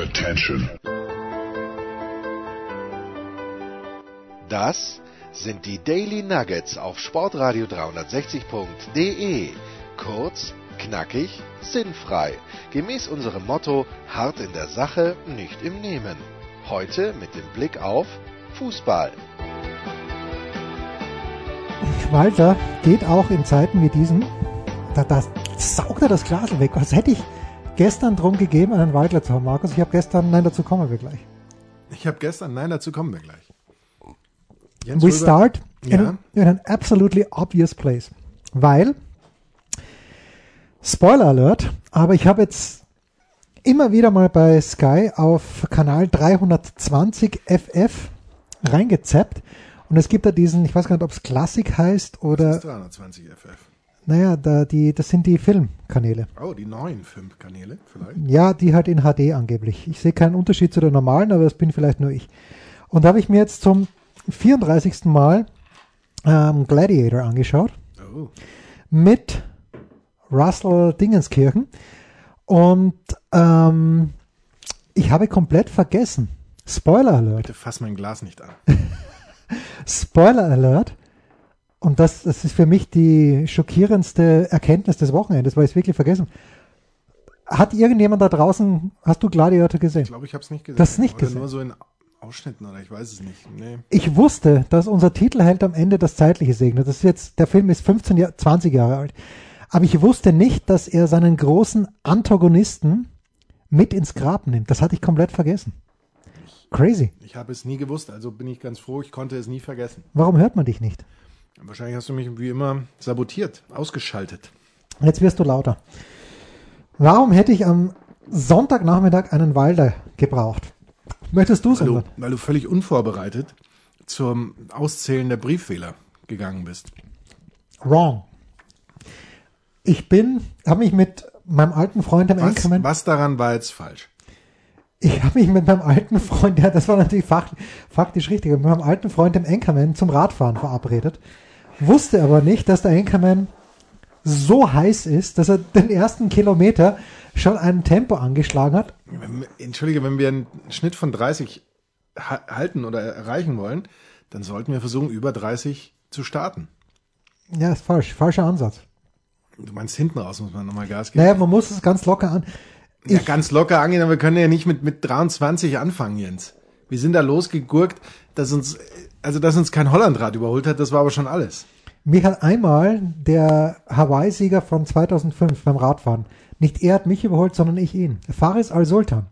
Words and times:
Attention. 0.00 0.70
Das 4.48 5.02
sind 5.30 5.66
die 5.66 5.78
Daily 5.78 6.22
Nuggets 6.22 6.78
auf 6.78 6.98
Sportradio 6.98 7.66
360.de. 7.66 9.50
Kurz, 9.98 10.54
knackig, 10.78 11.42
sinnfrei. 11.60 12.32
Gemäß 12.70 13.08
unserem 13.08 13.44
Motto: 13.44 13.84
hart 14.08 14.40
in 14.40 14.54
der 14.54 14.68
Sache, 14.68 15.16
nicht 15.26 15.62
im 15.62 15.82
Nehmen. 15.82 16.16
Heute 16.70 17.12
mit 17.20 17.34
dem 17.34 17.46
Blick 17.52 17.82
auf 17.82 18.06
Fußball. 18.54 19.12
Walter 22.10 22.56
geht 22.82 23.04
auch 23.04 23.28
in 23.28 23.44
Zeiten 23.44 23.82
wie 23.82 23.90
diesen, 23.90 24.24
da, 24.94 25.04
da 25.04 25.22
saugt 25.58 26.00
er 26.00 26.08
das 26.08 26.24
Glas 26.24 26.58
weg. 26.58 26.70
Was 26.74 26.92
hätte 26.92 27.10
ich 27.10 27.22
gestern 27.80 28.14
drum 28.14 28.36
gegeben, 28.36 28.74
einen 28.74 28.92
Waldler 28.92 29.22
zu 29.22 29.32
haben, 29.32 29.46
Markus? 29.46 29.72
Ich 29.72 29.80
habe 29.80 29.90
gestern, 29.90 30.30
nein, 30.30 30.44
dazu 30.44 30.62
kommen 30.62 30.90
wir 30.90 30.98
gleich. 30.98 31.18
Ich 31.90 32.06
habe 32.06 32.18
gestern, 32.20 32.52
nein, 32.52 32.68
dazu 32.68 32.92
kommen 32.92 33.10
wir 33.10 33.20
gleich. 33.20 33.54
Jens 34.84 35.02
We 35.02 35.06
Röber, 35.06 35.16
start 35.16 35.62
in, 35.86 35.90
ja. 35.92 36.18
in 36.34 36.46
an 36.46 36.60
absolutely 36.66 37.26
obvious 37.30 37.74
place. 37.74 38.10
Weil, 38.52 38.94
Spoiler 40.82 41.28
Alert, 41.28 41.72
aber 41.90 42.12
ich 42.12 42.26
habe 42.26 42.42
jetzt 42.42 42.84
immer 43.62 43.92
wieder 43.92 44.10
mal 44.10 44.28
bei 44.28 44.60
Sky 44.60 45.10
auf 45.16 45.66
Kanal 45.70 46.06
320 46.06 47.40
FF 47.46 48.10
reingezappt 48.62 49.42
und 49.88 49.96
es 49.96 50.10
gibt 50.10 50.26
da 50.26 50.32
diesen, 50.32 50.66
ich 50.66 50.74
weiß 50.74 50.86
gar 50.86 50.96
nicht, 50.96 51.02
ob 51.02 51.12
es 51.12 51.22
Klassik 51.22 51.78
heißt 51.78 52.22
oder. 52.22 52.44
Das 52.44 52.56
ist 52.56 52.64
320 52.64 53.30
FF. 53.30 53.69
Naja, 54.10 54.36
da, 54.36 54.64
die, 54.64 54.92
das 54.92 55.08
sind 55.08 55.24
die 55.24 55.38
Filmkanäle. 55.38 56.26
Oh, 56.42 56.52
die 56.52 56.66
neuen 56.66 57.04
Filmkanäle 57.04 57.78
vielleicht? 57.86 58.18
Ja, 58.28 58.52
die 58.52 58.74
halt 58.74 58.88
in 58.88 59.02
HD 59.02 59.32
angeblich. 59.34 59.86
Ich 59.86 60.00
sehe 60.00 60.12
keinen 60.12 60.34
Unterschied 60.34 60.74
zu 60.74 60.80
der 60.80 60.90
normalen, 60.90 61.30
aber 61.30 61.44
das 61.44 61.54
bin 61.54 61.70
vielleicht 61.70 62.00
nur 62.00 62.10
ich. 62.10 62.28
Und 62.88 63.04
da 63.04 63.10
habe 63.10 63.20
ich 63.20 63.28
mir 63.28 63.36
jetzt 63.36 63.62
zum 63.62 63.86
34. 64.28 65.04
Mal 65.04 65.46
ähm, 66.24 66.66
Gladiator 66.66 67.22
angeschaut. 67.22 67.70
Oh. 68.12 68.30
Mit 68.90 69.44
Russell 70.32 70.92
Dingenskirchen. 70.92 71.68
Und 72.46 72.98
ähm, 73.30 74.10
ich 74.94 75.12
habe 75.12 75.28
komplett 75.28 75.70
vergessen. 75.70 76.30
Spoiler 76.66 77.14
Alert. 77.14 77.46
Bitte 77.46 77.54
fass 77.54 77.80
mein 77.80 77.94
Glas 77.94 78.22
nicht 78.22 78.42
an. 78.42 78.50
Spoiler 79.86 80.50
Alert. 80.50 80.96
Und 81.80 81.98
das, 81.98 82.22
das 82.22 82.44
ist 82.44 82.52
für 82.52 82.66
mich 82.66 82.90
die 82.90 83.48
schockierendste 83.48 84.48
Erkenntnis 84.50 84.98
des 84.98 85.12
Wochenendes, 85.12 85.56
weil 85.56 85.64
ich 85.64 85.70
es 85.70 85.76
wirklich 85.76 85.96
vergessen 85.96 86.28
Hat 87.46 87.72
irgendjemand 87.72 88.20
da 88.20 88.28
draußen, 88.28 88.92
hast 89.02 89.22
du 89.22 89.30
Gladiator 89.30 89.80
gesehen? 89.80 90.02
Ich 90.02 90.08
glaube, 90.08 90.26
ich 90.26 90.34
habe 90.34 90.44
es 90.44 90.50
nicht 90.50 90.64
gesehen. 90.64 90.76
Das 90.76 90.98
nicht 90.98 91.14
oder 91.14 91.24
gesehen. 91.24 91.38
nur 91.38 91.48
so 91.48 91.60
in 91.60 91.72
Ausschnitten 92.20 92.66
oder 92.66 92.80
ich 92.80 92.90
weiß 92.90 93.12
es 93.12 93.22
nicht. 93.22 93.50
Nee. 93.56 93.78
Ich 93.88 94.14
wusste, 94.14 94.66
dass 94.68 94.86
unser 94.86 95.14
Titelheld 95.14 95.64
am 95.64 95.72
Ende 95.72 95.98
das 95.98 96.16
Zeitliche 96.16 96.52
segnet. 96.52 96.86
Das 96.86 96.96
ist 96.96 97.02
jetzt, 97.02 97.38
der 97.38 97.46
Film 97.46 97.70
ist 97.70 97.80
15, 97.80 98.16
Jahr, 98.18 98.36
20 98.36 98.74
Jahre 98.74 98.98
alt. 98.98 99.14
Aber 99.70 99.84
ich 99.86 100.02
wusste 100.02 100.34
nicht, 100.34 100.68
dass 100.68 100.86
er 100.86 101.06
seinen 101.06 101.38
großen 101.38 101.88
Antagonisten 102.02 103.08
mit 103.70 103.94
ins 103.94 104.14
Grab 104.14 104.46
nimmt. 104.46 104.70
Das 104.70 104.82
hatte 104.82 104.96
ich 104.96 105.00
komplett 105.00 105.32
vergessen. 105.32 105.72
Crazy. 106.70 107.12
Ich 107.20 107.36
habe 107.36 107.52
es 107.52 107.64
nie 107.64 107.78
gewusst, 107.78 108.10
also 108.10 108.30
bin 108.30 108.46
ich 108.48 108.60
ganz 108.60 108.78
froh, 108.78 109.00
ich 109.00 109.10
konnte 109.10 109.36
es 109.36 109.46
nie 109.46 109.60
vergessen. 109.60 110.04
Warum 110.12 110.36
hört 110.36 110.56
man 110.56 110.66
dich 110.66 110.80
nicht? 110.80 111.04
Wahrscheinlich 111.62 111.96
hast 111.96 112.08
du 112.08 112.12
mich 112.12 112.38
wie 112.38 112.48
immer 112.48 112.82
sabotiert, 112.98 113.62
ausgeschaltet. 113.72 114.50
Jetzt 115.00 115.20
wirst 115.20 115.38
du 115.38 115.44
lauter. 115.44 115.78
Warum 116.98 117.32
hätte 117.32 117.52
ich 117.52 117.66
am 117.66 117.94
Sonntagnachmittag 118.28 119.32
einen 119.32 119.54
Walder 119.54 119.94
gebraucht? 120.16 120.72
Möchtest 121.32 121.64
du 121.64 121.72
es 121.72 121.80
weil, 121.80 122.04
weil 122.16 122.30
du 122.30 122.36
völlig 122.36 122.66
unvorbereitet 122.66 123.54
zum 124.06 124.54
Auszählen 124.72 125.28
der 125.28 125.36
Brieffehler 125.36 125.94
gegangen 126.26 126.64
bist. 126.64 126.90
Wrong. 127.82 128.24
Ich 129.82 130.08
bin, 130.08 130.40
habe 130.66 130.80
mich 130.80 130.92
mit 130.92 131.30
meinem 131.44 131.72
alten 131.72 132.02
Freund 132.02 132.30
im 132.30 132.38
was, 132.38 132.44
Anchorman. 132.44 132.84
Was 132.84 133.04
daran 133.04 133.38
war 133.38 133.54
jetzt 133.54 133.72
falsch? 133.72 134.08
Ich 134.98 135.22
habe 135.22 135.38
mich 135.38 135.48
mit 135.48 135.66
meinem 135.66 135.80
alten 135.80 136.20
Freund, 136.20 136.58
ja, 136.62 136.70
das 136.70 136.88
war 136.88 136.96
natürlich 136.96 137.24
faktisch 137.24 138.30
richtig, 138.30 138.52
mit 138.52 138.62
meinem 138.62 138.82
alten 138.82 139.08
Freund 139.08 139.36
im 139.36 139.46
Anchorman 139.46 139.94
zum 139.94 140.10
Radfahren 140.10 140.56
verabredet. 140.56 141.18
Wusste 141.80 142.22
aber 142.22 142.42
nicht, 142.42 142.68
dass 142.68 142.82
der 142.82 142.92
Anchorman 142.92 143.48
so 144.22 144.72
heiß 144.72 145.06
ist, 145.06 145.38
dass 145.38 145.48
er 145.48 145.58
den 145.58 145.90
ersten 145.90 146.28
Kilometer 146.28 146.98
schon 147.34 147.56
ein 147.56 147.84
Tempo 147.84 148.16
angeschlagen 148.16 148.76
hat. 148.76 148.94
Entschuldige, 149.58 150.02
wenn 150.02 150.18
wir 150.18 150.28
einen 150.28 150.46
Schnitt 150.68 150.94
von 150.94 151.10
30 151.12 151.62
halten 152.18 152.84
oder 152.84 153.00
erreichen 153.00 153.56
wollen, 153.56 153.88
dann 154.30 154.42
sollten 154.42 154.72
wir 154.72 154.80
versuchen, 154.80 155.08
über 155.08 155.32
30 155.32 155.94
zu 156.10 156.22
starten. 156.22 156.68
Ja, 157.58 157.72
ist 157.72 157.84
falsch. 157.84 158.12
Falscher 158.14 158.44
Ansatz. 158.44 158.80
Du 159.58 159.72
meinst 159.72 159.96
hinten 159.96 160.18
raus 160.18 160.40
muss 160.40 160.52
man 160.52 160.66
nochmal 160.66 160.86
Gas 160.86 161.12
geben? 161.12 161.24
Naja, 161.24 161.36
man 161.36 161.50
muss 161.50 161.70
es 161.70 161.82
ganz 161.82 162.06
locker 162.06 162.30
an. 162.30 162.44
Ich, 163.04 163.12
ja, 163.12 163.18
ganz 163.20 163.50
locker 163.50 163.80
angehen, 163.80 164.02
aber 164.02 164.12
wir 164.12 164.18
können 164.18 164.36
ja 164.36 164.48
nicht 164.48 164.66
mit, 164.66 164.82
mit 164.82 165.04
23 165.04 165.78
anfangen, 165.78 166.18
Jens. 166.18 166.54
Wir 166.90 166.98
sind 166.98 167.14
da 167.14 167.20
losgegurkt, 167.20 168.00
dass 168.34 168.52
uns, 168.52 168.76
also 169.22 169.38
dass 169.38 169.56
uns 169.56 169.72
kein 169.72 169.90
Hollandrad 169.90 170.36
überholt 170.36 170.66
hat, 170.66 170.78
das 170.78 170.92
war 170.92 171.00
aber 171.00 171.10
schon 171.10 171.26
alles. 171.26 171.64
Mich 172.04 172.24
hat 172.24 172.42
einmal 172.42 173.00
der 173.16 173.76
Hawaii-Sieger 173.88 174.60
von 174.60 174.84
2005 174.84 175.64
beim 175.64 175.76
Radfahren, 175.76 176.26
nicht 176.58 176.82
er 176.82 176.94
hat 176.94 177.06
mich 177.06 177.24
überholt, 177.24 177.54
sondern 177.54 177.76
ich 177.76 177.94
ihn. 177.94 178.18
Faris 178.30 178.70
Al-Sultan. 178.72 179.26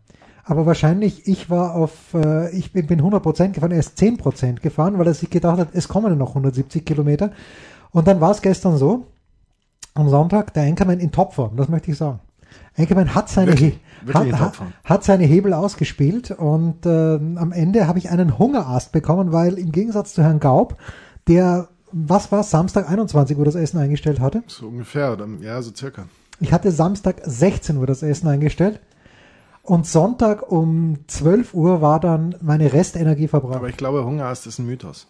Aber 0.45 0.65
wahrscheinlich, 0.65 1.27
ich 1.27 1.51
war 1.51 1.75
auf, 1.75 2.15
äh, 2.15 2.51
ich 2.57 2.73
bin, 2.73 2.87
bin 2.87 3.03
100% 3.03 3.53
gefahren, 3.53 3.73
er 3.73 3.81
ist 3.81 3.99
10% 3.99 4.61
gefahren, 4.61 4.99
weil 4.99 5.07
er 5.07 5.13
sich 5.13 5.29
gedacht 5.29 5.59
hat, 5.59 5.69
es 5.73 5.89
kommen 5.89 6.17
noch 6.17 6.31
170 6.31 6.87
Kilometer. 6.87 7.33
Und 7.91 8.07
dann 8.07 8.21
war 8.23 8.31
es 8.31 8.41
gestern 8.41 8.79
so, 8.79 9.07
am 9.95 10.09
Sonntag, 10.09 10.55
der 10.55 10.65
Enkermann 10.65 11.01
in 11.01 11.13
Topform, 11.13 11.57
das 11.57 11.69
möchte 11.69 11.91
ich 11.91 11.99
sagen. 11.99 12.21
Enkermann 12.75 13.15
hat 13.15 13.29
seine, 13.29 13.53
wirklich, 13.53 13.81
wirklich 14.03 14.33
hat, 14.35 14.59
hat, 14.85 15.05
seine 15.05 15.25
Hebel 15.25 15.53
ausgespielt 15.53 16.31
und 16.31 16.87
äh, 16.87 17.15
am 17.15 17.53
Ende 17.53 17.87
habe 17.87 17.99
ich 17.99 18.11
einen 18.11 18.39
Hungerast 18.39 18.93
bekommen, 18.93 19.33
weil 19.33 19.59
im 19.59 19.73
Gegensatz 19.73 20.15
zu 20.15 20.23
Herrn 20.23 20.41
Gaub, 20.41 20.77
der, 21.27 21.69
was 21.93 22.31
war 22.31 22.43
Samstag 22.43 22.89
21 22.89 23.37
Uhr 23.37 23.45
das 23.45 23.55
Essen 23.55 23.79
eingestellt 23.79 24.21
hatte? 24.21 24.43
So 24.47 24.69
ungefähr, 24.69 25.17
ja, 25.41 25.61
so 25.63 25.73
circa. 25.75 26.05
Ich 26.41 26.53
hatte 26.53 26.71
Samstag 26.71 27.21
16 27.25 27.77
Uhr 27.77 27.87
das 27.87 28.03
Essen 28.03 28.29
eingestellt. 28.29 28.81
Und 29.63 29.87
Sonntag 29.87 30.51
um 30.51 30.97
12 31.09 31.53
Uhr 31.53 31.83
war 31.83 32.01
dann 32.01 32.35
meine 32.41 32.73
Restenergie 32.73 33.29
verbraucht. 33.29 33.57
Aber 33.57 33.69
ich 33.69 33.77
glaube, 33.77 34.03
Hungerast 34.03 34.47
ist 34.47 34.59
ein 34.59 34.67
Mythos. 34.67 35.09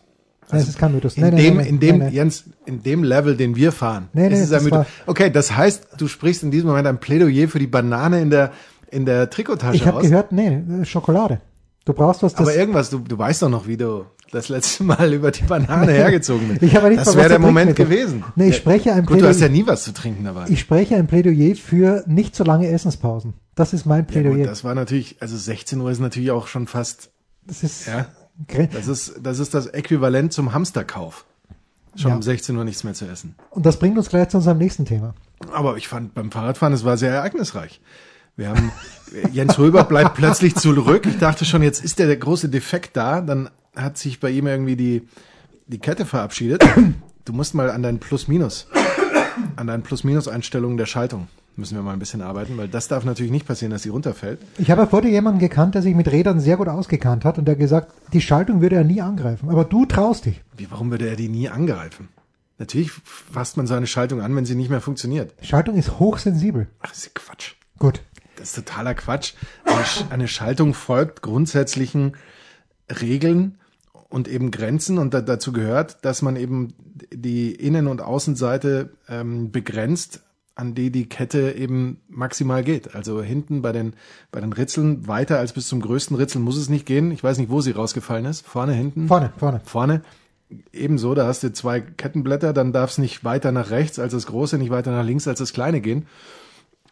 Also 0.51 0.63
es 0.63 0.69
ist 0.71 0.79
kein 0.79 0.93
Mythos. 0.93 1.17
In 1.17 1.23
nein, 1.23 1.37
dem, 1.37 1.57
nein, 1.57 1.67
in 1.67 1.81
dem, 1.81 2.09
Jens, 2.11 2.45
in 2.65 2.83
dem 2.83 3.05
Level, 3.05 3.37
den 3.37 3.55
wir 3.55 3.73
fahren, 3.73 4.09
nee, 4.13 4.29
nee, 4.29 4.35
ist 4.35 4.51
es 4.51 4.53
ein 4.53 4.65
Mythos. 4.65 4.87
Okay, 5.07 5.31
das 5.31 5.57
heißt, 5.57 5.89
du 5.99 6.09
sprichst 6.09 6.43
in 6.43 6.51
diesem 6.51 6.69
Moment 6.69 6.87
ein 6.87 6.99
Plädoyer 6.99 7.49
für 7.49 7.59
die 7.59 7.67
Banane 7.67 8.21
in 8.21 8.31
der, 8.31 8.53
in 8.91 9.05
der 9.05 9.29
Trikottasche 9.29 9.77
Ich 9.77 9.87
habe 9.87 10.01
gehört, 10.01 10.33
nee, 10.33 10.63
Schokolade. 10.85 11.41
Du 11.85 11.93
brauchst 11.93 12.23
was, 12.23 12.33
das 12.33 12.43
Aber 12.43 12.55
irgendwas, 12.55 12.91
du, 12.91 12.99
du 12.99 13.19
weißt 13.19 13.43
doch 13.43 13.49
noch, 13.49 13.67
wie 13.67 13.77
du 13.77 14.05
das 14.31 14.49
letzte 14.49 14.85
Mal 14.85 15.13
über 15.13 15.31
die 15.31 15.45
Banane 15.45 15.93
hergezogen 15.93 16.49
bist. 16.49 16.63
Ich 16.63 16.77
habe 16.77 16.89
nicht 16.89 17.01
das 17.01 17.17
wäre 17.17 17.29
der 17.29 17.39
Moment 17.39 17.77
gewesen. 17.77 18.25
Nee, 18.37 18.51
ich 18.51 18.57
spreche 18.57 18.93
ein 18.93 19.07
Gut, 19.07 19.21
du 19.21 19.27
hast 19.27 19.41
ja 19.41 19.49
nie 19.49 19.67
was 19.67 19.85
zu 19.85 19.93
trinken 19.93 20.25
dabei. 20.25 20.47
Ich 20.49 20.61
spreche 20.61 20.97
ein 20.97 21.07
Plädoyer 21.07 21.57
für 21.57 22.05
nicht 22.07 22.37
so 22.37 22.45
lange 22.45 22.69
Essenspausen. 22.69 23.35
Das 23.55 23.73
ist 23.73 23.87
mein 23.87 24.07
Plädoyer. 24.07 24.33
Ja, 24.33 24.39
gut, 24.45 24.51
das 24.51 24.65
war 24.65 24.75
natürlich, 24.75 25.17
also 25.21 25.37
16 25.37 25.81
Uhr 25.81 25.91
ist 25.91 26.01
natürlich 26.01 26.31
auch 26.31 26.47
schon 26.47 26.67
fast. 26.67 27.11
Das 27.47 27.63
ist. 27.63 27.87
Ja, 27.87 28.07
das 28.73 28.87
ist, 28.87 29.15
das 29.23 29.39
ist 29.39 29.55
das 29.55 29.67
Äquivalent 29.67 30.33
zum 30.33 30.53
Hamsterkauf. 30.53 31.25
Schon 31.97 32.11
ja. 32.11 32.17
um 32.17 32.23
16 32.23 32.57
Uhr 32.57 32.65
nichts 32.65 32.85
mehr 32.85 32.95
zu 32.95 33.07
essen. 33.07 33.35
Und 33.51 33.67
das 33.67 33.79
bringt 33.79 33.99
uns 33.99 34.09
gleich 34.09 34.29
zu 34.29 34.37
unserem 34.37 34.59
nächsten 34.59 34.85
Thema. 34.85 35.15
Aber 35.53 35.77
ich 35.77 35.89
fand 35.89 36.15
beim 36.15 36.31
Fahrradfahren, 36.31 36.73
es 36.73 36.85
war 36.85 36.97
sehr 36.97 37.13
ereignisreich. 37.13 37.81
Wir 38.37 38.51
haben, 38.51 38.71
Jens 39.33 39.59
Röber 39.59 39.83
bleibt 39.83 40.15
plötzlich 40.15 40.55
zurück. 40.55 41.07
Ich 41.07 41.19
dachte 41.19 41.45
schon, 41.45 41.63
jetzt 41.63 41.85
ist 41.85 41.99
der, 41.99 42.07
der 42.07 42.19
große 42.19 42.49
Defekt 42.49 42.97
da. 42.97 43.21
Dann 43.21 43.51
hat 43.75 43.99
sich 43.99 44.21
bei 44.21 44.31
ihm 44.31 44.47
irgendwie 44.47 44.77
die, 44.77 45.09
die 45.67 45.79
Kette 45.79 46.07
verabschiedet. 46.07 46.65
Du 47.25 47.33
musst 47.33 47.55
mal 47.55 47.71
an 47.71 47.83
deinen 47.83 47.99
Plus-Minus, 47.99 48.69
an 49.57 49.67
deinen 49.67 49.83
Plus-Minus-Einstellungen 49.83 50.79
der 50.79 50.87
Schaltung 50.87 51.29
müssen 51.59 51.75
wir 51.75 51.83
mal 51.83 51.93
ein 51.93 51.99
bisschen 51.99 52.23
arbeiten, 52.23 52.57
weil 52.57 52.69
das 52.69 52.89
darf 52.89 53.05
natürlich 53.05 53.33
nicht 53.33 53.47
passieren, 53.47 53.73
dass 53.73 53.83
sie 53.83 53.89
runterfällt. 53.89 54.39
Ich 54.59 54.71
habe 54.71 54.83
ja 54.83 54.87
vor 54.87 55.03
dir 55.03 55.11
jemanden 55.11 55.41
gekannt, 55.41 55.75
der 55.75 55.83
sich 55.83 55.95
mit 55.95 56.11
Rädern 56.11 56.41
sehr 56.41 56.57
gut 56.57 56.69
ausgekannt 56.69 57.25
hat 57.25 57.37
und 57.39 57.47
der 57.47 57.57
gesagt, 57.57 57.93
die 58.13 58.21
Schaltung 58.21 58.61
würde 58.61 58.77
er 58.77 58.85
nie 58.85 59.01
angreifen. 59.01 59.51
Aber 59.51 59.65
du 59.65 59.85
traust 59.85 60.27
dich. 60.27 60.41
Wie, 60.57 60.71
warum 60.71 60.91
würde 60.91 61.09
er 61.09 61.17
die 61.17 61.29
nie 61.29 61.49
angreifen? 61.49 62.09
Natürlich 62.59 62.91
fasst 62.93 63.57
man 63.57 63.67
seine 63.67 63.87
Schaltung 63.87 64.21
an, 64.21 64.35
wenn 64.35 64.45
sie 64.45 64.55
nicht 64.55 64.71
mehr 64.71 64.81
funktioniert. 64.81 65.33
Schaltung 65.43 65.77
ist 65.77 65.99
hochsensibel. 65.99 66.69
Ach, 66.81 66.89
das 66.89 66.99
ist 66.99 67.15
Quatsch. 67.15 67.55
Gut. 67.79 68.01
Das 68.37 68.49
ist 68.49 68.55
totaler 68.55 68.95
Quatsch. 68.95 69.35
Eine, 69.65 69.85
eine 70.11 70.29
Schaltung 70.29 70.75
folgt 70.75 71.23
grundsätzlichen 71.23 72.17
Regeln 73.01 73.59
und 74.09 74.29
eben 74.29 74.51
Grenzen 74.51 74.99
und 74.99 75.13
da, 75.13 75.21
dazu 75.21 75.53
gehört, 75.53 76.05
dass 76.05 76.23
man 76.23 76.37
eben 76.37 76.73
die 77.13 77.53
Innen- 77.53 77.89
und 77.89 78.01
Außenseite 78.01 78.91
ähm, 79.09 79.51
begrenzt 79.51 80.23
an 80.59 80.75
die 80.75 80.91
die 80.91 81.09
Kette 81.09 81.53
eben 81.53 82.01
maximal 82.09 82.65
geht. 82.65 82.97
Also 82.97 83.23
hinten 83.23 83.63
bei 83.63 83.71
den, 83.71 83.95
bei 84.33 84.41
den 84.41 84.53
Ritzeln 84.53 85.07
weiter 85.07 85.39
als 85.39 85.53
bis 85.53 85.69
zum 85.69 85.81
größten 85.81 86.17
Ritzel 86.17 86.41
muss 86.41 86.57
es 86.57 86.69
nicht 86.69 86.85
gehen. 86.85 87.13
Ich 87.13 87.23
weiß 87.23 87.39
nicht, 87.39 87.49
wo 87.49 87.61
sie 87.61 87.71
rausgefallen 87.71 88.25
ist. 88.25 88.45
Vorne, 88.45 88.73
hinten? 88.73 89.07
Vorne, 89.07 89.33
vorne. 89.37 89.61
Vorne. 89.65 90.03
Ebenso, 90.73 91.15
da 91.15 91.29
hast 91.29 91.45
du 91.45 91.53
zwei 91.53 91.81
Kettenblätter, 91.81 92.53
dann 92.53 92.73
darf 92.73 92.91
es 92.91 92.99
nicht 92.99 93.23
weiter 93.23 93.53
nach 93.53 93.71
rechts 93.71 94.01
als 94.01 94.15
das 94.15 94.27
große, 94.27 94.59
nicht 94.59 94.71
weiter 94.71 94.91
nach 94.91 95.05
links 95.05 95.29
als 95.29 95.39
das 95.39 95.53
kleine 95.53 95.81
gehen. 95.81 96.07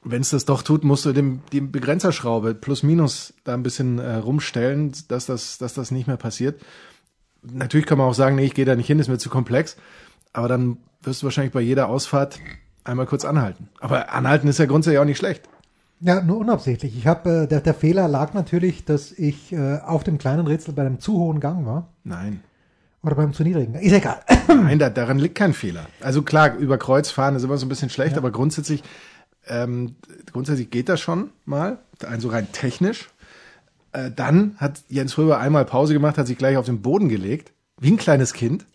Wenn 0.05 0.23
es 0.23 0.31
das 0.31 0.45
doch 0.45 0.63
tut, 0.63 0.85
musst 0.85 1.05
du 1.05 1.13
dem, 1.13 1.41
die 1.51 1.61
Begrenzerschraube 1.61 2.55
plus 2.55 2.85
minus 2.85 3.35
da 3.43 3.55
ein 3.55 3.65
bisschen 3.65 3.99
äh, 3.99 4.17
rumstellen, 4.17 4.93
dass 5.09 5.27
das, 5.27 5.59
dass 5.59 5.75
das 5.75 5.91
nicht 5.91 6.07
mehr 6.07 6.19
passiert. 6.19 6.63
Natürlich 7.43 7.87
kann 7.87 7.99
man 7.99 8.07
auch 8.07 8.15
sagen, 8.15 8.37
nee, 8.37 8.45
ich 8.45 8.55
gehe 8.55 8.65
da 8.65 8.77
nicht 8.77 8.87
hin, 8.87 9.01
ist 9.01 9.09
mir 9.09 9.19
zu 9.19 9.31
komplex. 9.31 9.77
Aber 10.33 10.47
dann 10.47 10.77
wirst 11.03 11.23
du 11.23 11.25
wahrscheinlich 11.25 11.53
bei 11.53 11.63
jeder 11.63 11.89
Ausfahrt 11.89 12.39
einmal 12.87 13.07
kurz 13.07 13.25
anhalten. 13.25 13.69
Aber 13.81 14.13
anhalten 14.13 14.49
ist 14.49 14.59
ja 14.59 14.67
grundsätzlich 14.67 14.99
auch 14.99 15.05
nicht 15.05 15.19
schlecht. 15.19 15.49
Ja, 16.01 16.21
nur 16.21 16.39
unabsichtlich. 16.39 16.97
Ich 16.97 17.07
habe 17.07 17.45
äh, 17.45 17.47
der, 17.47 17.61
der 17.61 17.75
Fehler 17.75 18.07
lag 18.07 18.35
natürlich, 18.35 18.85
dass 18.85 19.13
ich 19.13 19.53
äh, 19.53 19.79
auf 19.79 20.05
dem 20.05 20.19
kleinen 20.19 20.47
Ritzel 20.47 20.75
bei 20.75 20.83
einem 20.83 21.01
zu 21.01 21.19
hohen 21.19 21.41
Gang 21.41 21.65
war 21.65 21.89
Nein. 22.05 22.41
oder 23.03 23.15
beim 23.15 23.33
zu 23.33 23.43
niedrigen. 23.43 23.75
Ist 23.75 23.93
egal. 23.93 24.21
Nein, 24.49 24.79
da, 24.79 24.91
daran 24.91 25.19
liegt 25.19 25.37
kein 25.37 25.55
Fehler. 25.55 25.87
Also 26.01 26.23
klar, 26.23 26.55
über 26.57 26.77
Kreuz 26.77 27.11
fahren 27.11 27.35
ist 27.35 27.45
immer 27.45 27.57
so 27.57 27.65
ein 27.65 27.71
bisschen 27.71 27.89
schlecht, 27.89 28.19
aber 28.19 28.31
grundsätzlich, 28.31 28.83
ähm, 29.49 29.97
grundsätzlich 30.31 30.71
geht 30.71 30.91
das 30.91 31.01
schon 31.01 31.31
mal, 31.47 31.79
also 32.07 32.29
rein 32.29 32.49
technisch. 32.53 33.09
Äh, 33.93 34.11
dann 34.15 34.57
hat 34.59 34.83
Jens 34.89 35.17
Röber 35.17 35.39
einmal 35.39 35.65
Pause 35.65 35.95
gemacht, 35.95 36.19
hat 36.19 36.27
sich 36.27 36.37
gleich 36.37 36.59
auf 36.59 36.67
den 36.67 36.83
Boden 36.83 37.09
gelegt, 37.09 37.53
wie 37.81 37.93
ein 37.93 37.97
kleines 37.97 38.35
Kind. 38.35 38.67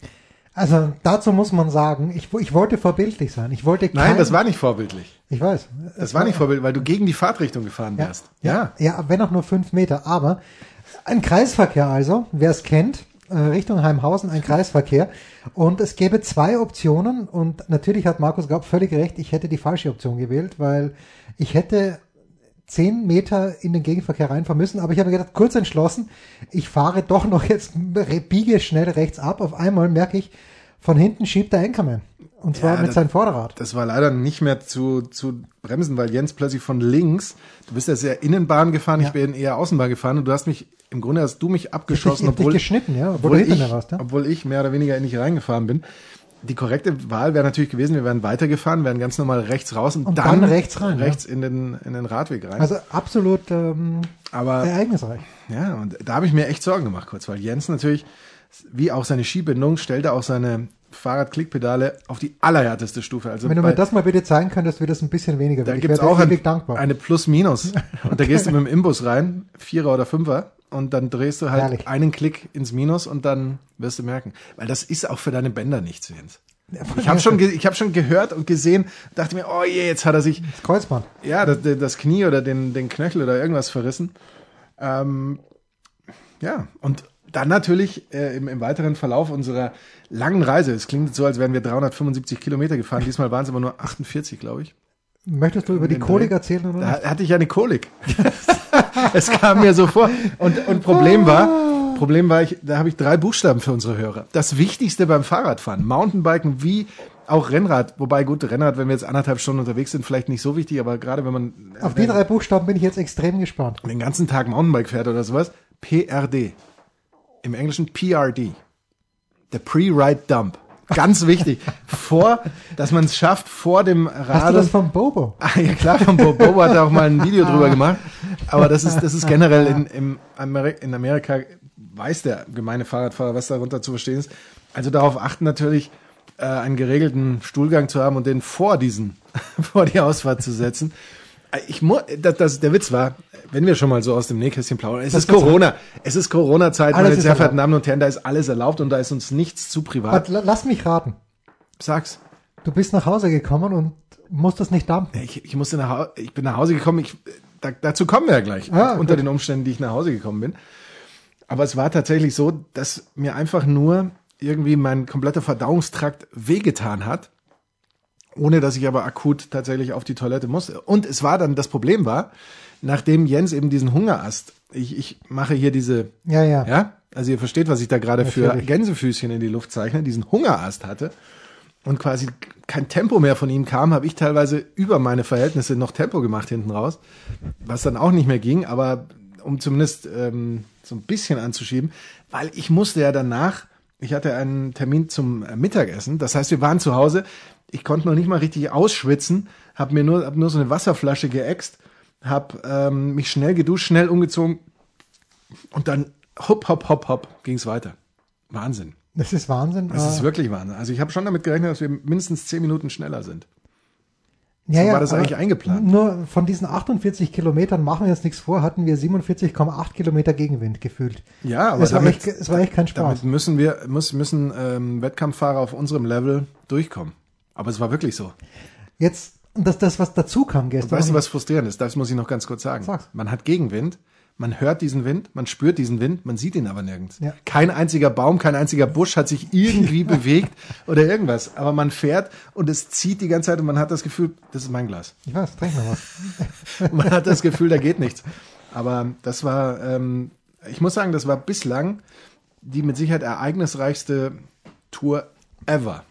Also 0.54 0.92
dazu 1.04 1.32
muss 1.32 1.52
man 1.54 1.70
sagen, 1.70 2.12
ich, 2.16 2.28
ich 2.40 2.54
wollte 2.54 2.78
vorbildlich 2.78 3.32
sein. 3.32 3.52
Ich 3.52 3.64
wollte 3.64 3.90
Nein, 3.94 4.10
kein- 4.10 4.18
das 4.18 4.32
war 4.34 4.44
nicht 4.44 4.58
vorbildlich. 4.58 5.18
Ich 5.30 5.40
weiß. 5.40 5.70
Das 5.98 6.14
war 6.14 6.26
nicht 6.26 6.36
vorbildlich, 6.36 6.64
weil 6.64 6.74
du 6.74 6.82
gegen 6.82 7.06
die 7.06 7.14
Fahrtrichtung 7.14 7.64
gefahren 7.64 7.96
Ja, 7.98 8.08
wärst. 8.08 8.26
ja, 8.42 8.72
ja, 8.78 9.06
wenn 9.08 9.22
auch 9.22 9.32
nur 9.32 9.44
fünf 9.44 9.72
Meter. 9.72 10.06
Aber 10.06 10.42
ein 11.06 11.22
Kreisverkehr 11.22 11.88
also, 11.88 12.26
wer 12.34 12.52
es 12.52 12.64
kennt, 12.64 13.06
äh, 13.30 13.38
Richtung 13.38 13.82
Heimhausen 13.82 14.30
ein 14.30 14.42
Kreisverkehr. 14.42 15.10
Und 15.54 15.80
es 15.80 15.96
gäbe 15.96 16.20
zwei 16.20 16.60
Optionen. 16.60 17.30
Und 17.30 17.70
natürlich 17.70 18.06
hat 18.06 18.20
Markus 18.20 18.50
Gaub 18.50 18.66
völlig 18.66 18.92
recht, 18.94 19.20
ich 19.20 19.32
hätte 19.32 19.48
die 19.48 19.58
falsche 19.58 19.90
Option 19.90 20.18
gewählt, 20.18 20.56
weil 20.60 20.94
ich 21.38 21.54
hätte 21.54 22.00
zehn 22.72 23.06
Meter 23.06 23.56
in 23.64 23.74
den 23.74 23.84
Gegenverkehr 23.84 24.30
reinfahren 24.30 24.58
müssen. 24.58 24.80
Aber 24.80 24.94
ich 24.94 25.00
habe 25.00 25.10
mir 25.10 25.18
gedacht, 25.18 25.34
kurz 25.34 25.56
entschlossen, 25.56 26.10
ich 26.52 26.70
fahre 26.70 27.04
doch 27.08 27.26
noch 27.26 27.44
jetzt, 27.44 27.74
biege 28.30 28.60
schnell 28.62 28.90
rechts 28.90 29.20
ab. 29.20 29.42
Auf 29.42 29.54
einmal 29.54 29.90
merke 29.90 30.18
ich, 30.18 30.32
von 30.80 30.96
hinten 30.98 31.26
schiebt 31.26 31.52
der 31.54 31.60
Anchorman. 31.60 32.02
Und 32.40 32.58
zwar 32.58 32.76
Ja, 32.76 32.80
mit 32.80 32.88
das- 32.88 32.96
seinem 32.96 33.10
Vorderrad. 33.10 33.54
Das 33.60 33.76
war 33.76 33.86
leider 33.86 34.10
nicht 34.10 34.42
mehr 34.42 34.60
zu, 34.62 35.02
zu 35.02 35.44
bremsen, 35.62 35.96
weil 35.98 36.12
Jens 36.12 36.34
plötzlich 36.34 36.62
von 36.62 36.80
links, 36.80 37.36
du 37.68 37.76
bist 37.76 37.88
ja 37.88 37.96
sehr 37.96 38.24
Innenbahn 38.24 38.72
gefahren, 38.72 39.02
Ja. 39.02 39.08
ich 39.08 39.14
bin 39.14 39.34
eher 39.36 39.58
Außenbahn 39.58 39.90
gefahren 39.90 40.18
und 40.18 40.26
du 40.26 40.32
hast 40.32 40.48
mich, 40.48 40.66
im 40.90 41.02
Grunde 41.02 41.22
hast 41.22 41.38
du 41.40 41.50
mich 41.50 41.74
abgeschossen, 41.74 42.26
Ich 42.30 42.32
dich 42.36 42.40
obwohl, 42.40 42.54
geschnitten, 42.54 42.98
ja, 42.98 43.14
obwohl 43.14 43.42
obwohl, 43.42 43.54
ich, 43.54 43.70
warst, 43.72 43.94
obwohl 43.94 44.26
ich 44.26 44.46
mehr 44.46 44.62
oder 44.62 44.72
weniger 44.72 45.00
nicht 45.00 45.16
reingefahren 45.18 45.68
bin. 45.68 45.84
Die 46.44 46.56
korrekte 46.56 47.10
Wahl 47.10 47.34
wäre 47.34 47.44
natürlich 47.44 47.70
gewesen, 47.70 47.96
wir 47.96 48.04
wären 48.04 48.24
weitergefahren, 48.24 48.84
wären 48.84 49.00
ganz 49.00 49.18
normal 49.18 49.42
rechts 49.42 49.76
raus 49.76 49.96
und, 49.96 50.06
Und 50.06 50.18
dann, 50.18 50.42
dann 50.42 50.50
rechts 50.50 50.82
rein, 50.82 50.98
ja. 50.98 51.06
rechts 51.06 51.26
in, 51.26 51.42
den, 51.42 51.78
in 51.86 51.94
den 51.94 52.06
Radweg 52.06 52.46
rein. 52.46 52.60
Also 52.60 52.78
absolut 52.90 53.52
ähm, 53.52 54.02
Aber 54.32 54.66
ereignisreich. 54.66 55.22
ja, 55.50 55.76
und 55.76 55.98
da 56.04 56.16
habe 56.16 56.26
ich 56.26 56.34
mir 56.34 56.48
echt 56.48 56.64
Sorgen 56.64 56.86
gemacht 56.86 57.08
kurz, 57.08 57.28
weil 57.30 57.40
Jens 57.40 57.70
natürlich, 57.70 58.06
wie 58.72 58.92
auch 58.92 59.06
seine 59.06 59.24
Skibindung, 59.24 59.78
stellte 59.78 60.14
auch 60.14 60.24
seine 60.24 60.68
Fahrradklickpedale 60.92 61.98
auf 62.08 62.20
die 62.20 62.36
allerhärteste 62.42 63.02
Stufe. 63.02 63.32
Also 63.32 63.50
Wenn 63.50 63.56
du 63.56 63.62
mir 63.62 63.76
das 63.76 63.92
mal 63.92 64.04
bitte 64.04 64.24
zeigen 64.24 64.50
könntest, 64.50 64.80
wird 64.80 64.90
das 64.90 65.02
ein 65.02 65.10
bisschen 65.10 65.40
weniger. 65.40 65.64
Da 65.64 65.74
Ich 65.74 65.82
gibt's 65.82 66.00
wäre 66.00 66.10
auch 66.10 66.20
ein, 66.20 66.76
eine 66.76 66.96
Plus-Minus. 66.96 67.72
Und 68.10 68.20
da 68.20 68.26
gehst 68.26 68.46
du 68.46 68.52
mit 68.52 68.60
dem 68.62 68.68
Imbus 68.68 69.06
rein, 69.06 69.46
Vierer 69.58 69.94
oder 69.94 70.06
Fünfer, 70.06 70.52
und 70.72 70.94
dann 70.94 71.10
drehst 71.10 71.42
du 71.42 71.52
halt 71.52 71.62
Herrlich. 71.62 71.88
einen 71.88 72.12
Klick 72.12 72.50
ins 72.54 72.72
Minus 72.72 73.06
und 73.08 73.26
dann 73.26 73.60
wirst 73.78 74.00
du 74.00 74.04
merken. 74.04 74.34
Weil 74.56 74.68
das 74.68 74.84
ist 74.84 75.10
auch 75.10 75.20
für 75.20 75.32
deine 75.32 75.50
Bänder 75.50 75.82
nichts, 75.82 76.10
Jens. 76.10 76.40
Ich 76.98 77.10
habe 77.10 77.20
schon, 77.20 77.38
ich 77.38 77.66
hab 77.66 77.76
schon 77.76 77.92
gehört 77.92 78.32
und 78.32 78.48
gesehen, 78.48 78.86
dachte 79.14 79.36
mir, 79.36 79.46
oh 79.48 79.64
je, 79.66 79.86
jetzt 79.86 80.06
hat 80.06 80.16
er 80.16 80.22
sich 80.22 80.42
das 80.42 80.64
Kreuzband. 80.64 81.06
ja, 81.22 81.46
das, 81.46 81.58
das 81.62 81.98
Knie 81.98 82.26
oder 82.26 82.42
den, 82.42 82.74
den 82.74 82.88
Knöchel 82.88 83.22
oder 83.22 83.38
irgendwas 83.38 83.70
verrissen. 83.70 84.12
Ähm, 84.80 85.40
ja, 86.40 86.68
und 86.80 87.04
dann 87.32 87.50
natürlich 87.50 88.14
äh, 88.14 88.36
im, 88.36 88.48
im 88.48 88.62
weiteren 88.62 88.96
Verlauf 88.96 89.30
unserer 89.30 89.74
langen 90.10 90.44
Reise, 90.44 90.74
es 90.74 90.88
klingt 90.88 91.14
so, 91.14 91.26
als 91.26 91.40
wären 91.40 91.54
wir 91.54 91.62
375 91.62 92.40
Kilometer 92.40 92.78
gefahren, 92.78 93.04
diesmal 93.06 93.32
waren 93.32 93.44
es 93.44 93.50
aber 93.50 93.60
nur 93.60 93.80
48, 93.82 94.40
glaube 94.40 94.64
ich. 94.64 94.76
Möchtest 95.26 95.70
du 95.70 95.74
über 95.74 95.88
die 95.88 96.00
Kolik 96.00 96.32
erzählen 96.32 96.66
oder? 96.66 96.80
Da 96.80 97.10
hatte 97.10 97.24
ich 97.24 97.34
eine 97.34 97.46
Kolik. 97.46 97.90
es 99.14 99.30
kam 99.30 99.60
mir 99.60 99.74
so 99.74 99.86
vor. 99.86 100.10
Und, 100.40 100.68
und 100.68 100.82
Problem 100.82 101.28
war, 101.28 101.96
Problem 101.98 102.30
war, 102.30 102.42
ich, 102.42 102.58
da 102.64 102.80
habe 102.80 102.90
ich 102.90 102.96
drei 102.96 103.18
Buchstaben 103.18 103.60
für 103.60 103.72
unsere 103.72 103.96
Hörer. 103.96 104.26
Das 104.32 104.58
Wichtigste 104.58 105.06
beim 105.06 105.24
Fahrradfahren, 105.24 105.86
Mountainbiken 105.86 106.64
wie 106.64 106.88
auch 107.28 107.52
Rennrad. 107.52 108.00
Wobei, 108.00 108.24
gut, 108.24 108.44
Rennrad, 108.50 108.78
wenn 108.78 108.88
wir 108.88 108.94
jetzt 108.94 109.04
anderthalb 109.04 109.40
Stunden 109.40 109.60
unterwegs 109.60 109.92
sind, 109.92 110.04
vielleicht 110.04 110.28
nicht 110.28 110.42
so 110.42 110.58
wichtig, 110.58 110.80
aber 110.80 110.98
gerade 110.98 111.24
wenn 111.24 111.34
man 111.34 111.54
Auf 111.80 111.94
die 111.94 112.08
drei 112.08 112.24
Buchstaben 112.24 112.66
bin 112.66 112.76
ich 112.76 112.82
jetzt 112.82 112.98
extrem 112.98 113.40
gespannt. 113.40 113.82
den 113.88 114.00
ganzen 114.00 114.26
Tag 114.26 114.48
Mountainbike 114.48 114.90
fährt 114.90 115.08
oder 115.08 115.24
sowas, 115.24 115.52
PRD. 115.82 116.54
Im 117.44 117.54
Englischen 117.54 117.86
PRD. 117.86 118.50
Der 119.54 119.60
Pre-Ride 119.60 120.24
Dump. 120.26 120.58
Ganz 120.94 121.26
wichtig. 121.28 121.60
vor, 121.88 122.40
dass 122.76 122.92
man 122.92 123.06
es 123.06 123.16
schafft, 123.16 123.48
vor 123.50 123.84
dem 123.84 124.10
Hast 124.10 124.28
du 124.28 124.32
Rad. 124.34 124.56
das 124.56 124.70
vom 124.70 124.92
Bobo? 124.92 125.36
Ah, 125.40 125.60
ja 125.60 125.74
klar, 125.74 126.00
von 126.00 126.18
Bob 126.18 126.38
Bobo 126.38 126.62
hat 126.64 126.74
er 126.74 126.84
auch 126.84 126.92
mal 126.92 127.04
ein 127.08 127.24
Video 127.24 127.46
drüber 127.46 127.70
gemacht. 127.70 127.98
Aber 128.48 128.68
das 128.68 128.84
ist, 128.84 129.00
das 129.02 129.14
ist 129.14 129.28
generell 129.28 129.68
in, 129.68 129.86
im 129.88 130.20
Ameri 130.38 130.76
in 130.82 130.94
Amerika, 130.94 131.40
weiß 131.76 132.24
der 132.24 132.46
gemeine 132.54 132.86
Fahrradfahrer, 132.86 133.36
was 133.36 133.48
darunter 133.48 133.82
zu 133.82 133.92
verstehen 133.92 134.20
ist. 134.20 134.30
Also 134.74 134.90
darauf 134.90 135.22
achten 135.22 135.44
natürlich, 135.46 135.92
äh, 136.38 136.46
einen 136.46 136.76
geregelten 136.76 137.40
Stuhlgang 137.44 137.88
zu 137.90 138.02
haben 138.02 138.16
und 138.16 138.26
den 138.26 138.42
vor 138.42 138.78
diesen, 138.78 139.16
vor 139.62 139.86
die 139.86 140.00
Ausfahrt 140.00 140.42
zu 140.42 140.52
setzen. 140.52 140.92
Ich 141.68 141.82
muss, 141.82 142.02
das, 142.20 142.36
das, 142.38 142.60
der 142.60 142.72
Witz 142.74 142.92
war, 142.92 143.16
wenn 143.52 143.66
wir 143.66 143.76
schon 143.76 143.90
mal 143.90 144.02
so 144.02 144.16
aus 144.16 144.28
dem 144.28 144.40
Nähkästchen 144.40 144.78
plaudern, 144.78 145.02
es 145.06 145.14
Was 145.14 145.24
ist 145.26 145.28
Corona, 145.30 145.76
es 146.04 146.16
ist 146.16 146.30
Corona-Zeit, 146.30 146.94
meine 146.96 147.14
sehr 147.16 147.36
verehrten. 147.36 147.58
Damen 147.58 147.74
und 147.74 147.86
Herren, 147.88 148.00
da 148.00 148.08
ist 148.08 148.26
alles 148.26 148.48
erlaubt 148.48 148.80
und 148.82 148.90
da 148.90 148.98
ist 148.98 149.12
uns 149.12 149.32
nichts 149.32 149.70
zu 149.70 149.82
privat. 149.82 150.30
La- 150.30 150.42
Lass 150.46 150.64
mich 150.66 150.86
raten. 150.86 151.16
Sag's. 151.82 152.20
Du 152.64 152.72
bist 152.72 152.94
nach 152.94 153.06
Hause 153.06 153.30
gekommen 153.30 153.74
und 153.74 153.94
musstest 154.30 154.72
nicht 154.72 154.90
dampfen. 154.90 155.20
Ich, 155.22 155.44
ich 155.44 155.56
musste 155.56 155.78
nach 155.78 155.90
Hause, 155.90 156.12
ich 156.16 156.34
bin 156.34 156.44
nach 156.46 156.56
Hause 156.58 156.74
gekommen, 156.76 157.00
ich, 157.00 157.16
da, 157.60 157.72
dazu 157.72 158.06
kommen 158.06 158.28
wir 158.28 158.36
ja 158.36 158.40
gleich, 158.42 158.72
Ah, 158.72 158.94
unter 158.94 159.16
gut. 159.16 159.20
den 159.20 159.28
Umständen, 159.28 159.66
die 159.66 159.72
ich 159.72 159.80
nach 159.80 159.92
Hause 159.92 160.12
gekommen 160.14 160.40
bin. 160.40 160.54
Aber 161.48 161.64
es 161.66 161.76
war 161.76 161.92
tatsächlich 161.92 162.34
so, 162.34 162.64
dass 162.74 163.08
mir 163.16 163.36
einfach 163.36 163.66
nur 163.66 164.12
irgendwie 164.40 164.76
mein 164.78 165.06
kompletter 165.06 165.42
Verdauungstrakt 165.42 166.28
wehgetan 166.32 167.06
hat, 167.06 167.30
ohne 168.36 168.60
dass 168.60 168.78
ich 168.78 168.88
aber 168.88 169.06
akut 169.06 169.52
tatsächlich 169.52 169.94
auf 169.94 170.04
die 170.04 170.16
Toilette 170.16 170.48
musste. 170.48 170.82
Und 170.82 171.06
es 171.06 171.24
war 171.24 171.38
dann, 171.38 171.56
das 171.56 171.68
Problem 171.68 172.06
war, 172.06 172.32
nachdem 172.82 173.26
Jens 173.26 173.54
eben 173.54 173.70
diesen 173.70 173.94
Hungerast, 173.94 174.54
ich, 174.72 174.98
ich 174.98 175.20
mache 175.28 175.54
hier 175.54 175.72
diese, 175.72 176.10
Ja, 176.26 176.44
ja. 176.44 176.66
ja, 176.66 176.94
also 177.14 177.32
ihr 177.32 177.40
versteht, 177.40 177.68
was 177.68 177.82
ich 177.82 177.88
da 177.88 177.98
gerade 177.98 178.26
für. 178.26 178.56
Gänsefüßchen 178.56 179.32
in 179.32 179.40
die 179.40 179.48
Luft 179.48 179.72
zeichne, 179.72 180.04
diesen 180.04 180.32
Hungerast 180.32 180.86
hatte 180.86 181.12
und 181.84 182.00
quasi 182.00 182.28
kein 182.68 182.88
Tempo 182.88 183.20
mehr 183.20 183.36
von 183.36 183.50
ihm 183.50 183.66
kam, 183.66 183.94
habe 183.94 184.06
ich 184.06 184.16
teilweise 184.16 184.66
über 184.76 185.00
meine 185.00 185.24
Verhältnisse 185.24 185.76
noch 185.76 185.92
Tempo 185.92 186.22
gemacht 186.22 186.50
hinten 186.50 186.72
raus, 186.72 187.00
was 187.60 187.82
dann 187.82 187.98
auch 187.98 188.12
nicht 188.12 188.28
mehr 188.28 188.40
ging, 188.40 188.66
aber 188.66 189.06
um 189.44 189.60
zumindest 189.60 190.06
ähm, 190.06 190.66
so 190.84 190.96
ein 190.96 191.02
bisschen 191.02 191.40
anzuschieben, 191.40 191.92
weil 192.30 192.52
ich 192.54 192.70
musste 192.70 193.02
ja 193.02 193.12
danach, 193.12 193.66
ich 194.00 194.14
hatte 194.14 194.36
einen 194.36 194.74
Termin 194.74 195.10
zum 195.10 195.46
Mittagessen, 195.56 196.18
das 196.18 196.36
heißt, 196.36 196.52
wir 196.52 196.62
waren 196.62 196.80
zu 196.80 196.96
Hause, 196.96 197.24
ich 197.72 197.84
konnte 197.84 198.08
noch 198.08 198.16
nicht 198.16 198.28
mal 198.28 198.40
richtig 198.40 198.72
ausschwitzen, 198.72 199.48
habe 199.76 199.94
mir 199.94 200.04
nur, 200.04 200.26
hab 200.26 200.36
nur 200.36 200.50
so 200.50 200.60
eine 200.60 200.70
Wasserflasche 200.70 201.30
geäxt, 201.30 201.78
habe 202.22 202.62
ähm, 202.64 203.16
mich 203.16 203.32
schnell 203.32 203.54
geduscht, 203.54 203.88
schnell 203.88 204.10
umgezogen 204.10 204.60
und 205.72 205.88
dann 205.88 206.12
hopp, 206.40 206.68
hopp, 206.68 206.90
hopp, 206.90 207.08
hopp 207.08 207.44
ging's 207.44 207.66
weiter. 207.66 207.94
Wahnsinn. 208.50 208.94
Das 209.14 209.34
ist 209.34 209.50
Wahnsinn. 209.50 209.90
Das 209.90 210.08
ist 210.10 210.20
Äh, 210.20 210.24
wirklich 210.24 210.52
Wahnsinn. 210.52 210.76
Also 210.78 210.94
ich 210.94 211.00
habe 211.00 211.12
schon 211.12 211.26
damit 211.26 211.44
gerechnet, 211.44 211.72
dass 211.72 211.82
wir 211.82 211.90
mindestens 211.90 212.46
zehn 212.48 212.62
Minuten 212.62 212.90
schneller 212.90 213.24
sind. 213.24 213.48
ja, 214.68 214.82
so 214.82 214.88
ja, 214.88 214.94
war 214.94 215.00
das 215.02 215.14
eigentlich 215.14 215.36
eingeplant. 215.36 215.86
Nur 215.86 216.26
von 216.28 216.46
diesen 216.46 216.66
48 216.68 217.34
Kilometern, 217.34 217.84
machen 217.84 218.06
wir 218.06 218.12
uns 218.12 218.24
nichts 218.24 218.40
vor, 218.40 218.62
hatten 218.62 218.86
wir 218.86 218.98
47,8 218.98 219.94
Kilometer 219.94 220.34
Gegenwind 220.34 220.80
gefühlt. 220.80 221.24
Ja, 221.44 221.74
aber 221.74 221.84
es, 221.84 221.92
war 221.92 222.00
damit, 222.00 222.16
echt, 222.16 222.28
es 222.28 222.50
war 222.50 222.60
echt 222.60 222.74
kein 222.74 222.88
Spaß. 222.88 223.04
damit 223.04 223.24
müssen 223.24 223.58
wir 223.58 223.80
muss, 223.88 224.14
müssen 224.14 224.54
ähm, 224.58 225.02
Wettkampffahrer 225.02 225.60
auf 225.60 225.74
unserem 225.74 226.06
Level 226.06 226.46
durchkommen. 226.70 227.14
Aber 227.62 227.70
es 227.70 227.80
war 227.80 227.92
wirklich 227.92 228.16
so. 228.16 228.34
Jetzt, 228.98 229.36
und 229.54 229.68
das, 229.68 229.78
das, 229.78 230.00
was 230.00 230.16
dazu 230.16 230.46
kam 230.46 230.64
Und 230.66 230.70
gestern. 230.72 230.98
weißt 230.98 231.10
du, 231.10 231.14
was 231.14 231.28
frustrierend 231.28 231.68
ist? 231.68 231.80
Das 231.80 231.96
muss 231.96 232.10
ich 232.10 232.16
noch 232.16 232.26
ganz 232.28 232.48
kurz 232.48 232.64
sagen. 232.64 232.84
Sag's. 232.84 233.08
Man 233.14 233.30
hat 233.30 233.46
Gegenwind, 233.46 234.00
Man 234.38 234.60
hört 234.60 234.82
diesen 234.82 235.06
Wind, 235.06 235.30
man 235.36 235.46
spürt 235.46 235.78
diesen 235.78 236.00
Wind, 236.00 236.26
man 236.26 236.38
sieht 236.38 236.56
ihn 236.56 236.66
aber 236.66 236.82
nirgends. 236.82 237.20
Ja. 237.20 237.36
Kein 237.46 237.70
einziger 237.70 238.10
Baum, 238.10 238.40
kein 238.40 238.56
einziger 238.56 238.88
Busch 238.88 239.16
hat 239.16 239.28
sich 239.28 239.50
irgendwie 239.54 240.04
bewegt 240.16 240.52
oder 240.88 241.06
irgendwas. 241.06 241.56
Aber 241.56 241.72
man 241.72 241.92
fährt 241.92 242.32
und 242.56 242.68
es 242.68 242.90
zieht 242.90 243.22
die 243.22 243.28
ganze 243.28 243.52
Zeit 243.52 243.60
und 243.60 243.68
man 243.68 243.78
hat 243.78 243.92
das 243.92 244.02
Gefühl, 244.02 244.32
das 244.52 244.64
ist 244.64 244.72
mein 244.72 244.88
Glas. 244.88 245.14
Ich 245.28 245.36
weiß, 245.36 245.56
trink 245.58 245.76
noch 245.76 245.92
was. 245.92 246.90
Und 246.92 246.94
man 246.98 247.12
hat 247.12 247.28
das 247.28 247.44
Gefühl, 247.44 247.70
da 247.70 247.78
geht 247.78 248.00
nichts. 248.00 248.24
Aber 248.74 249.12
das 249.22 249.44
war, 249.44 249.80
ähm, 249.84 250.32
ich 250.68 250.82
muss 250.82 250.96
sagen, 250.96 251.12
das 251.12 251.28
war 251.28 251.38
bislang 251.38 252.02
die 252.62 252.82
mit 252.82 252.98
Sicherheit 252.98 253.22
ereignisreichste 253.22 254.32
Tour 254.90 255.28
ever. 255.68 256.04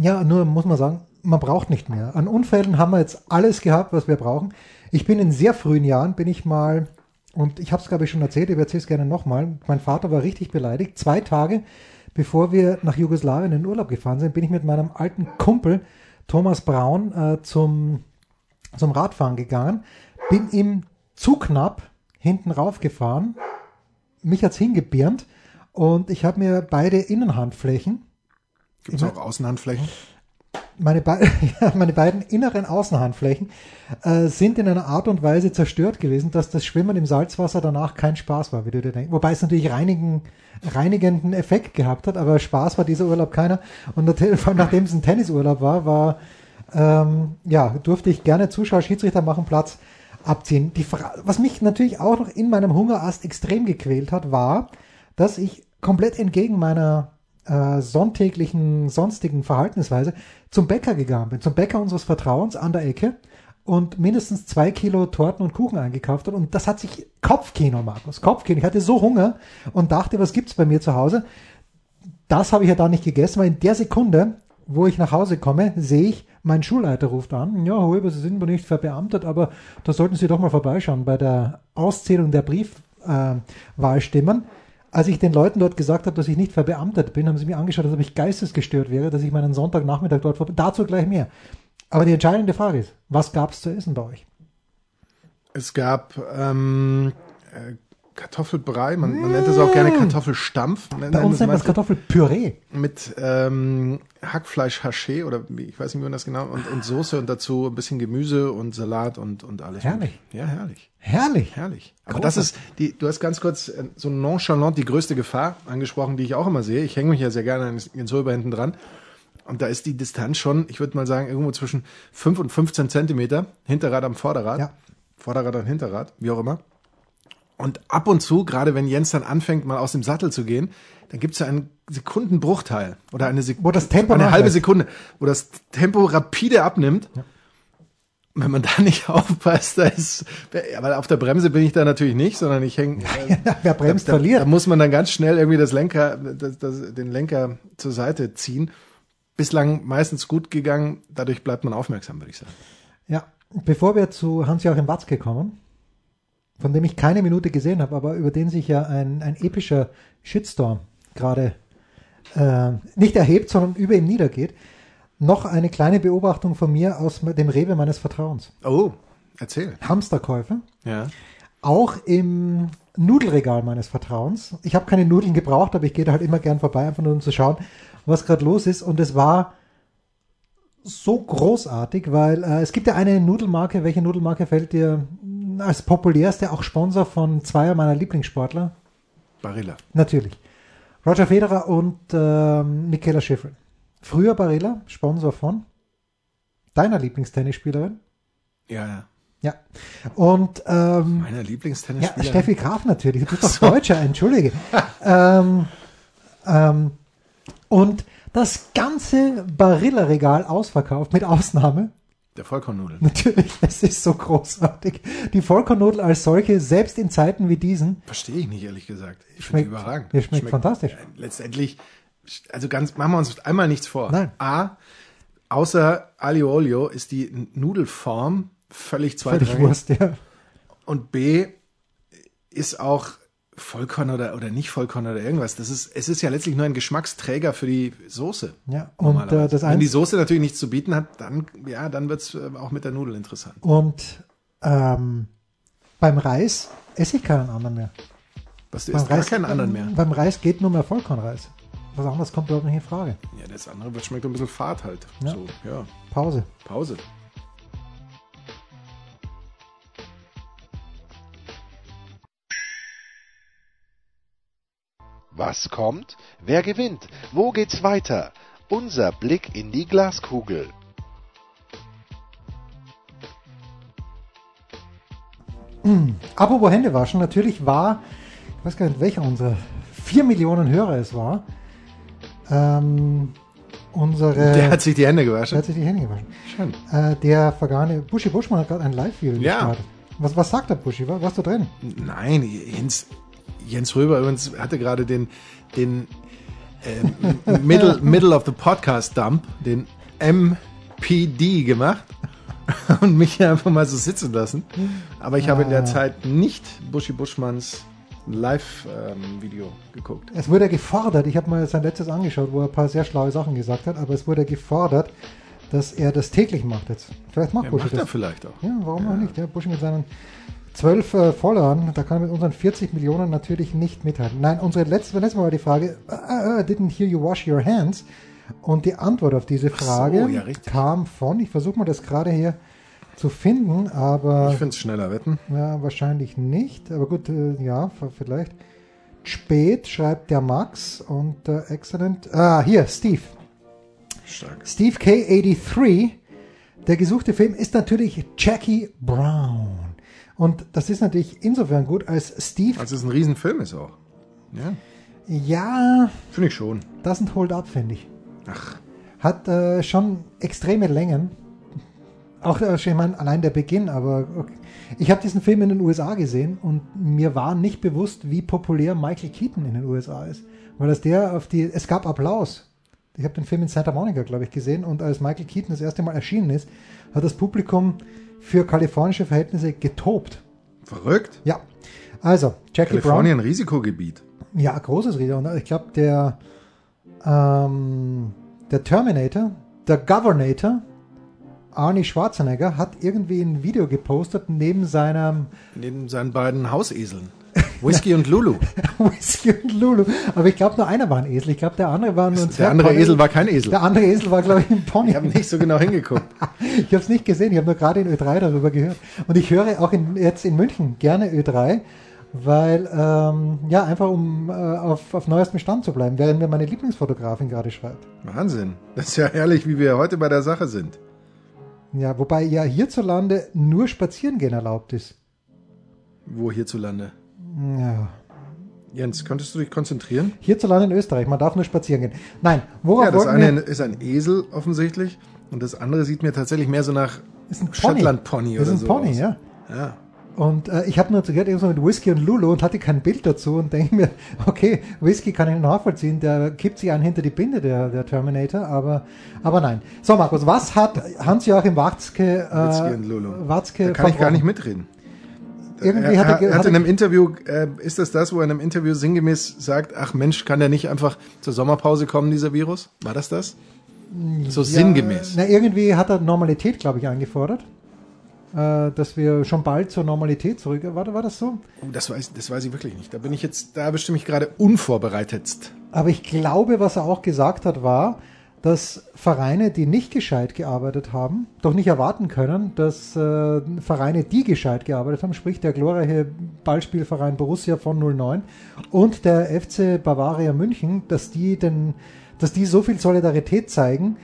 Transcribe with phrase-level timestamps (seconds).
[0.00, 2.14] Ja, nur muss man sagen, man braucht nicht mehr.
[2.16, 4.52] An Unfällen haben wir jetzt alles gehabt, was wir brauchen.
[4.90, 6.88] Ich bin in sehr frühen Jahren, bin ich mal,
[7.34, 10.10] und ich habe es glaube ich schon erzählt, ich erzähle es gerne nochmal, mein Vater
[10.10, 10.98] war richtig beleidigt.
[10.98, 11.62] Zwei Tage
[12.14, 15.84] bevor wir nach Jugoslawien in Urlaub gefahren sind, bin ich mit meinem alten Kumpel
[16.26, 18.04] Thomas Braun äh, zum,
[18.76, 19.84] zum Radfahren gegangen,
[20.30, 20.84] bin ihm
[21.14, 21.82] zu knapp
[22.18, 23.36] hinten raufgefahren,
[24.22, 25.26] mich hat's hingebirnt
[25.72, 28.02] und ich habe mir beide Innenhandflächen
[28.84, 29.88] Gibt es auch Außenhandflächen?
[30.78, 31.20] meine, Be
[31.60, 33.50] ja, meine beiden inneren Außenhandflächen
[34.02, 37.94] äh, sind in einer Art und Weise zerstört gewesen, dass das Schwimmen im Salzwasser danach
[37.94, 39.12] kein Spaß war, wie du dir denkst.
[39.12, 40.22] Wobei es natürlich reinigen,
[40.74, 43.60] reinigenden Effekt gehabt hat, aber Spaß war dieser Urlaub keiner.
[43.94, 46.18] Und natürlich, vor allem nachdem es ein Tennisurlaub war, war
[46.72, 49.78] ähm, ja durfte ich gerne Zuschauer, Schiedsrichter machen Platz
[50.24, 50.72] abziehen.
[50.74, 54.70] Die Fra was mich natürlich auch noch in meinem Hungerast extrem gequält hat, war,
[55.16, 57.13] dass ich komplett entgegen meiner
[57.46, 60.14] äh, sonntäglichen, sonstigen Verhaltensweise
[60.50, 63.14] zum Bäcker gegangen bin, zum Bäcker unseres Vertrauens an der Ecke
[63.64, 66.34] und mindestens zwei Kilo Torten und Kuchen eingekauft hat.
[66.34, 68.58] Und das hat sich Kopfkino, Markus, Kopfkino.
[68.58, 69.36] Ich hatte so Hunger
[69.72, 71.24] und dachte, was gibt's bei mir zu Hause?
[72.28, 74.34] Das habe ich ja da nicht gegessen, weil in der Sekunde,
[74.66, 78.40] wo ich nach Hause komme, sehe ich, mein Schulleiter ruft an, ja, Huber, Sie sind
[78.40, 79.50] wohl nicht verbeamtet, aber
[79.82, 84.42] da sollten Sie doch mal vorbeischauen bei der Auszählung der Briefwahlstimmen.
[84.42, 84.46] Äh,
[84.94, 87.58] als ich den Leuten dort gesagt habe, dass ich nicht verbeamtet bin, haben sie mir
[87.58, 90.52] angeschaut, als ob ich geistesgestört wäre, dass ich meinen Sonntagnachmittag dort vorbei.
[90.54, 91.28] Dazu gleich mehr.
[91.90, 94.26] Aber die entscheidende Frage ist, was gab es zu essen bei euch?
[95.52, 97.12] Es gab ähm,
[97.52, 97.74] äh,
[98.14, 100.88] Kartoffelbrei, man, man nennt es auch gerne Kartoffelstampf.
[100.90, 102.54] Bei uns nennt man es Kartoffelpüree.
[102.70, 106.84] Mit ähm, Hackfleisch Haché oder wie, ich weiß nicht, wie man das genau, und, und
[106.84, 109.82] Soße und dazu ein bisschen Gemüse und Salat und, und alles.
[109.82, 110.18] Herrlich.
[110.32, 110.92] Ja, herrlich.
[111.06, 111.54] Herrlich.
[111.54, 111.94] Herrlich.
[112.06, 116.16] Aber das ist, die, du hast ganz kurz äh, so nonchalant die größte Gefahr angesprochen,
[116.16, 116.82] die ich auch immer sehe.
[116.82, 118.74] Ich hänge mich ja sehr gerne ins, ins Röber hinten dran.
[119.44, 122.88] Und da ist die Distanz schon, ich würde mal sagen, irgendwo zwischen 5 und 15
[122.88, 123.46] Zentimeter.
[123.64, 124.58] Hinterrad am Vorderrad.
[124.58, 124.72] Ja.
[125.18, 126.60] Vorderrad am Hinterrad, wie auch immer.
[127.58, 130.70] Und ab und zu, gerade wenn Jens dann anfängt, mal aus dem Sattel zu gehen,
[131.10, 133.58] dann gibt es ja einen Sekundenbruchteil oder eine, Sek
[133.90, 134.86] Tempo eine halbe Sekunde,
[135.18, 137.10] wo das Tempo rapide abnimmt.
[137.14, 137.24] Und
[138.34, 142.14] wenn man da nicht aufpasst, da ist, weil auf der Bremse bin ich da natürlich
[142.14, 143.04] nicht, sondern ich hänge.
[143.62, 144.42] Wer bremst, da, da, verliert.
[144.42, 148.34] Da muss man dann ganz schnell irgendwie das Lenker, das, das, den Lenker zur Seite
[148.34, 148.70] ziehen.
[149.36, 152.52] Bislang meistens gut gegangen, dadurch bleibt man aufmerksam, würde ich sagen.
[153.08, 153.24] Ja,
[153.64, 155.58] bevor wir zu Hans-Joachim Watzke kommen,
[156.58, 159.90] von dem ich keine Minute gesehen habe, aber über den sich ja ein, ein epischer
[160.22, 160.80] Shitstorm
[161.14, 161.54] gerade
[162.36, 164.54] äh, nicht erhebt, sondern über ihm niedergeht,
[165.24, 168.52] noch eine kleine Beobachtung von mir aus dem Rewe meines Vertrauens.
[168.64, 168.92] Oh,
[169.38, 169.74] erzähl.
[169.80, 171.06] Hamsterkäufe, Ja.
[171.62, 174.56] auch im Nudelregal meines Vertrauens.
[174.62, 177.12] Ich habe keine Nudeln gebraucht, aber ich gehe da halt immer gern vorbei, einfach nur
[177.12, 177.56] um zu schauen,
[178.06, 178.82] was gerade los ist.
[178.82, 179.54] Und es war
[180.82, 183.82] so großartig, weil äh, es gibt ja eine Nudelmarke.
[183.84, 185.06] Welche Nudelmarke fällt dir
[185.58, 188.72] als populärste, auch Sponsor von zweier meiner Lieblingssportler?
[189.42, 189.76] Barilla.
[189.92, 190.38] Natürlich.
[191.06, 193.56] Roger Federer und ähm, Michaela Schifrin.
[194.04, 195.64] Früher Barilla, Sponsor von
[196.74, 198.00] deiner Lieblingstennisspielerin.
[198.68, 199.04] Ja, ja.
[199.40, 199.54] Ja.
[200.14, 202.24] Und ähm, Meiner ja, Lieblingstennisspieler.
[202.28, 203.24] Steffi Graf natürlich.
[203.24, 204.52] Du bist doch Deutscher, entschuldige.
[205.02, 205.66] ähm,
[206.46, 206.90] ähm,
[207.68, 211.90] und das ganze Barilla-Regal ausverkauft, mit Ausnahme.
[212.36, 212.98] Der Vollkornnudel.
[213.00, 215.00] Natürlich, es ist so großartig.
[215.32, 219.24] Die Vollkornnudel als solche, selbst in Zeiten wie diesen, Verstehe ich nicht, ehrlich gesagt.
[219.38, 220.12] Ich schmeckt, überragend.
[220.12, 220.92] ja, schmeckt fantastisch.
[220.92, 221.78] äh, Letztendlich,
[222.50, 224.10] also ganz, machen wir uns einmal nichts vor.
[224.10, 224.32] Nein.
[224.38, 224.76] A,
[225.48, 229.60] außer Aglio Olio ist die Nudelform völlig Völlig zweitrangig.
[229.60, 230.16] Wurst, ja.
[230.84, 231.46] Und B,
[232.50, 233.10] ist auch
[233.56, 235.54] Vollkorn oder, oder nicht Vollkorn oder irgendwas.
[235.54, 238.54] Das ist, es ist ja letztlich nur ein Geschmacksträger für die Soße.
[238.66, 242.08] Ja, und äh, das Wenn die Soße natürlich nichts zu bieten hat, dann, ja, dann
[242.08, 243.54] wird's äh, auch mit der Nudel interessant.
[243.60, 244.24] und
[244.62, 245.28] ähm,
[246.00, 247.90] beim Reis esse ich keinen anderen mehr.
[248.72, 249.88] Was du Beim isst gar Reis, keinen anderen mehr.
[249.94, 251.48] Beim Reis geht nur mehr Vollkornreis.
[251.96, 253.16] Was anderes kommt überhaupt nicht in Frage.
[253.38, 255.06] Ja, das andere wird schmeckt ein bisschen fad halt.
[255.22, 255.30] Ja.
[255.30, 256.44] So, ja, Pause.
[256.64, 256.96] Pause.
[265.30, 266.16] Was kommt?
[266.44, 267.06] Wer gewinnt?
[267.32, 268.32] Wo geht's weiter?
[268.68, 270.68] Unser Blick in die Glaskugel.
[276.36, 278.02] Apropos Hände waschen, natürlich war,
[278.58, 279.56] ich weiß gar nicht, welcher unserer
[279.92, 281.44] 4 Millionen Hörer es war,
[282.50, 283.32] ähm,
[283.92, 284.34] unsere...
[284.34, 285.58] Der hat sich die Hände der gewaschen.
[285.58, 286.26] hat sich die Hände gewaschen.
[286.56, 286.74] Schön.
[286.92, 289.54] Äh, der vergangene Buschi Buschmann hat gerade ein Live-Video Ja.
[289.58, 289.84] gestartet.
[290.18, 291.06] Was, was sagt der Buschi?
[291.08, 291.66] Was, was da drin?
[292.04, 293.06] Nein, Jens,
[293.66, 295.28] Jens Röber übrigens hatte gerade den,
[295.76, 296.06] den
[296.84, 299.86] ähm, Middle, Middle of the Podcast Dump, den
[300.20, 302.04] MPD gemacht
[303.00, 304.62] und mich einfach mal so sitzen lassen.
[305.20, 305.70] Aber ich habe in Ah.
[305.72, 307.84] der Zeit nicht Buschi Buschmanns
[308.26, 310.30] Live-Video geguckt.
[310.34, 313.30] Es wurde gefordert, ich habe mal sein letztes angeschaut, wo er ein paar sehr schlaue
[313.30, 315.10] Sachen gesagt hat, aber es wurde gefordert,
[315.70, 317.08] dass er das täglich macht jetzt.
[317.32, 318.10] Vielleicht macht Ja, Buschi macht er das.
[318.10, 318.62] vielleicht auch.
[318.62, 319.36] Ja, warum auch nicht?
[319.36, 320.04] Ja, Buschi mit seinen
[320.72, 324.40] zwölf äh, Followern, da kann er mit unseren 40 Millionen natürlich nicht mithalten.
[324.40, 327.64] Nein, unsere letzte, letzte Mal war die Frage, äh, äh, didn't hear you wash your
[327.64, 328.04] hands?
[328.60, 330.72] Und die Antwort auf diese so, Frage ja, richtig.
[330.72, 332.54] kam von, ich versuche mal das gerade hier
[333.16, 335.38] zu finden, aber Ich finde es schneller wetten.
[335.50, 336.90] ja, wahrscheinlich nicht.
[336.92, 338.52] Aber gut, äh, ja, vielleicht.
[339.22, 342.32] Spät schreibt der Max und äh, excellent.
[342.34, 343.22] Ah, hier, Steve.
[344.26, 344.66] Stark.
[344.66, 346.10] Steve K83.
[346.86, 349.78] Der gesuchte Film ist natürlich Jackie Brown.
[350.36, 353.96] Und das ist natürlich insofern gut, als Steve, Also es ist ein Riesenfilm ist auch.
[354.52, 354.74] Ja,
[355.26, 356.80] ja, finde ich schon.
[357.02, 358.06] doesn't hold up, finde ich.
[358.46, 358.76] Ach,
[359.20, 361.30] Hat äh, schon extreme Längen.
[362.44, 364.54] Auch, äh, ich meine, allein der Beginn, aber okay.
[364.98, 368.94] ich habe diesen Film in den USA gesehen und mir war nicht bewusst, wie populär
[368.94, 370.42] Michael Keaton in den USA ist.
[370.78, 372.70] Weil das der auf die, es gab Applaus.
[373.16, 375.80] Ich habe den Film in Santa Monica, glaube ich, gesehen und als Michael Keaton das
[375.80, 376.68] erste Mal erschienen ist,
[377.14, 377.94] hat das Publikum
[378.40, 380.42] für kalifornische Verhältnisse getobt.
[380.84, 381.40] verrückt.
[381.44, 381.60] Ja.
[382.20, 384.22] Also, Jackie Kalifornien, Risikogebiet.
[384.54, 385.38] Ja, großes Risiko.
[385.38, 386.38] Und ich glaube, der,
[387.24, 388.32] ähm,
[388.70, 389.52] der Terminator,
[389.86, 390.82] der Governator,
[391.76, 397.30] Arnie Schwarzenegger, hat irgendwie ein Video gepostet neben seinem Neben seinen beiden Hauseseln.
[397.84, 398.54] Whisky und Lulu.
[398.98, 400.04] Whisky und Lulu.
[400.34, 401.50] Aber ich glaube, nur einer war ein Esel.
[401.50, 403.02] Ich glaube, der andere war nur ein Der andere Zwergpony.
[403.02, 403.70] Esel war kein Esel.
[403.70, 405.10] Der andere Esel war, glaube ich, ein Pony.
[405.10, 406.24] Ich habe nicht so genau hingeguckt.
[406.76, 408.96] Ich habe es nicht gesehen, ich habe nur gerade in Ö3 darüber gehört.
[409.26, 411.80] Und ich höre auch in, jetzt in München gerne Ö3,
[412.32, 416.64] weil, ähm, ja, einfach um äh, auf, auf neuestem Stand zu bleiben, während mir meine
[416.64, 418.06] Lieblingsfotografin gerade schreibt.
[418.24, 418.74] Wahnsinn.
[418.96, 420.98] Das ist ja herrlich, wie wir heute bei der Sache sind.
[421.96, 425.14] Ja, wobei ja hierzulande nur Spazierengehen erlaubt ist.
[426.26, 427.12] Wo hierzulande?
[427.78, 428.08] Ja.
[428.92, 430.32] Jens, könntest du dich konzentrieren?
[430.40, 432.12] Hierzulande in Österreich, man darf nur spazieren gehen.
[432.42, 433.66] Nein, worauf Ja, das wollten eine wir?
[433.68, 435.18] ist ein Esel offensichtlich
[435.50, 437.70] und das andere sieht mir tatsächlich mehr so nach Ist ein
[438.22, 438.56] Pony.
[438.56, 439.18] Das oder ist ein so Pony, aus.
[439.18, 439.36] ja.
[439.68, 439.96] Ja.
[440.36, 443.24] Und äh, ich habe nur gehört, irgendwas mit Whisky und Lulu und hatte kein Bild
[443.24, 444.10] dazu und denke mir,
[444.46, 448.66] okay, Whisky kann ich nachvollziehen, der kippt sich einen hinter die Binde, der, der Terminator,
[448.66, 449.06] aber,
[449.42, 449.82] aber nein.
[450.02, 453.48] So, Markus, was hat Hans-Joachim Watzke, Whisky äh, und Lulu.
[453.48, 454.88] Watzke Da kann ich gar nicht mitreden.
[455.80, 458.44] Irgendwie er, hat er, er, hat in einem Interview, äh, ist das das, wo er
[458.44, 462.52] in einem Interview sinngemäß sagt, ach Mensch, kann der nicht einfach zur Sommerpause kommen, dieser
[462.52, 462.90] Virus?
[463.02, 463.56] War das das?
[464.48, 465.34] So ja, sinngemäß.
[465.36, 467.64] Na, irgendwie hat er Normalität, glaube ich, eingefordert.
[468.54, 470.82] Äh, dass wir schon bald zur Normalität zurück.
[470.84, 471.58] War, war das so?
[471.82, 473.12] Oh, das weiß, das weiß ich wirklich nicht.
[473.12, 475.72] Da bin ich jetzt, da bestimme ich gerade unvorbereitetst.
[475.90, 478.20] Aber ich glaube, was er auch gesagt hat, war,
[478.62, 484.44] dass Vereine, die nicht gescheit gearbeitet haben, doch nicht erwarten können, dass äh, Vereine, die
[484.44, 486.26] gescheit gearbeitet haben, sprich der glorreiche
[486.62, 488.42] Ballspielverein Borussia von 09
[488.92, 491.94] und der FC Bavaria München, dass die denn,
[492.38, 494.16] dass die so viel Solidarität zeigen,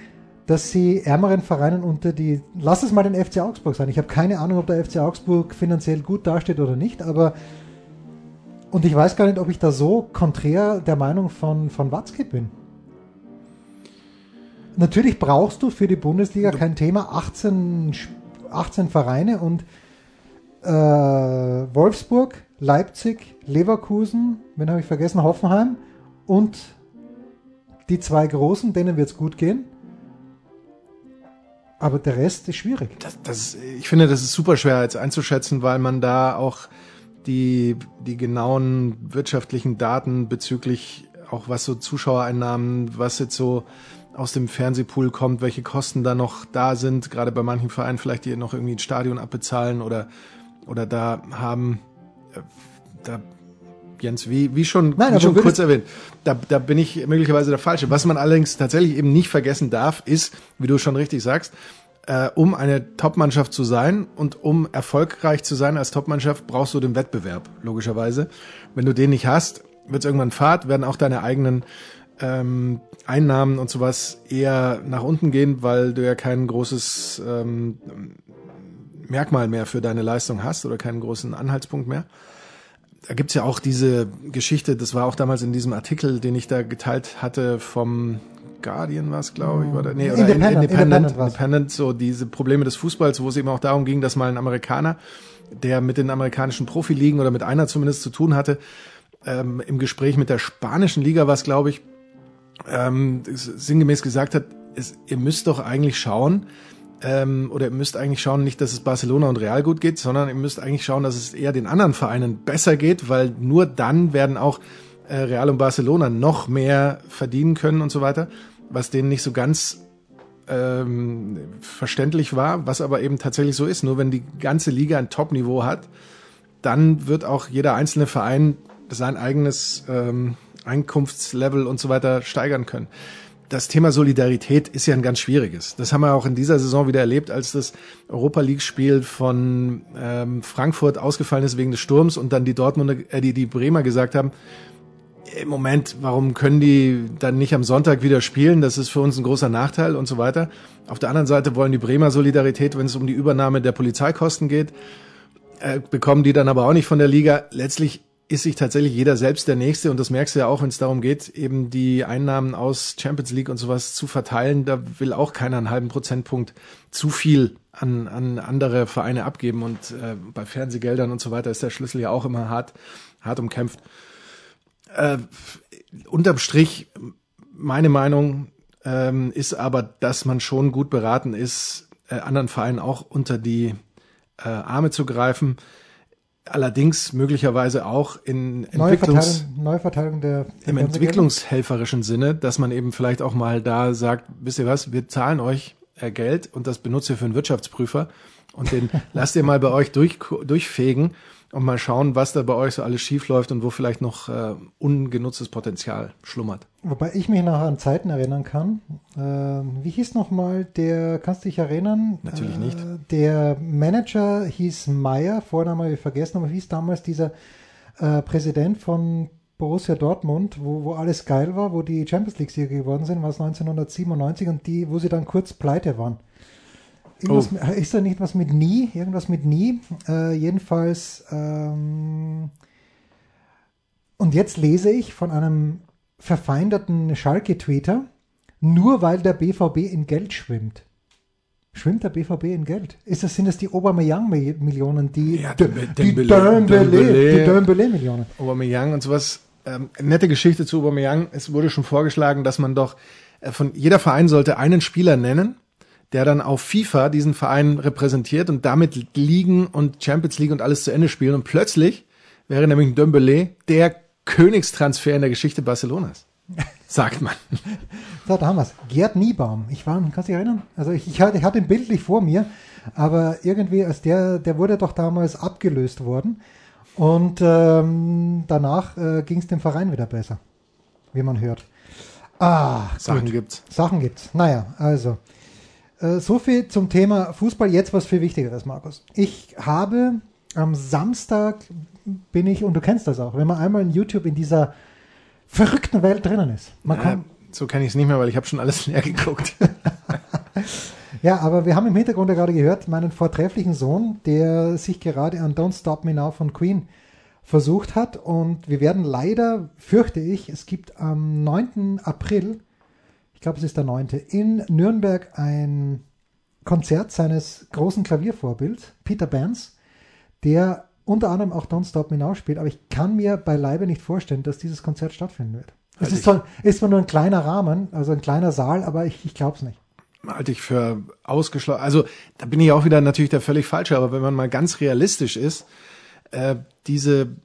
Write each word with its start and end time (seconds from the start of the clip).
dass 0.50 0.72
sie 0.72 1.02
ärmeren 1.04 1.42
Vereinen 1.42 1.84
unter 1.84 2.12
die, 2.12 2.42
lass 2.58 2.82
es 2.82 2.90
mal 2.90 3.04
den 3.04 3.14
FC 3.14 3.38
Augsburg 3.38 3.76
sein. 3.76 3.88
Ich 3.88 3.98
habe 3.98 4.08
keine 4.08 4.40
Ahnung, 4.40 4.58
ob 4.58 4.66
der 4.66 4.84
FC 4.84 4.96
Augsburg 4.96 5.54
finanziell 5.54 6.00
gut 6.00 6.26
dasteht 6.26 6.58
oder 6.58 6.74
nicht, 6.74 7.02
aber 7.02 7.34
und 8.72 8.84
ich 8.84 8.92
weiß 8.92 9.14
gar 9.14 9.26
nicht, 9.26 9.38
ob 9.38 9.48
ich 9.48 9.60
da 9.60 9.70
so 9.70 10.08
konträr 10.12 10.80
der 10.80 10.96
Meinung 10.96 11.28
von, 11.28 11.70
von 11.70 11.92
Watzke 11.92 12.24
bin. 12.24 12.50
Natürlich 14.74 15.20
brauchst 15.20 15.62
du 15.62 15.70
für 15.70 15.86
die 15.86 15.94
Bundesliga 15.94 16.50
kein 16.50 16.74
Thema 16.74 17.12
18, 17.12 17.90
Sp- 17.94 18.10
18 18.50 18.88
Vereine 18.88 19.38
und 19.38 19.64
äh, 20.64 20.68
Wolfsburg, 20.68 22.42
Leipzig, 22.58 23.36
Leverkusen, 23.46 24.40
wen 24.56 24.68
habe 24.68 24.80
ich 24.80 24.86
vergessen, 24.86 25.22
Hoffenheim 25.22 25.76
und 26.26 26.58
die 27.88 28.00
zwei 28.00 28.26
Großen, 28.26 28.72
denen 28.72 28.96
wird 28.96 29.10
es 29.10 29.16
gut 29.16 29.38
gehen. 29.38 29.69
Aber 31.80 31.98
der 31.98 32.16
Rest 32.18 32.46
ist 32.48 32.56
schwierig. 32.56 33.00
Das, 33.00 33.18
das, 33.22 33.54
ich 33.54 33.88
finde, 33.88 34.06
das 34.06 34.22
ist 34.22 34.32
super 34.32 34.58
schwer 34.58 34.82
jetzt 34.82 34.96
einzuschätzen, 34.96 35.62
weil 35.62 35.78
man 35.78 36.02
da 36.02 36.36
auch 36.36 36.68
die, 37.26 37.76
die 38.06 38.18
genauen 38.18 38.98
wirtschaftlichen 39.00 39.78
Daten 39.78 40.28
bezüglich 40.28 41.08
auch 41.30 41.48
was 41.48 41.64
so 41.64 41.74
Zuschauereinnahmen, 41.74 42.98
was 42.98 43.18
jetzt 43.18 43.34
so 43.34 43.64
aus 44.14 44.32
dem 44.32 44.46
Fernsehpool 44.46 45.10
kommt, 45.10 45.40
welche 45.40 45.62
Kosten 45.62 46.02
da 46.02 46.14
noch 46.14 46.44
da 46.44 46.76
sind, 46.76 47.10
gerade 47.10 47.32
bei 47.32 47.42
manchen 47.42 47.70
Vereinen 47.70 47.96
vielleicht, 47.96 48.26
die 48.26 48.36
noch 48.36 48.52
irgendwie 48.52 48.74
ein 48.74 48.78
Stadion 48.78 49.18
abbezahlen 49.18 49.80
oder, 49.80 50.08
oder 50.66 50.84
da 50.84 51.22
haben, 51.30 51.78
äh, 52.34 52.40
da 53.04 53.20
Jens, 54.02 54.28
wie, 54.28 54.54
wie 54.54 54.64
schon, 54.64 54.94
Nein, 54.96 55.14
wie 55.14 55.20
schon 55.20 55.34
kurz 55.34 55.58
erwähnt, 55.58 55.84
da, 56.24 56.38
da 56.48 56.58
bin 56.58 56.78
ich 56.78 57.06
möglicherweise 57.06 57.50
der 57.50 57.58
Falsche. 57.58 57.90
Was 57.90 58.04
man 58.04 58.16
allerdings 58.16 58.56
tatsächlich 58.56 58.96
eben 58.96 59.12
nicht 59.12 59.28
vergessen 59.28 59.70
darf, 59.70 60.02
ist, 60.04 60.34
wie 60.58 60.66
du 60.66 60.78
schon 60.78 60.96
richtig 60.96 61.22
sagst, 61.22 61.52
äh, 62.06 62.28
um 62.34 62.54
eine 62.54 62.96
Topmannschaft 62.96 63.52
zu 63.52 63.64
sein 63.64 64.06
und 64.16 64.42
um 64.42 64.68
erfolgreich 64.72 65.42
zu 65.42 65.54
sein 65.54 65.76
als 65.76 65.90
Topmannschaft, 65.90 66.46
brauchst 66.46 66.74
du 66.74 66.80
den 66.80 66.94
Wettbewerb, 66.94 67.48
logischerweise. 67.62 68.28
Wenn 68.74 68.86
du 68.86 68.94
den 68.94 69.10
nicht 69.10 69.26
hast, 69.26 69.62
wird 69.86 70.04
es 70.04 70.06
irgendwann 70.06 70.30
Fahrt, 70.30 70.68
werden 70.68 70.84
auch 70.84 70.96
deine 70.96 71.22
eigenen 71.22 71.64
ähm, 72.20 72.80
Einnahmen 73.06 73.58
und 73.58 73.70
sowas 73.70 74.22
eher 74.28 74.80
nach 74.84 75.02
unten 75.02 75.30
gehen, 75.30 75.62
weil 75.62 75.92
du 75.92 76.04
ja 76.04 76.14
kein 76.14 76.46
großes 76.46 77.22
ähm, 77.26 77.78
Merkmal 79.08 79.48
mehr 79.48 79.66
für 79.66 79.80
deine 79.80 80.02
Leistung 80.02 80.44
hast 80.44 80.64
oder 80.64 80.76
keinen 80.78 81.00
großen 81.00 81.34
Anhaltspunkt 81.34 81.88
mehr. 81.88 82.04
Da 83.06 83.14
gibt's 83.14 83.34
ja 83.34 83.44
auch 83.44 83.58
diese 83.58 84.08
Geschichte, 84.30 84.76
das 84.76 84.94
war 84.94 85.06
auch 85.06 85.14
damals 85.14 85.42
in 85.42 85.52
diesem 85.52 85.72
Artikel, 85.72 86.20
den 86.20 86.34
ich 86.34 86.46
da 86.46 86.62
geteilt 86.62 87.22
hatte 87.22 87.58
vom 87.58 88.20
Guardian 88.62 89.10
war 89.10 89.20
es, 89.20 89.34
glaube 89.34 89.66
ich, 89.66 89.72
oder 89.72 89.94
nee, 89.94 90.10
oder 90.10 90.20
Independent, 90.20 90.64
Independent, 90.64 91.10
Independent 91.12 91.70
so 91.70 91.92
diese 91.92 92.26
Probleme 92.26 92.64
des 92.64 92.76
Fußballs, 92.76 93.22
wo 93.22 93.28
es 93.28 93.36
eben 93.36 93.48
auch 93.48 93.58
darum 93.58 93.84
ging, 93.84 94.00
dass 94.00 94.16
mal 94.16 94.28
ein 94.28 94.36
Amerikaner, 94.36 94.96
der 95.50 95.80
mit 95.80 95.96
den 95.96 96.10
amerikanischen 96.10 96.66
Profiligen 96.66 97.20
oder 97.20 97.30
mit 97.30 97.42
einer 97.42 97.66
zumindest 97.66 98.02
zu 98.02 98.10
tun 98.10 98.34
hatte, 98.34 98.58
ähm, 99.26 99.62
im 99.66 99.78
Gespräch 99.78 100.16
mit 100.16 100.30
der 100.30 100.38
spanischen 100.38 101.02
Liga 101.02 101.26
war 101.26 101.34
es, 101.34 101.42
glaube 101.42 101.70
ich, 101.70 101.82
ähm, 102.68 103.22
sinngemäß 103.26 104.02
gesagt 104.02 104.34
hat, 104.34 104.44
es, 104.74 104.94
ihr 105.06 105.16
müsst 105.16 105.46
doch 105.46 105.58
eigentlich 105.58 105.98
schauen, 105.98 106.46
ähm, 107.02 107.50
oder 107.52 107.66
ihr 107.66 107.72
müsst 107.72 107.96
eigentlich 107.96 108.20
schauen, 108.20 108.44
nicht, 108.44 108.60
dass 108.60 108.72
es 108.72 108.80
Barcelona 108.80 109.28
und 109.28 109.40
Real 109.40 109.62
gut 109.62 109.80
geht, 109.80 109.98
sondern 109.98 110.28
ihr 110.28 110.34
müsst 110.34 110.60
eigentlich 110.60 110.84
schauen, 110.84 111.02
dass 111.02 111.16
es 111.16 111.34
eher 111.34 111.52
den 111.52 111.66
anderen 111.66 111.94
Vereinen 111.94 112.38
besser 112.44 112.76
geht, 112.76 113.08
weil 113.08 113.32
nur 113.38 113.66
dann 113.66 114.12
werden 114.12 114.36
auch 114.36 114.60
äh, 115.08 115.16
Real 115.16 115.50
und 115.50 115.58
Barcelona 115.58 116.10
noch 116.10 116.48
mehr 116.48 117.00
verdienen 117.08 117.54
können 117.54 117.80
und 117.80 117.90
so 117.90 118.00
weiter, 118.00 118.28
was 118.68 118.90
denen 118.90 119.08
nicht 119.08 119.22
so 119.22 119.32
ganz 119.32 119.80
ähm, 120.48 121.38
verständlich 121.60 122.34
war, 122.36 122.66
was 122.66 122.80
aber 122.80 123.00
eben 123.00 123.18
tatsächlich 123.18 123.56
so 123.56 123.66
ist. 123.66 123.82
Nur 123.82 123.98
wenn 123.98 124.10
die 124.10 124.22
ganze 124.38 124.70
Liga 124.70 124.98
ein 124.98 125.10
Top-Niveau 125.10 125.64
hat, 125.64 125.88
dann 126.62 127.06
wird 127.06 127.24
auch 127.24 127.48
jeder 127.48 127.74
einzelne 127.74 128.06
Verein 128.06 128.56
sein 128.90 129.16
eigenes 129.16 129.84
ähm, 129.88 130.36
Einkunftslevel 130.64 131.66
und 131.66 131.80
so 131.80 131.88
weiter 131.88 132.22
steigern 132.22 132.66
können. 132.66 132.88
Das 133.50 133.66
Thema 133.66 133.90
Solidarität 133.90 134.68
ist 134.68 134.86
ja 134.86 134.94
ein 134.94 135.02
ganz 135.02 135.18
schwieriges. 135.18 135.74
Das 135.74 135.92
haben 135.92 136.02
wir 136.02 136.14
auch 136.14 136.24
in 136.24 136.36
dieser 136.36 136.60
Saison 136.60 136.86
wieder 136.86 137.00
erlebt, 137.00 137.32
als 137.32 137.50
das 137.50 137.72
Europa 138.08 138.42
League-Spiel 138.42 139.02
von 139.02 139.82
ähm, 139.98 140.44
Frankfurt 140.44 140.98
ausgefallen 140.98 141.42
ist 141.42 141.56
wegen 141.56 141.72
des 141.72 141.80
Sturms 141.80 142.16
und 142.16 142.32
dann 142.32 142.44
die 142.44 142.54
Dortmunder, 142.54 142.94
äh, 143.08 143.20
die, 143.20 143.32
die 143.32 143.46
Bremer 143.46 143.82
gesagt 143.82 144.14
haben, 144.14 144.30
im 145.42 145.48
Moment, 145.48 145.96
warum 146.00 146.32
können 146.34 146.60
die 146.60 147.06
dann 147.18 147.38
nicht 147.38 147.52
am 147.52 147.64
Sonntag 147.64 148.04
wieder 148.04 148.20
spielen? 148.20 148.60
Das 148.60 148.78
ist 148.78 148.88
für 148.88 149.00
uns 149.00 149.18
ein 149.18 149.24
großer 149.24 149.48
Nachteil 149.48 149.96
und 149.96 150.06
so 150.06 150.16
weiter. 150.16 150.48
Auf 150.86 151.00
der 151.00 151.08
anderen 151.08 151.26
Seite 151.26 151.56
wollen 151.56 151.72
die 151.72 151.78
Bremer 151.78 152.12
Solidarität, 152.12 152.78
wenn 152.78 152.86
es 152.86 152.94
um 152.94 153.08
die 153.08 153.12
Übernahme 153.12 153.60
der 153.60 153.72
Polizeikosten 153.72 154.48
geht, 154.48 154.72
äh, 155.58 155.80
bekommen 155.80 156.22
die 156.22 156.32
dann 156.32 156.46
aber 156.46 156.66
auch 156.66 156.72
nicht 156.72 156.86
von 156.86 157.00
der 157.00 157.08
Liga. 157.08 157.46
Letztlich 157.50 158.04
ist 158.30 158.44
sich 158.44 158.54
tatsächlich 158.54 158.94
jeder 158.94 159.16
selbst 159.16 159.48
der 159.48 159.56
Nächste 159.56 159.90
und 159.90 159.98
das 159.98 160.08
merkst 160.08 160.36
du 160.36 160.38
ja 160.38 160.46
auch, 160.46 160.62
wenn 160.62 160.68
es 160.68 160.78
darum 160.78 161.00
geht, 161.00 161.30
eben 161.30 161.68
die 161.68 162.04
Einnahmen 162.04 162.54
aus 162.54 162.94
Champions 162.96 163.32
League 163.32 163.48
und 163.48 163.56
sowas 163.56 163.94
zu 163.96 164.06
verteilen. 164.06 164.64
Da 164.64 164.80
will 165.00 165.12
auch 165.12 165.32
keiner 165.32 165.58
einen 165.58 165.68
halben 165.68 165.88
Prozentpunkt 165.88 166.54
zu 166.92 167.10
viel 167.10 167.56
an, 167.72 168.06
an 168.06 168.38
andere 168.38 168.86
Vereine 168.86 169.24
abgeben 169.24 169.64
und 169.64 169.90
äh, 169.90 170.14
bei 170.32 170.46
Fernsehgeldern 170.46 171.10
und 171.10 171.20
so 171.20 171.32
weiter 171.32 171.50
ist 171.50 171.64
der 171.64 171.70
Schlüssel 171.70 172.00
ja 172.00 172.10
auch 172.10 172.24
immer 172.24 172.48
hart, 172.48 172.72
hart 173.20 173.40
umkämpft. 173.40 173.80
Äh, 174.94 175.18
unterm 176.06 176.38
Strich, 176.38 176.86
meine 177.52 177.88
Meinung 177.88 178.52
ähm, 178.84 179.32
ist 179.32 179.54
aber, 179.54 179.82
dass 179.82 180.24
man 180.24 180.38
schon 180.38 180.70
gut 180.70 180.88
beraten 180.88 181.34
ist, 181.34 181.88
äh, 182.08 182.20
anderen 182.20 182.46
Vereinen 182.46 182.78
auch 182.78 183.00
unter 183.02 183.38
die 183.38 183.74
äh, 184.38 184.48
Arme 184.48 184.90
zu 184.90 185.04
greifen. 185.04 185.56
Allerdings 186.46 187.12
möglicherweise 187.12 187.86
auch 187.86 188.16
in 188.24 188.64
Entwicklungs 188.64 189.38
Verteilung, 189.38 189.62
neue 189.64 189.78
Verteilung 189.78 190.20
der, 190.20 190.44
der 190.44 190.68
im 190.68 190.78
entwicklungshelferischen 190.78 192.02
Sinne, 192.02 192.34
dass 192.34 192.58
man 192.58 192.72
eben 192.72 192.92
vielleicht 192.92 193.22
auch 193.22 193.34
mal 193.34 193.62
da 193.62 193.94
sagt, 193.94 194.24
wisst 194.40 194.58
ihr 194.58 194.66
was, 194.66 194.92
wir 194.92 195.06
zahlen 195.06 195.38
euch 195.38 195.76
Geld 196.08 196.48
und 196.52 196.66
das 196.66 196.78
benutzt 196.78 197.10
ihr 197.10 197.16
für 197.16 197.26
einen 197.26 197.34
Wirtschaftsprüfer 197.34 198.08
und 198.54 198.72
den 198.72 198.88
lasst 199.12 199.36
ihr 199.36 199.42
mal 199.42 199.60
bei 199.60 199.68
euch 199.68 199.92
durch, 199.92 200.18
durchfegen 200.44 201.12
und 201.52 201.64
mal 201.64 201.78
schauen, 201.78 202.14
was 202.14 202.32
da 202.32 202.42
bei 202.42 202.54
euch 202.54 202.74
so 202.74 202.82
alles 202.82 203.00
schief 203.00 203.28
läuft 203.28 203.50
und 203.50 203.62
wo 203.62 203.70
vielleicht 203.70 204.00
noch 204.00 204.28
äh, 204.28 204.54
ungenutztes 204.78 205.48
Potenzial 205.48 206.12
schlummert. 206.22 206.66
Wobei 206.82 207.10
ich 207.14 207.28
mich 207.28 207.42
noch 207.42 207.58
an 207.58 207.78
Zeiten 207.78 208.10
erinnern 208.10 208.44
kann. 208.44 208.80
Ähm, 209.16 209.78
wie 209.82 209.90
hieß 209.90 210.14
nochmal 210.14 210.64
der, 210.64 211.18
kannst 211.18 211.44
du 211.44 211.48
dich 211.48 211.58
erinnern? 211.58 212.18
Natürlich 212.22 212.54
Äh, 212.54 212.58
nicht. 212.58 212.78
Der 213.10 213.56
Manager 213.60 214.44
hieß 214.44 214.86
Meyer, 214.88 215.42
Vorname 215.42 215.84
habe 215.84 215.94
ich 215.94 216.00
vergessen, 216.00 216.38
aber 216.38 216.50
wie 216.50 216.54
hieß 216.54 216.68
damals 216.68 217.02
dieser 217.02 217.32
äh, 217.98 218.22
Präsident 218.22 218.78
von 218.78 219.28
Borussia 219.60 219.94
Dortmund, 219.94 220.58
wo, 220.60 220.82
wo 220.82 220.92
alles 220.94 221.24
geil 221.24 221.54
war, 221.54 221.72
wo 221.72 221.82
die 221.82 222.04
Champions 222.08 222.38
League-Sieger 222.40 222.74
geworden 222.74 223.04
sind, 223.04 223.22
war 223.22 223.30
es 223.30 223.40
1997 223.40 224.48
und 224.48 224.66
die, 224.66 224.88
wo 224.90 224.98
sie 224.98 225.08
dann 225.08 225.24
kurz 225.24 225.52
pleite 225.52 225.96
waren. 225.98 226.16
Oh. 227.28 227.34
mit- 227.52 227.76
Ist 227.76 227.94
da 227.94 228.00
nicht 228.00 228.18
was 228.18 228.34
mit 228.34 228.52
nie? 228.52 228.90
Irgendwas 228.94 229.28
mit 229.28 229.44
nie? 229.44 229.80
Äh, 230.08 230.32
jedenfalls, 230.32 231.24
ähm, 231.30 232.50
und 234.16 234.34
jetzt 234.34 234.56
lese 234.56 234.90
ich 234.90 235.14
von 235.14 235.30
einem 235.30 235.80
verfeindeten 236.18 237.14
Schalke-Tweeter, 237.16 238.04
nur 238.60 239.00
weil 239.02 239.18
der 239.18 239.32
BVB 239.34 239.78
in 239.92 240.06
Geld 240.06 240.32
schwimmt. 240.32 240.82
Schwimmt 241.72 242.02
der 242.02 242.08
BVB 242.10 242.44
in 242.44 242.64
Geld? 242.64 242.96
Ist 243.04 243.22
das, 243.22 243.36
sind 243.36 243.46
das 243.46 243.56
die 243.56 243.68
Aubameyang-Millionen, 243.72 245.12
die, 245.12 245.36
Ja, 245.42 245.54
die, 245.54 245.64
Dembe- 245.64 245.86
die 245.94 246.12
Dembele- 246.12 246.26
Dembele- 246.66 246.90
Dembele. 246.90 247.44
Dembele-Millionen? 247.44 248.26
Aubameyang 248.38 248.92
und 248.92 249.02
sowas. 249.02 249.40
Ähm, 249.64 249.90
nette 250.00 250.28
Geschichte 250.28 250.64
zu 250.64 250.78
Aubameyang. 250.78 251.28
Es 251.32 251.52
wurde 251.52 251.70
schon 251.70 251.84
vorgeschlagen, 251.84 252.44
dass 252.44 252.58
man 252.58 252.74
doch 252.74 252.96
äh, 253.40 253.52
von 253.52 253.72
jeder 253.74 253.98
Verein 253.98 254.28
sollte 254.28 254.58
einen 254.58 254.80
Spieler 254.80 255.16
nennen, 255.16 255.56
der 256.12 256.24
dann 256.24 256.40
auf 256.40 256.62
FIFA 256.62 257.08
diesen 257.08 257.34
Verein 257.34 257.78
repräsentiert 257.78 258.50
und 258.50 258.64
damit 258.64 259.16
Ligen 259.16 259.66
und 259.66 260.02
Champions 260.02 260.38
League 260.38 260.52
und 260.52 260.62
alles 260.62 260.84
zu 260.84 260.92
Ende 260.92 261.08
spielen. 261.08 261.34
Und 261.34 261.44
plötzlich 261.44 262.06
wäre 262.48 262.66
nämlich 262.66 262.88
ein 262.88 262.94
Dembele 262.94 263.50
der 263.68 263.96
Königstransfer 264.24 265.14
in 265.14 265.20
der 265.20 265.30
Geschichte 265.30 265.62
Barcelonas. 265.62 266.26
Sagt 266.86 267.20
man. 267.20 267.34
So, 268.26 268.36
da 268.36 268.46
haben 268.46 268.56
wir 268.56 268.62
es. 268.62 268.74
Gerd 268.88 269.14
Niebaum. 269.14 269.66
Ich 269.70 269.86
war, 269.86 270.00
kannst 270.00 270.28
du 270.28 270.32
dich 270.32 270.34
erinnern? 270.34 270.62
Also 270.76 270.90
ich, 270.90 271.06
ich, 271.06 271.20
hatte, 271.20 271.38
ich 271.38 271.44
hatte 271.44 271.58
ihn 271.58 271.68
bildlich 271.68 272.00
vor 272.00 272.20
mir, 272.20 272.46
aber 272.94 273.38
irgendwie, 273.44 273.84
als 273.84 274.02
der, 274.02 274.38
der 274.38 274.58
wurde 274.58 274.76
doch 274.78 274.92
damals 274.92 275.36
abgelöst 275.36 276.04
worden. 276.04 276.40
Und 276.96 277.40
ähm, 277.42 278.44
danach 278.46 278.96
äh, 278.96 279.22
ging 279.22 279.38
es 279.38 279.46
dem 279.46 279.60
Verein 279.60 279.92
wieder 279.92 280.06
besser, 280.06 280.38
wie 281.12 281.22
man 281.22 281.40
hört. 281.40 281.64
Ah, 282.38 282.88
Sachen 282.98 283.24
gut. 283.24 283.32
gibt's. 283.32 283.62
Sachen 283.70 284.00
gibt's. 284.00 284.30
Naja, 284.34 284.66
also. 284.78 285.18
Äh, 286.00 286.18
so 286.18 286.38
viel 286.38 286.68
zum 286.68 286.88
Thema 286.88 287.32
Fußball. 287.32 287.70
Jetzt 287.70 287.92
was 287.92 288.06
viel 288.06 288.20
Wichtigeres, 288.20 288.64
Markus. 288.66 289.04
Ich 289.14 289.54
habe 289.58 290.14
am 290.54 290.74
Samstag 290.74 291.56
bin 292.32 292.46
ich, 292.46 292.64
und 292.64 292.74
du 292.74 292.80
kennst 292.80 293.06
das 293.06 293.20
auch, 293.20 293.36
wenn 293.36 293.46
man 293.46 293.58
einmal 293.58 293.82
in 293.82 293.90
YouTube 293.90 294.26
in 294.26 294.34
dieser 294.34 294.74
verrückten 295.46 296.02
Welt 296.02 296.24
drinnen 296.24 296.50
ist. 296.50 296.72
Man 296.82 296.96
Ja, 296.98 297.02
kann, 297.02 297.24
so 297.50 297.66
kenne 297.66 297.84
ich 297.84 297.90
es 297.90 297.94
nicht 297.94 298.06
mehr, 298.06 298.18
weil 298.18 298.28
ich 298.28 298.36
habe 298.36 298.46
schon 298.46 298.60
alles 298.60 298.86
leer 298.88 299.02
geguckt. 299.02 299.54
Ja, 301.22 301.40
aber 301.40 301.66
wir 301.66 301.76
haben 301.76 301.86
im 301.86 301.96
Hintergrund 301.96 302.30
ja 302.30 302.34
gerade 302.34 302.54
gehört, 302.54 302.88
meinen 302.88 303.12
vortrefflichen 303.12 303.74
Sohn, 303.74 304.20
der 304.24 304.78
sich 304.78 305.00
gerade 305.00 305.40
an 305.40 305.54
Don't 305.54 305.78
Stop 305.78 306.04
Me 306.04 306.14
Now 306.14 306.30
von 306.30 306.52
Queen 306.52 306.88
versucht 307.42 307.94
hat. 307.94 308.16
Und 308.16 308.68
wir 308.68 308.80
werden 308.80 309.04
leider, 309.04 309.70
fürchte 309.76 310.20
ich, 310.20 310.48
es 310.48 310.64
gibt 310.64 310.98
am 310.98 311.44
9. 311.44 312.00
April, 312.02 312.60
ich 313.34 313.40
glaube 313.40 313.58
es 313.58 313.64
ist 313.64 313.76
der 313.76 313.84
9., 313.84 314.08
in 314.28 314.64
Nürnberg 314.68 315.38
ein 315.38 316.04
Konzert 316.64 317.10
seines 317.10 317.66
großen 317.72 318.02
Klaviervorbilds, 318.02 318.92
Peter 319.04 319.26
Bands, 319.26 319.76
der 320.44 320.84
unter 321.04 321.30
anderem 321.30 321.52
auch 321.52 321.66
Don't 321.66 321.88
Stop 321.88 322.10
Me 322.10 322.18
Now 322.18 322.34
spielt. 322.34 322.58
Aber 322.58 322.68
ich 322.68 322.88
kann 322.88 323.16
mir 323.16 323.36
beileibe 323.36 323.86
nicht 323.86 324.00
vorstellen, 324.00 324.42
dass 324.42 324.58
dieses 324.58 324.82
Konzert 324.82 325.12
stattfinden 325.12 325.54
wird. 325.54 325.74
Es 325.96 326.02
Also 326.02 326.14
ist, 326.14 326.24
zwar, 326.24 326.44
ist 326.62 326.78
zwar 326.78 326.88
nur 326.88 326.98
ein 326.98 327.06
kleiner 327.06 327.44
Rahmen, 327.44 327.88
also 327.92 328.12
ein 328.12 328.22
kleiner 328.22 328.52
Saal, 328.52 328.84
aber 328.84 329.04
ich, 329.04 329.24
ich 329.26 329.34
glaube 329.34 329.56
es 329.56 329.62
nicht. 329.62 329.78
Halte 330.26 330.52
ich 330.52 330.60
für 330.60 331.02
ausgeschlossen. 331.22 331.82
Also 331.82 332.04
da 332.38 332.46
bin 332.46 332.60
ich 332.60 332.72
auch 332.72 332.84
wieder 332.84 333.00
natürlich 333.00 333.30
der 333.30 333.40
völlig 333.40 333.66
falsche, 333.66 333.96
aber 333.96 334.12
wenn 334.12 334.22
man 334.22 334.34
mal 334.34 334.48
ganz 334.48 334.80
realistisch 334.80 335.36
ist, 335.36 335.66
äh, 336.30 336.56
diese, 336.86 337.36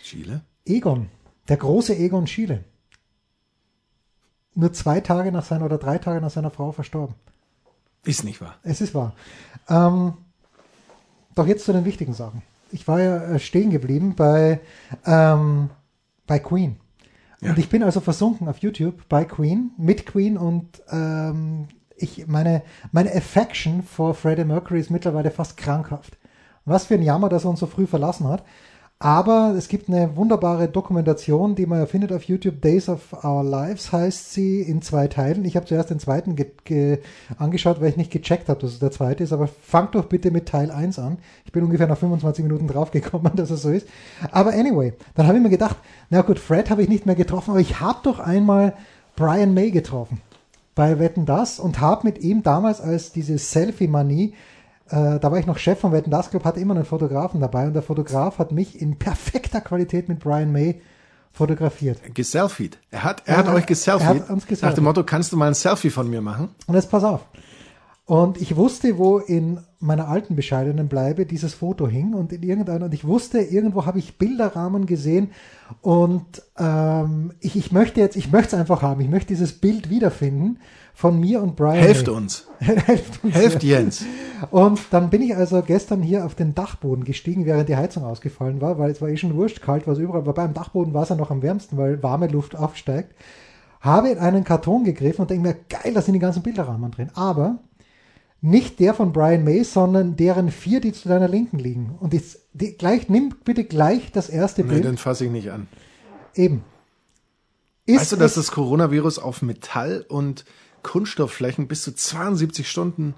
Chile? 0.00 0.40
Egon, 0.64 1.10
der 1.48 1.58
große 1.58 1.94
Egon 1.94 2.26
Schiele. 2.26 2.64
Nur 4.54 4.72
zwei 4.72 5.00
Tage 5.00 5.30
nach 5.30 5.44
seiner 5.44 5.66
oder 5.66 5.76
drei 5.76 5.98
Tage 5.98 6.22
nach 6.22 6.30
seiner 6.30 6.50
Frau 6.50 6.72
verstorben. 6.72 7.14
Ist 8.06 8.24
nicht 8.24 8.40
wahr. 8.40 8.56
Es 8.62 8.80
ist 8.80 8.94
wahr. 8.94 9.14
Ähm, 9.68 10.14
doch 11.34 11.46
jetzt 11.46 11.66
zu 11.66 11.74
den 11.74 11.84
wichtigen 11.84 12.14
Sachen. 12.14 12.40
Ich 12.70 12.88
war 12.88 12.98
ja 12.98 13.24
äh, 13.24 13.38
stehen 13.38 13.70
geblieben 13.70 14.14
bei, 14.16 14.60
ähm, 15.04 15.68
bei 16.26 16.38
Queen. 16.38 16.80
Ja. 17.42 17.50
Und 17.50 17.58
ich 17.58 17.68
bin 17.68 17.82
also 17.82 18.00
versunken 18.00 18.48
auf 18.48 18.58
YouTube 18.58 19.06
bei 19.10 19.26
Queen, 19.26 19.72
mit 19.76 20.06
Queen 20.06 20.38
und 20.38 20.82
ähm, 20.90 21.68
ich, 22.02 22.26
meine, 22.26 22.62
meine 22.90 23.14
Affection 23.14 23.82
vor 23.82 24.14
Freddie 24.14 24.44
Mercury 24.44 24.80
ist 24.80 24.90
mittlerweile 24.90 25.30
fast 25.30 25.56
krankhaft. 25.56 26.18
Was 26.64 26.86
für 26.86 26.94
ein 26.94 27.02
Jammer, 27.02 27.28
dass 27.28 27.44
er 27.44 27.50
uns 27.50 27.60
so 27.60 27.66
früh 27.66 27.86
verlassen 27.86 28.28
hat. 28.28 28.44
Aber 28.98 29.54
es 29.58 29.66
gibt 29.66 29.88
eine 29.88 30.14
wunderbare 30.14 30.68
Dokumentation, 30.68 31.56
die 31.56 31.66
man 31.66 31.80
ja 31.80 31.86
findet 31.86 32.12
auf 32.12 32.22
YouTube. 32.22 32.62
Days 32.62 32.88
of 32.88 33.12
Our 33.24 33.42
Lives 33.42 33.90
heißt 33.90 34.32
sie 34.32 34.60
in 34.60 34.80
zwei 34.80 35.08
Teilen. 35.08 35.44
Ich 35.44 35.56
habe 35.56 35.66
zuerst 35.66 35.90
den 35.90 35.98
zweiten 35.98 36.36
ge 36.36 36.52
ge 36.64 36.98
angeschaut, 37.36 37.80
weil 37.80 37.88
ich 37.88 37.96
nicht 37.96 38.12
gecheckt 38.12 38.48
habe, 38.48 38.60
dass 38.60 38.70
es 38.70 38.78
der 38.78 38.92
zweite 38.92 39.24
ist. 39.24 39.32
Aber 39.32 39.48
fangt 39.48 39.96
doch 39.96 40.04
bitte 40.04 40.30
mit 40.30 40.46
Teil 40.46 40.70
1 40.70 41.00
an. 41.00 41.18
Ich 41.44 41.50
bin 41.50 41.64
ungefähr 41.64 41.88
nach 41.88 41.98
25 41.98 42.44
Minuten 42.44 42.68
draufgekommen, 42.68 43.32
dass 43.36 43.50
es 43.50 43.62
so 43.62 43.70
ist. 43.70 43.88
Aber 44.30 44.52
anyway, 44.52 44.92
dann 45.16 45.26
habe 45.26 45.36
ich 45.36 45.42
mir 45.42 45.50
gedacht, 45.50 45.78
na 46.08 46.22
gut, 46.22 46.38
Fred 46.38 46.70
habe 46.70 46.84
ich 46.84 46.88
nicht 46.88 47.04
mehr 47.04 47.16
getroffen, 47.16 47.50
aber 47.50 47.60
ich 47.60 47.80
habe 47.80 47.98
doch 48.04 48.20
einmal 48.20 48.74
Brian 49.16 49.52
May 49.52 49.72
getroffen 49.72 50.20
bei 50.74 50.98
Wetten 50.98 51.26
Das 51.26 51.58
und 51.60 51.80
habe 51.80 52.06
mit 52.06 52.18
ihm 52.18 52.42
damals 52.42 52.80
als 52.80 53.12
diese 53.12 53.38
Selfie-Manie 53.38 54.34
äh, 54.88 55.18
da 55.20 55.30
war 55.30 55.38
ich 55.38 55.46
noch 55.46 55.56
Chef 55.58 55.78
von 55.78 55.92
Wetten 55.92 56.10
Das 56.10 56.28
Club, 56.30 56.44
hatte 56.44 56.60
immer 56.60 56.74
einen 56.74 56.84
Fotografen 56.84 57.40
dabei 57.40 57.66
und 57.66 57.72
der 57.72 57.82
Fotograf 57.82 58.38
hat 58.38 58.52
mich 58.52 58.80
in 58.80 58.98
perfekter 58.98 59.60
Qualität 59.62 60.08
mit 60.08 60.18
Brian 60.20 60.52
May 60.52 60.82
fotografiert. 61.30 62.14
Geselfied. 62.14 62.78
Er 62.90 63.04
hat, 63.04 63.22
er 63.24 63.34
Ja, 63.34 63.38
hat 63.38 63.48
euch 63.48 63.62
er 63.62 63.66
geselfied. 63.66 64.06
hat 64.06 64.30
uns 64.30 64.42
Nach 64.42 64.48
geselfied. 64.48 64.76
dem 64.76 64.84
Motto, 64.84 65.02
kannst 65.04 65.32
du 65.32 65.36
mal 65.38 65.46
ein 65.46 65.54
Selfie 65.54 65.88
von 65.88 66.10
mir 66.10 66.20
machen? 66.20 66.50
Und 66.66 66.74
jetzt 66.74 66.90
pass 66.90 67.04
auf. 67.04 67.20
Und 68.04 68.40
ich 68.40 68.56
wusste, 68.56 68.98
wo 68.98 69.18
in 69.18 69.60
meiner 69.78 70.08
alten 70.08 70.34
bescheidenen 70.34 70.88
Bleibe 70.88 71.24
dieses 71.24 71.54
Foto 71.54 71.86
hing 71.86 72.14
und 72.14 72.32
in 72.32 72.42
irgendeiner, 72.42 72.86
und 72.86 72.94
ich 72.94 73.06
wusste, 73.06 73.38
irgendwo 73.38 73.86
habe 73.86 74.00
ich 74.00 74.18
Bilderrahmen 74.18 74.86
gesehen 74.86 75.30
und 75.82 76.42
ähm, 76.58 77.32
ich, 77.40 77.56
ich 77.56 77.70
möchte 77.70 78.00
jetzt, 78.00 78.16
ich 78.16 78.32
möchte 78.32 78.56
es 78.56 78.60
einfach 78.60 78.82
haben, 78.82 79.00
ich 79.00 79.08
möchte 79.08 79.28
dieses 79.28 79.52
Bild 79.52 79.88
wiederfinden 79.88 80.58
von 80.94 81.18
mir 81.18 81.42
und 81.42 81.54
Brian. 81.54 81.76
Helft 81.76 82.08
uns. 82.08 82.48
Helft 82.58 83.22
uns. 83.22 83.34
Helft 83.34 83.62
Jens. 83.62 84.04
Und 84.50 84.80
dann 84.90 85.08
bin 85.08 85.22
ich 85.22 85.36
also 85.36 85.62
gestern 85.62 86.02
hier 86.02 86.26
auf 86.26 86.34
den 86.34 86.54
Dachboden 86.54 87.04
gestiegen, 87.04 87.46
während 87.46 87.68
die 87.68 87.76
Heizung 87.76 88.04
ausgefallen 88.04 88.60
war, 88.60 88.78
weil 88.78 88.90
es 88.90 89.00
war 89.00 89.08
eh 89.08 89.16
schon 89.16 89.36
wurscht, 89.36 89.62
kalt 89.62 89.86
war 89.86 89.94
es 89.94 90.00
überall, 90.00 90.20
aber 90.20 90.34
beim 90.34 90.54
Dachboden 90.54 90.92
war 90.92 91.04
es 91.04 91.08
ja 91.08 91.16
noch 91.16 91.30
am 91.30 91.42
wärmsten, 91.42 91.76
weil 91.76 92.02
warme 92.02 92.26
Luft 92.26 92.56
aufsteigt. 92.56 93.14
Habe 93.80 94.10
in 94.10 94.18
einen 94.18 94.44
Karton 94.44 94.84
gegriffen 94.84 95.22
und 95.22 95.30
denke 95.30 95.48
mir, 95.48 95.56
geil, 95.68 95.92
da 95.94 96.02
sind 96.02 96.14
die 96.14 96.20
ganzen 96.20 96.42
Bilderrahmen 96.42 96.92
drin. 96.92 97.10
Aber 97.14 97.58
nicht 98.42 98.78
der 98.80 98.92
von 98.92 99.12
Brian 99.12 99.44
May, 99.44 99.62
sondern 99.64 100.16
deren 100.16 100.50
vier, 100.50 100.80
die 100.80 100.92
zu 100.92 101.08
deiner 101.08 101.28
Linken 101.28 101.58
liegen. 101.58 101.96
Und 102.00 102.12
jetzt, 102.12 102.40
die, 102.52 102.76
gleich, 102.76 103.08
nimm 103.08 103.34
bitte 103.44 103.64
gleich 103.64 104.12
das 104.12 104.28
erste 104.28 104.62
Nee, 104.62 104.68
Bild. 104.72 104.84
den 104.84 104.98
fasse 104.98 105.24
ich 105.24 105.30
nicht 105.30 105.50
an. 105.50 105.68
Eben. 106.34 106.64
Ist 107.86 108.00
Weißt 108.00 108.12
du, 108.12 108.16
dass 108.16 108.34
das 108.34 108.50
Coronavirus 108.50 109.18
auf 109.18 109.42
Metall- 109.42 110.04
und 110.08 110.44
Kunststoffflächen 110.82 111.68
bis 111.68 111.82
zu 111.82 111.94
72 111.94 112.68
Stunden 112.68 113.14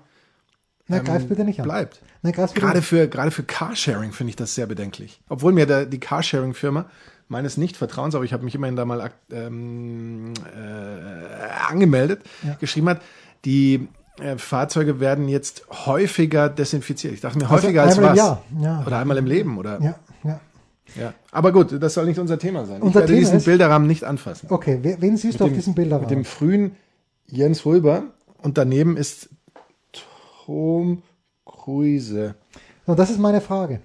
Na, 0.89 0.99
greif 0.99 1.27
bitte 1.29 1.45
nicht 1.45 1.61
an. 1.61 1.65
bleibt? 1.65 2.03
Na, 2.23 2.31
greif 2.31 2.53
bitte 2.53 2.61
Gerade 2.67 2.79
nicht. 2.79 2.89
für, 2.89 3.09
gerade 3.09 3.31
für 3.31 3.43
Carsharing 3.43 4.13
finde 4.13 4.31
ich 4.31 4.37
das 4.37 4.55
sehr 4.55 4.67
bedenklich. 4.67 5.23
Obwohl 5.29 5.53
mir 5.53 5.67
da, 5.67 5.85
die 5.87 6.01
Carsharing-Firma 6.01 6.87
meines 7.29 7.57
Nicht-Vertrauens, 7.57 8.15
aber 8.15 8.25
ich 8.25 8.35
habe 8.35 8.45
mich 8.45 8.55
immerhin 8.55 8.77
da 8.77 8.85
mal 8.85 9.11
ähm, 9.33 10.35
äh, 10.55 11.71
angemeldet, 11.71 12.21
Ja. 12.47 12.55
geschrieben 12.61 12.91
hat, 12.91 13.01
die 13.47 13.89
äh, 14.21 14.37
Fahrzeuge 14.39 15.01
werden 15.01 15.29
jetzt 15.29 15.67
häufiger 15.87 16.49
desinfiziert. 16.49 17.15
Ich 17.15 17.21
dachte 17.21 17.39
mir, 17.39 17.45
Also 17.51 17.57
häufiger 17.65 17.83
als 17.83 17.97
einmal 17.99 18.11
im 18.13 18.19
was? 18.19 18.27
Jahr, 18.27 18.43
ja. 18.61 18.85
Oder 18.87 18.99
einmal 18.99 19.17
im 19.19 19.27
Leben, 19.27 19.59
oder? 19.59 19.81
Ja, 19.81 19.95
ja. 20.25 20.41
Ja. 21.01 21.15
Aber 21.33 21.51
gut, 21.51 21.83
das 21.83 21.95
soll 21.95 22.05
nicht 22.07 22.19
unser 22.21 22.39
Thema 22.39 22.67
sein. 22.67 22.77
Unser 22.83 22.89
ich 22.89 22.95
werde 22.95 23.07
Thema 23.09 23.19
diesen 23.21 23.37
ist- 23.39 23.45
Bilderrahmen 23.47 23.89
nicht 23.89 24.05
anfassen. 24.05 24.47
Okay, 24.51 24.79
wen 24.83 25.17
siehst 25.17 25.41
du 25.41 25.45
auf 25.45 25.51
dem- 25.51 25.55
diesen 25.57 25.75
Bilderrahmen? 25.75 26.09
Mit 26.09 26.11
dem 26.17 26.25
frühen 26.25 26.77
Jens 27.27 27.65
Röber 27.67 28.05
und 28.43 28.59
daneben 28.59 28.97
ist 28.97 29.31
Tom 30.45 31.03
Cruise. 31.47 32.35
Und 32.87 32.99
das 32.99 33.11
ist 33.11 33.19
meine 33.19 33.41
Frage. 33.41 33.81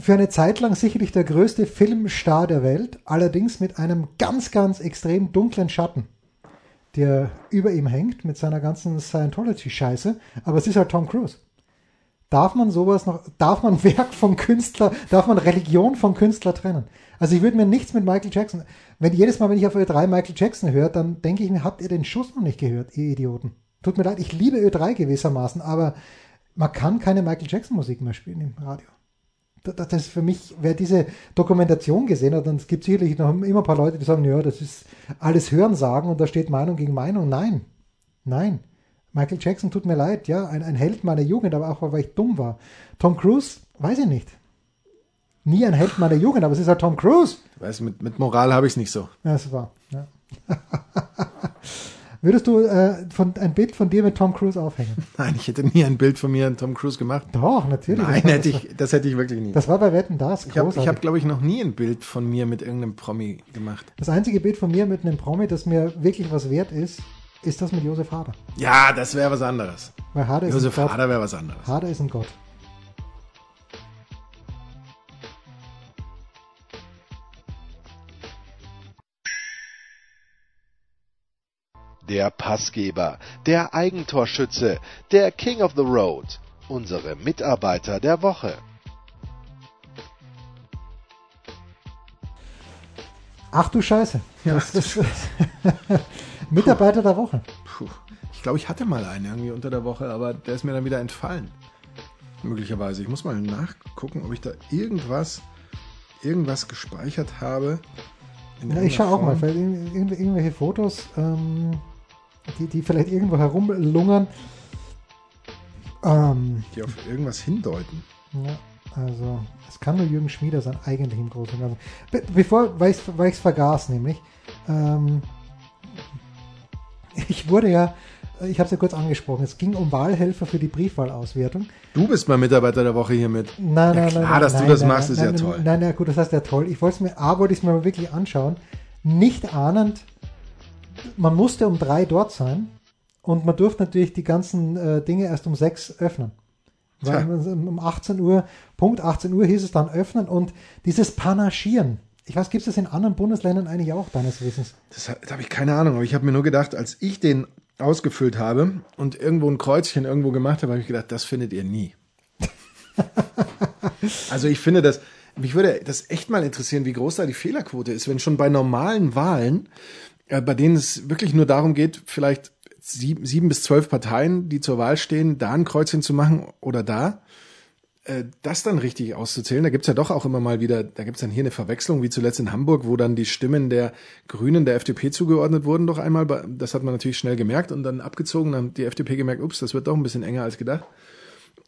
für 0.00 0.12
eine 0.14 0.28
Zeit 0.28 0.60
lang 0.60 0.74
sicherlich 0.76 1.10
der 1.10 1.24
größte 1.24 1.66
Filmstar 1.66 2.46
der 2.46 2.62
Welt, 2.62 2.98
allerdings 3.04 3.58
mit 3.58 3.78
einem 3.80 4.06
ganz, 4.16 4.52
ganz 4.52 4.78
extrem 4.78 5.32
dunklen 5.32 5.68
Schatten, 5.68 6.06
der 6.96 7.30
über 7.50 7.70
ihm 7.70 7.86
hängt 7.86 8.24
mit 8.24 8.36
seiner 8.36 8.60
ganzen 8.60 8.98
Scientology-Scheiße. 9.00 10.16
Aber 10.44 10.58
es 10.58 10.66
ist 10.66 10.76
halt 10.76 10.90
Tom 10.90 11.08
Cruise. 11.08 11.36
Darf 12.30 12.54
man 12.54 12.70
sowas 12.70 13.06
noch, 13.06 13.22
darf 13.38 13.62
man 13.62 13.82
Werk 13.84 14.12
vom 14.12 14.36
Künstler, 14.36 14.92
darf 15.10 15.26
man 15.26 15.38
Religion 15.38 15.96
vom 15.96 16.14
Künstler 16.14 16.54
trennen? 16.54 16.84
Also 17.18 17.34
ich 17.34 17.42
würde 17.42 17.56
mir 17.56 17.66
nichts 17.66 17.94
mit 17.94 18.04
Michael 18.04 18.30
Jackson, 18.32 18.64
wenn 18.98 19.12
jedes 19.12 19.38
Mal, 19.38 19.48
wenn 19.50 19.58
ich 19.58 19.66
auf 19.66 19.76
Ö3 19.76 20.06
Michael 20.06 20.34
Jackson 20.36 20.72
höre, 20.72 20.88
dann 20.88 21.22
denke 21.22 21.42
ich 21.42 21.50
mir, 21.50 21.64
habt 21.64 21.80
ihr 21.80 21.88
den 21.88 22.04
Schuss 22.04 22.34
noch 22.34 22.42
nicht 22.42 22.60
gehört, 22.60 22.96
ihr 22.96 23.12
Idioten? 23.12 23.52
Tut 23.82 23.96
mir 23.96 24.04
leid, 24.04 24.18
ich 24.18 24.32
liebe 24.32 24.58
Ö3 24.58 24.94
gewissermaßen, 24.94 25.62
aber 25.62 25.94
man 26.54 26.72
kann 26.72 26.98
keine 26.98 27.22
Michael 27.22 27.48
Jackson 27.48 27.76
Musik 27.76 28.00
mehr 28.00 28.14
spielen 28.14 28.40
im 28.40 28.54
Radio. 28.62 28.86
Das 29.62 29.92
ist 29.92 30.08
für 30.08 30.22
mich, 30.22 30.54
wer 30.60 30.74
diese 30.74 31.06
Dokumentation 31.34 32.06
gesehen 32.06 32.34
hat, 32.34 32.46
dann 32.46 32.56
es 32.56 32.66
gibt 32.66 32.84
sicherlich 32.84 33.18
noch 33.18 33.30
immer 33.30 33.60
ein 33.60 33.64
paar 33.64 33.76
Leute, 33.76 33.98
die 33.98 34.04
sagen, 34.04 34.24
ja, 34.24 34.40
das 34.40 34.60
ist 34.60 34.84
alles 35.18 35.52
Hörensagen 35.52 36.10
und 36.10 36.20
da 36.20 36.26
steht 36.26 36.50
Meinung 36.50 36.76
gegen 36.76 36.94
Meinung. 36.94 37.28
Nein, 37.28 37.62
nein. 38.24 38.60
Michael 39.12 39.38
Jackson 39.40 39.70
tut 39.70 39.86
mir 39.86 39.96
leid, 39.96 40.28
ja, 40.28 40.46
ein, 40.46 40.62
ein 40.62 40.76
Held 40.76 41.02
meiner 41.02 41.22
Jugend, 41.22 41.54
aber 41.54 41.70
auch 41.70 41.80
weil 41.80 42.00
ich 42.00 42.14
dumm 42.14 42.38
war. 42.38 42.58
Tom 42.98 43.16
Cruise, 43.16 43.60
weiß 43.78 43.98
ich 43.98 44.06
nicht. 44.06 44.28
Nie 45.44 45.64
ein 45.64 45.72
Held 45.72 45.98
meiner 45.98 46.14
Jugend, 46.14 46.44
aber 46.44 46.52
es 46.52 46.60
ist 46.60 46.68
halt 46.68 46.80
Tom 46.80 46.96
Cruise. 46.96 47.38
Weißt, 47.56 47.80
mit, 47.80 48.02
mit 48.02 48.18
Moral 48.18 48.52
habe 48.52 48.66
ich 48.66 48.74
es 48.74 48.76
nicht 48.76 48.90
so. 48.90 49.08
Ja, 49.24 49.32
das 49.32 49.50
war. 49.50 49.72
Ja. 49.90 50.06
Würdest 52.20 52.48
du 52.48 52.60
äh, 52.60 53.06
von, 53.10 53.34
ein 53.38 53.54
Bild 53.54 53.76
von 53.76 53.90
dir 53.90 54.02
mit 54.02 54.16
Tom 54.16 54.34
Cruise 54.34 54.60
aufhängen? 54.60 54.96
Nein, 55.18 55.34
ich 55.36 55.46
hätte 55.46 55.62
nie 55.62 55.84
ein 55.84 55.96
Bild 55.96 56.18
von 56.18 56.32
mir 56.32 56.48
und 56.48 56.58
Tom 56.58 56.74
Cruise 56.74 56.98
gemacht. 56.98 57.28
Doch, 57.32 57.68
natürlich. 57.68 58.02
Nein, 58.02 58.22
das, 58.24 58.32
hätte 58.32 58.48
ich, 58.48 58.76
das 58.76 58.92
hätte 58.92 59.08
ich 59.08 59.16
wirklich 59.16 59.40
nie. 59.40 59.52
Das 59.52 59.68
war 59.68 59.78
bei 59.78 59.92
Wetten 59.92 60.18
das. 60.18 60.46
Ich 60.46 60.58
habe, 60.58 60.74
hab, 60.84 61.00
glaube 61.00 61.18
ich, 61.18 61.24
noch 61.24 61.40
nie 61.40 61.62
ein 61.62 61.74
Bild 61.74 62.04
von 62.04 62.28
mir 62.28 62.46
mit 62.46 62.62
irgendeinem 62.62 62.96
Promi 62.96 63.38
gemacht. 63.52 63.86
Das 63.98 64.08
einzige 64.08 64.40
Bild 64.40 64.56
von 64.56 64.70
mir 64.70 64.86
mit 64.86 65.04
einem 65.04 65.16
Promi, 65.16 65.46
das 65.46 65.64
mir 65.64 65.92
wirklich 66.02 66.32
was 66.32 66.50
wert 66.50 66.72
ist, 66.72 67.00
ist 67.42 67.62
das 67.62 67.70
mit 67.70 67.84
Josef 67.84 68.10
Hader. 68.10 68.32
Ja, 68.56 68.92
das 68.92 69.14
wäre 69.14 69.30
was 69.30 69.42
anderes. 69.42 69.92
Weil 70.12 70.26
Hader 70.26 70.48
Josef 70.48 70.72
ist 70.72 70.78
ein 70.80 70.92
Hader 70.92 71.08
wäre 71.08 71.20
was 71.20 71.34
anderes. 71.34 71.66
Hader 71.68 71.88
ist 71.88 72.00
ein 72.00 72.08
Gott. 72.08 72.26
Der 82.08 82.30
Passgeber, 82.30 83.18
der 83.46 83.74
Eigentorschütze, 83.74 84.78
der 85.12 85.30
King 85.30 85.62
of 85.62 85.72
the 85.76 85.82
Road, 85.82 86.40
unsere 86.68 87.16
Mitarbeiter 87.16 88.00
der 88.00 88.22
Woche. 88.22 88.54
Ach 93.50 93.68
du 93.68 93.80
Scheiße. 93.80 94.20
Ja, 94.44 94.54
das 94.54 94.74
ist 94.74 94.98
Mitarbeiter 96.50 97.02
der 97.02 97.16
Woche. 97.16 97.42
Puh. 97.64 97.88
Ich 98.32 98.42
glaube, 98.42 98.58
ich 98.58 98.68
hatte 98.68 98.84
mal 98.84 99.04
einen 99.04 99.24
irgendwie 99.24 99.50
unter 99.50 99.70
der 99.70 99.84
Woche, 99.84 100.08
aber 100.10 100.32
der 100.32 100.54
ist 100.54 100.64
mir 100.64 100.72
dann 100.72 100.84
wieder 100.84 101.00
entfallen. 101.00 101.50
Möglicherweise. 102.42 103.02
Ich 103.02 103.08
muss 103.08 103.24
mal 103.24 103.40
nachgucken, 103.40 104.22
ob 104.24 104.32
ich 104.32 104.40
da 104.40 104.52
irgendwas, 104.70 105.42
irgendwas 106.22 106.68
gespeichert 106.68 107.40
habe. 107.40 107.80
Ja, 108.66 108.82
ich 108.82 108.94
schaue 108.94 109.08
auch 109.08 109.22
mal, 109.22 109.36
vielleicht 109.36 109.56
irgendwelche 109.56 110.52
Fotos, 110.52 111.08
ähm, 111.16 111.80
die, 112.58 112.66
die 112.66 112.82
vielleicht 112.82 113.08
irgendwo 113.08 113.38
herumlungern. 113.38 114.26
Ähm, 116.04 116.64
die 116.74 116.82
auf 116.82 116.94
irgendwas 117.08 117.40
hindeuten. 117.40 118.02
Ja, 118.32 119.02
also 119.02 119.40
es 119.68 119.80
kann 119.80 119.96
nur 119.96 120.06
Jürgen 120.06 120.28
Schmieder 120.28 120.60
sein, 120.60 120.76
eigentlich 120.84 121.18
im 121.18 121.30
Großen 121.30 121.54
und 121.54 121.60
Ganzen. 121.60 121.78
Be 122.10 122.22
bevor, 122.32 122.78
weil 122.78 122.90
ich 122.92 122.98
es 123.18 123.38
vergaß, 123.38 123.88
nämlich, 123.90 124.20
ähm, 124.68 125.22
ich 127.28 127.48
wurde 127.48 127.68
ja, 127.68 127.94
ich 128.40 128.60
habe 128.60 128.66
es 128.66 128.70
ja 128.70 128.76
kurz 128.76 128.94
angesprochen, 128.94 129.42
es 129.44 129.58
ging 129.58 129.74
um 129.74 129.90
Wahlhelfer 129.90 130.46
für 130.46 130.58
die 130.58 130.68
Briefwahlauswertung. 130.68 131.66
Du 131.94 132.06
bist 132.06 132.28
mal 132.28 132.38
Mitarbeiter 132.38 132.84
der 132.84 132.94
Woche 132.94 133.14
hier 133.14 133.28
mit. 133.28 133.48
Nein, 133.58 133.94
ja, 133.94 134.02
nein, 134.02 134.10
klar, 134.10 134.30
nein. 134.30 134.40
dass 134.40 134.52
nein, 134.52 134.62
du 134.62 134.68
das 134.68 134.80
nein, 134.80 134.88
machst, 134.88 135.10
nein, 135.10 135.34
ist 135.34 135.40
ja 135.40 135.46
toll. 135.46 135.60
Nein, 135.64 135.80
nein, 135.80 135.96
gut, 135.96 136.08
das 136.08 136.16
heißt 136.16 136.32
ja 136.32 136.40
toll. 136.40 136.68
Ich 136.68 136.80
wollte 136.80 136.94
es 136.94 137.00
mir, 137.00 137.18
A, 137.18 137.38
wollte 137.38 137.52
ich 137.52 137.60
es 137.60 137.64
mir 137.64 137.72
mal 137.72 137.84
wirklich 137.84 138.12
anschauen, 138.12 138.56
nicht 139.02 139.52
ahnend, 139.54 140.04
man 141.16 141.34
musste 141.34 141.66
um 141.66 141.78
drei 141.78 142.04
dort 142.04 142.32
sein 142.32 142.68
und 143.22 143.44
man 143.44 143.56
durfte 143.56 143.82
natürlich 143.82 144.12
die 144.12 144.24
ganzen 144.24 144.76
äh, 144.76 145.02
Dinge 145.02 145.24
erst 145.24 145.46
um 145.46 145.54
sechs 145.54 145.98
öffnen. 145.98 146.32
Weil 147.00 147.30
um 147.30 147.78
18 147.78 148.18
Uhr, 148.18 148.44
Punkt 148.76 149.00
18 149.00 149.32
Uhr 149.32 149.46
hieß 149.46 149.62
es 149.62 149.70
dann 149.70 149.88
öffnen 149.88 150.26
und 150.26 150.52
dieses 150.84 151.12
Panaschieren. 151.12 151.98
Ich 152.24 152.34
weiß, 152.34 152.50
gibt 152.50 152.62
es 152.62 152.66
das 152.66 152.76
in 152.76 152.86
anderen 152.86 153.14
Bundesländern 153.14 153.68
eigentlich 153.68 153.92
auch, 153.92 154.08
deines 154.10 154.42
Wissens? 154.42 154.74
Das, 154.90 155.10
das 155.20 155.30
habe 155.30 155.40
ich 155.40 155.48
keine 155.48 155.74
Ahnung, 155.74 155.94
aber 155.94 156.02
ich 156.02 156.14
habe 156.14 156.26
mir 156.26 156.32
nur 156.32 156.42
gedacht, 156.42 156.74
als 156.74 156.96
ich 157.00 157.20
den 157.20 157.46
ausgefüllt 157.78 158.38
habe 158.38 158.80
und 158.96 159.14
irgendwo 159.14 159.48
ein 159.48 159.58
Kreuzchen 159.58 160.04
irgendwo 160.04 160.32
gemacht 160.32 160.62
habe, 160.62 160.72
habe 160.72 160.80
ich 160.80 160.88
gedacht, 160.88 161.12
das 161.12 161.24
findet 161.24 161.52
ihr 161.52 161.64
nie. 161.64 161.94
also 164.30 164.48
ich 164.48 164.58
finde 164.58 164.82
das, 164.82 165.00
mich 165.36 165.54
würde 165.54 165.80
das 165.84 166.10
echt 166.10 166.30
mal 166.30 166.42
interessieren, 166.42 166.84
wie 166.84 166.92
groß 166.92 167.16
da 167.16 167.26
die 167.26 167.34
Fehlerquote 167.34 167.92
ist, 167.92 168.08
wenn 168.08 168.18
schon 168.18 168.36
bei 168.36 168.48
normalen 168.48 169.14
Wahlen, 169.14 169.68
bei 170.28 170.54
denen 170.54 170.76
es 170.76 171.08
wirklich 171.08 171.34
nur 171.34 171.46
darum 171.46 171.74
geht, 171.74 172.02
vielleicht 172.06 172.52
sieben, 172.80 173.24
sieben 173.26 173.48
bis 173.48 173.62
zwölf 173.62 173.88
Parteien, 173.88 174.48
die 174.48 174.60
zur 174.60 174.78
Wahl 174.78 174.96
stehen, 174.96 175.38
da 175.38 175.52
ein 175.52 175.64
Kreuzchen 175.64 176.02
zu 176.02 176.14
machen 176.14 176.46
oder 176.60 176.82
da, 176.82 177.22
äh, 178.04 178.24
das 178.42 178.62
dann 178.62 178.78
richtig 178.78 179.14
auszuzählen. 179.14 179.62
Da 179.62 179.70
gibt's 179.70 179.86
ja 179.86 179.94
doch 179.94 180.10
auch 180.10 180.24
immer 180.24 180.40
mal 180.40 180.60
wieder, 180.60 180.82
da 180.82 181.04
gibt's 181.04 181.20
dann 181.20 181.30
hier 181.30 181.42
eine 181.42 181.50
Verwechslung, 181.50 182.02
wie 182.02 182.10
zuletzt 182.10 182.40
in 182.40 182.52
Hamburg, 182.52 182.86
wo 182.86 182.96
dann 182.96 183.16
die 183.16 183.26
Stimmen 183.26 183.70
der 183.70 183.92
Grünen 184.26 184.64
der 184.64 184.76
FDP 184.76 185.10
zugeordnet 185.10 185.64
wurden, 185.64 185.86
doch 185.86 185.98
einmal. 185.98 186.26
Das 186.48 186.74
hat 186.74 186.82
man 186.82 186.94
natürlich 186.94 187.18
schnell 187.18 187.36
gemerkt 187.36 187.70
und 187.70 187.82
dann 187.82 188.00
abgezogen. 188.00 188.52
Dann 188.52 188.66
hat 188.68 188.76
die 188.78 188.84
FDP 188.84 189.16
gemerkt, 189.16 189.42
ups, 189.42 189.58
das 189.58 189.74
wird 189.74 189.86
doch 189.86 189.94
ein 189.94 190.02
bisschen 190.02 190.22
enger 190.22 190.42
als 190.42 190.56
gedacht. 190.56 190.84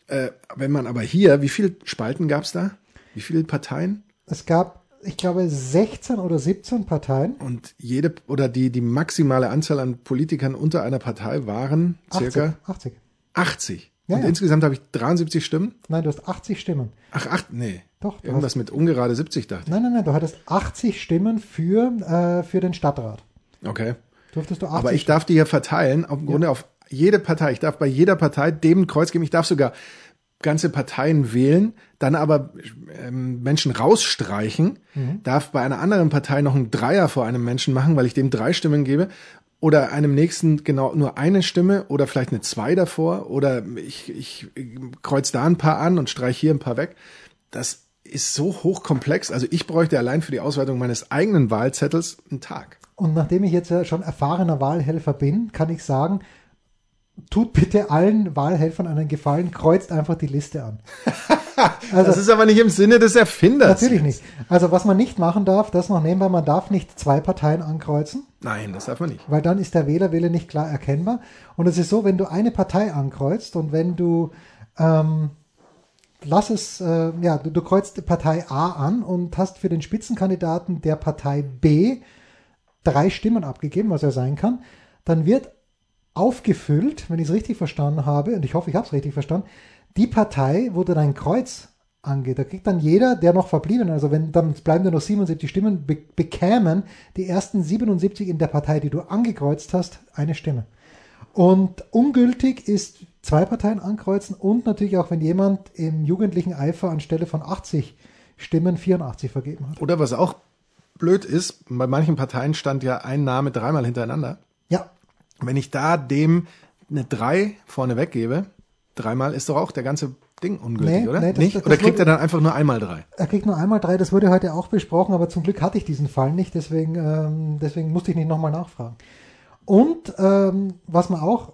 Äh, 0.06 0.30
wenn 0.56 0.72
man 0.72 0.86
aber 0.86 1.02
hier, 1.02 1.42
wie 1.42 1.48
viele 1.48 1.76
Spalten 1.84 2.26
gab's 2.26 2.52
da? 2.52 2.72
Wie 3.14 3.20
viele 3.20 3.44
Parteien? 3.44 4.02
Es 4.26 4.46
gab, 4.46 4.79
ich 5.02 5.16
glaube, 5.16 5.48
16 5.48 6.18
oder 6.18 6.38
17 6.38 6.84
Parteien. 6.84 7.34
Und 7.34 7.74
jede 7.78 8.14
oder 8.26 8.48
die, 8.48 8.70
die 8.70 8.80
maximale 8.80 9.48
Anzahl 9.48 9.80
an 9.80 9.98
Politikern 9.98 10.54
unter 10.54 10.82
einer 10.82 10.98
Partei 10.98 11.46
waren 11.46 11.98
circa 12.12 12.56
80. 12.66 12.92
80. 13.34 13.92
Ja, 14.06 14.16
und 14.16 14.22
ja. 14.22 14.28
insgesamt 14.28 14.64
habe 14.64 14.74
ich 14.74 14.80
73 14.92 15.44
Stimmen. 15.44 15.74
Nein, 15.88 16.02
du 16.02 16.08
hast 16.08 16.26
80 16.26 16.60
Stimmen. 16.60 16.90
Ach, 17.12 17.26
acht, 17.28 17.52
nee. 17.52 17.82
Doch, 18.00 18.24
Irgendwas 18.24 18.52
hast, 18.52 18.56
mit 18.56 18.70
ungerade 18.70 19.14
70 19.14 19.46
dachte 19.46 19.64
ich. 19.66 19.70
nein, 19.70 19.82
nein, 19.82 19.92
nein, 19.92 20.04
du 20.04 20.12
hattest 20.12 20.38
80 20.46 21.00
Stimmen 21.00 21.38
für, 21.38 21.92
äh, 22.00 22.42
für 22.42 22.60
den 22.60 22.74
Stadtrat. 22.74 23.22
Okay. 23.64 23.94
Durftest 24.32 24.62
du 24.62 24.66
80 24.66 24.78
Aber 24.78 24.92
ich 24.92 25.04
darf 25.04 25.24
die 25.24 25.34
hier 25.34 25.46
verteilen, 25.46 26.04
auf, 26.04 26.18
im 26.18 26.26
Grunde 26.26 26.50
auf 26.50 26.66
jede 26.88 27.18
Partei. 27.20 27.52
Ich 27.52 27.60
darf 27.60 27.78
bei 27.78 27.86
jeder 27.86 28.16
Partei 28.16 28.50
dem 28.50 28.86
Kreuz 28.86 29.12
geben. 29.12 29.22
Ich 29.22 29.30
darf 29.30 29.46
sogar 29.46 29.72
ganze 30.42 30.70
Parteien 30.70 31.32
wählen, 31.32 31.74
dann 31.98 32.14
aber 32.14 32.50
ähm, 33.06 33.42
Menschen 33.42 33.72
rausstreichen, 33.72 34.78
darf 35.22 35.50
bei 35.50 35.60
einer 35.60 35.80
anderen 35.80 36.08
Partei 36.08 36.42
noch 36.42 36.54
einen 36.54 36.70
Dreier 36.70 37.08
vor 37.08 37.26
einem 37.26 37.44
Menschen 37.44 37.74
machen, 37.74 37.96
weil 37.96 38.06
ich 38.06 38.14
dem 38.14 38.30
drei 38.30 38.52
Stimmen 38.52 38.84
gebe. 38.84 39.08
Oder 39.62 39.92
einem 39.92 40.14
nächsten 40.14 40.64
genau 40.64 40.94
nur 40.94 41.18
eine 41.18 41.42
Stimme 41.42 41.84
oder 41.88 42.06
vielleicht 42.06 42.30
eine 42.30 42.40
zwei 42.40 42.74
davor 42.74 43.28
oder 43.30 43.62
ich, 43.76 44.08
ich 44.08 44.48
kreuz 45.02 45.32
da 45.32 45.44
ein 45.44 45.58
paar 45.58 45.78
an 45.78 45.98
und 45.98 46.08
streich 46.08 46.38
hier 46.38 46.54
ein 46.54 46.58
paar 46.58 46.78
weg. 46.78 46.96
Das 47.50 47.82
ist 48.02 48.32
so 48.32 48.54
hochkomplex. 48.62 49.30
Also 49.30 49.46
ich 49.50 49.66
bräuchte 49.66 49.98
allein 49.98 50.22
für 50.22 50.32
die 50.32 50.40
Auswertung 50.40 50.78
meines 50.78 51.10
eigenen 51.10 51.50
Wahlzettels 51.50 52.16
einen 52.30 52.40
Tag. 52.40 52.78
Und 52.96 53.14
nachdem 53.14 53.44
ich 53.44 53.52
jetzt 53.52 53.70
ja 53.70 53.84
schon 53.84 54.02
erfahrener 54.02 54.60
Wahlhelfer 54.60 55.12
bin, 55.12 55.52
kann 55.52 55.68
ich 55.68 55.84
sagen, 55.84 56.20
tut 57.28 57.52
bitte 57.52 57.90
allen 57.90 58.34
Wahlhelfern 58.36 58.86
einen 58.86 59.08
Gefallen, 59.08 59.50
kreuzt 59.50 59.92
einfach 59.92 60.14
die 60.14 60.26
Liste 60.26 60.64
an. 60.64 60.78
das 61.92 62.16
ist 62.16 62.30
aber 62.30 62.46
nicht 62.46 62.58
im 62.58 62.70
Sinne 62.70 62.98
des 62.98 63.16
Erfinders. 63.16 63.80
Natürlich 63.80 64.02
nicht. 64.02 64.22
Also 64.48 64.70
was 64.70 64.84
man 64.84 64.96
nicht 64.96 65.18
machen 65.18 65.44
darf, 65.44 65.70
das 65.70 65.88
noch 65.88 66.02
nebenbei, 66.02 66.28
man 66.28 66.44
darf 66.44 66.70
nicht 66.70 66.98
zwei 66.98 67.20
Parteien 67.20 67.62
ankreuzen, 67.62 68.24
Nein, 68.42 68.72
das 68.72 68.86
darf 68.86 69.00
man 69.00 69.10
nicht. 69.10 69.30
weil 69.30 69.42
dann 69.42 69.58
ist 69.58 69.74
der 69.74 69.86
Wählerwille 69.86 70.30
nicht 70.30 70.48
klar 70.48 70.68
erkennbar. 70.68 71.20
Und 71.56 71.66
es 71.66 71.78
ist 71.78 71.90
so, 71.90 72.04
wenn 72.04 72.16
du 72.18 72.26
eine 72.26 72.50
Partei 72.50 72.92
ankreuzt 72.92 73.56
und 73.56 73.72
wenn 73.72 73.96
du, 73.96 74.30
ähm, 74.78 75.30
lass 76.24 76.50
es, 76.50 76.80
äh, 76.80 77.12
ja, 77.20 77.38
du, 77.38 77.50
du 77.50 77.62
kreuzt 77.62 78.04
Partei 78.06 78.46
A 78.48 78.70
an 78.72 79.02
und 79.02 79.36
hast 79.36 79.58
für 79.58 79.68
den 79.68 79.82
Spitzenkandidaten 79.82 80.80
der 80.80 80.96
Partei 80.96 81.42
B 81.42 82.00
drei 82.84 83.10
Stimmen 83.10 83.44
abgegeben, 83.44 83.90
was 83.90 84.02
er 84.02 84.10
sein 84.10 84.36
kann, 84.36 84.62
dann 85.04 85.26
wird 85.26 85.50
aufgefüllt, 86.14 87.08
wenn 87.08 87.18
ich 87.18 87.28
es 87.28 87.34
richtig 87.34 87.56
verstanden 87.56 88.06
habe, 88.06 88.36
und 88.36 88.44
ich 88.44 88.54
hoffe, 88.54 88.70
ich 88.70 88.76
habe 88.76 88.86
es 88.86 88.92
richtig 88.92 89.12
verstanden, 89.12 89.46
die 89.96 90.06
Partei, 90.06 90.70
wo 90.72 90.84
du 90.84 90.94
dein 90.94 91.14
Kreuz 91.14 91.68
angeht. 92.02 92.38
Da 92.38 92.44
kriegt 92.44 92.66
dann 92.66 92.80
jeder, 92.80 93.16
der 93.16 93.32
noch 93.32 93.48
verblieben, 93.48 93.90
also 93.90 94.10
wenn 94.10 94.32
dann 94.32 94.54
bleiben 94.54 94.84
dir 94.84 94.90
noch 94.90 95.00
77 95.00 95.48
Stimmen, 95.48 95.86
be 95.86 95.98
bekämen 96.16 96.84
die 97.16 97.26
ersten 97.26 97.62
77 97.62 98.28
in 98.28 98.38
der 98.38 98.46
Partei, 98.46 98.80
die 98.80 98.90
du 98.90 99.00
angekreuzt 99.00 99.74
hast, 99.74 100.00
eine 100.14 100.34
Stimme. 100.34 100.64
Und 101.32 101.84
ungültig 101.90 102.66
ist 102.66 103.06
zwei 103.22 103.44
Parteien 103.44 103.80
ankreuzen 103.80 104.34
und 104.34 104.66
natürlich 104.66 104.96
auch, 104.96 105.10
wenn 105.10 105.20
jemand 105.20 105.70
im 105.74 106.04
jugendlichen 106.04 106.54
Eifer 106.54 106.90
anstelle 106.90 107.26
von 107.26 107.42
80 107.42 107.96
Stimmen 108.36 108.76
84 108.76 109.30
vergeben 109.30 109.68
hat. 109.68 109.80
Oder 109.82 109.98
was 109.98 110.12
auch 110.12 110.36
blöd 110.98 111.24
ist, 111.24 111.64
bei 111.68 111.86
manchen 111.86 112.16
Parteien 112.16 112.54
stand 112.54 112.82
ja 112.82 112.98
ein 112.98 113.24
Name 113.24 113.50
dreimal 113.50 113.84
hintereinander. 113.84 114.38
Ja, 114.68 114.90
Wenn 115.42 115.56
ich 115.56 115.70
da 115.70 115.96
dem 115.96 116.46
eine 116.90 117.04
3 117.04 117.54
vorne 117.66 117.96
weggebe, 117.96 118.46
dreimal 118.94 119.34
ist 119.34 119.48
doch 119.48 119.56
auch 119.56 119.70
der 119.70 119.82
ganze 119.82 120.14
Ding 120.42 120.58
ungültig, 120.58 121.02
Nee, 121.02 121.08
oder? 121.08 121.20
nee, 121.20 121.30
das- 121.32 121.38
nicht? 121.38 121.56
das 121.56 121.66
oder 121.66 121.76
kriegt 121.76 121.98
er 121.98 122.04
dann 122.06 122.18
einfach 122.18 122.40
nur 122.40 122.54
einmal 122.54 122.80
drei? 122.80 123.04
er 123.16 123.26
kriegt 123.26 123.44
nur 123.46 123.56
einmal 123.56 123.78
drei, 123.78 123.96
das 123.98 124.10
wurde 124.12 124.30
heute 124.30 124.54
auch 124.54 124.68
besprochen, 124.68 125.14
aber 125.14 125.28
zum 125.28 125.42
Glück 125.42 125.60
hatte 125.60 125.76
ich 125.78 125.84
diesen 125.84 126.08
Fall 126.08 126.32
nicht, 126.32 126.54
deswegen, 126.54 126.94
ähm, 126.94 127.58
deswegen 127.60 127.92
musste 127.92 128.10
ich 128.10 128.16
nicht 128.16 128.28
nochmal 128.28 128.50
nachfragen. 128.50 128.96
Und 129.66 130.14
ähm, 130.18 130.74
was 130.86 131.10
man 131.10 131.20
auch, 131.20 131.52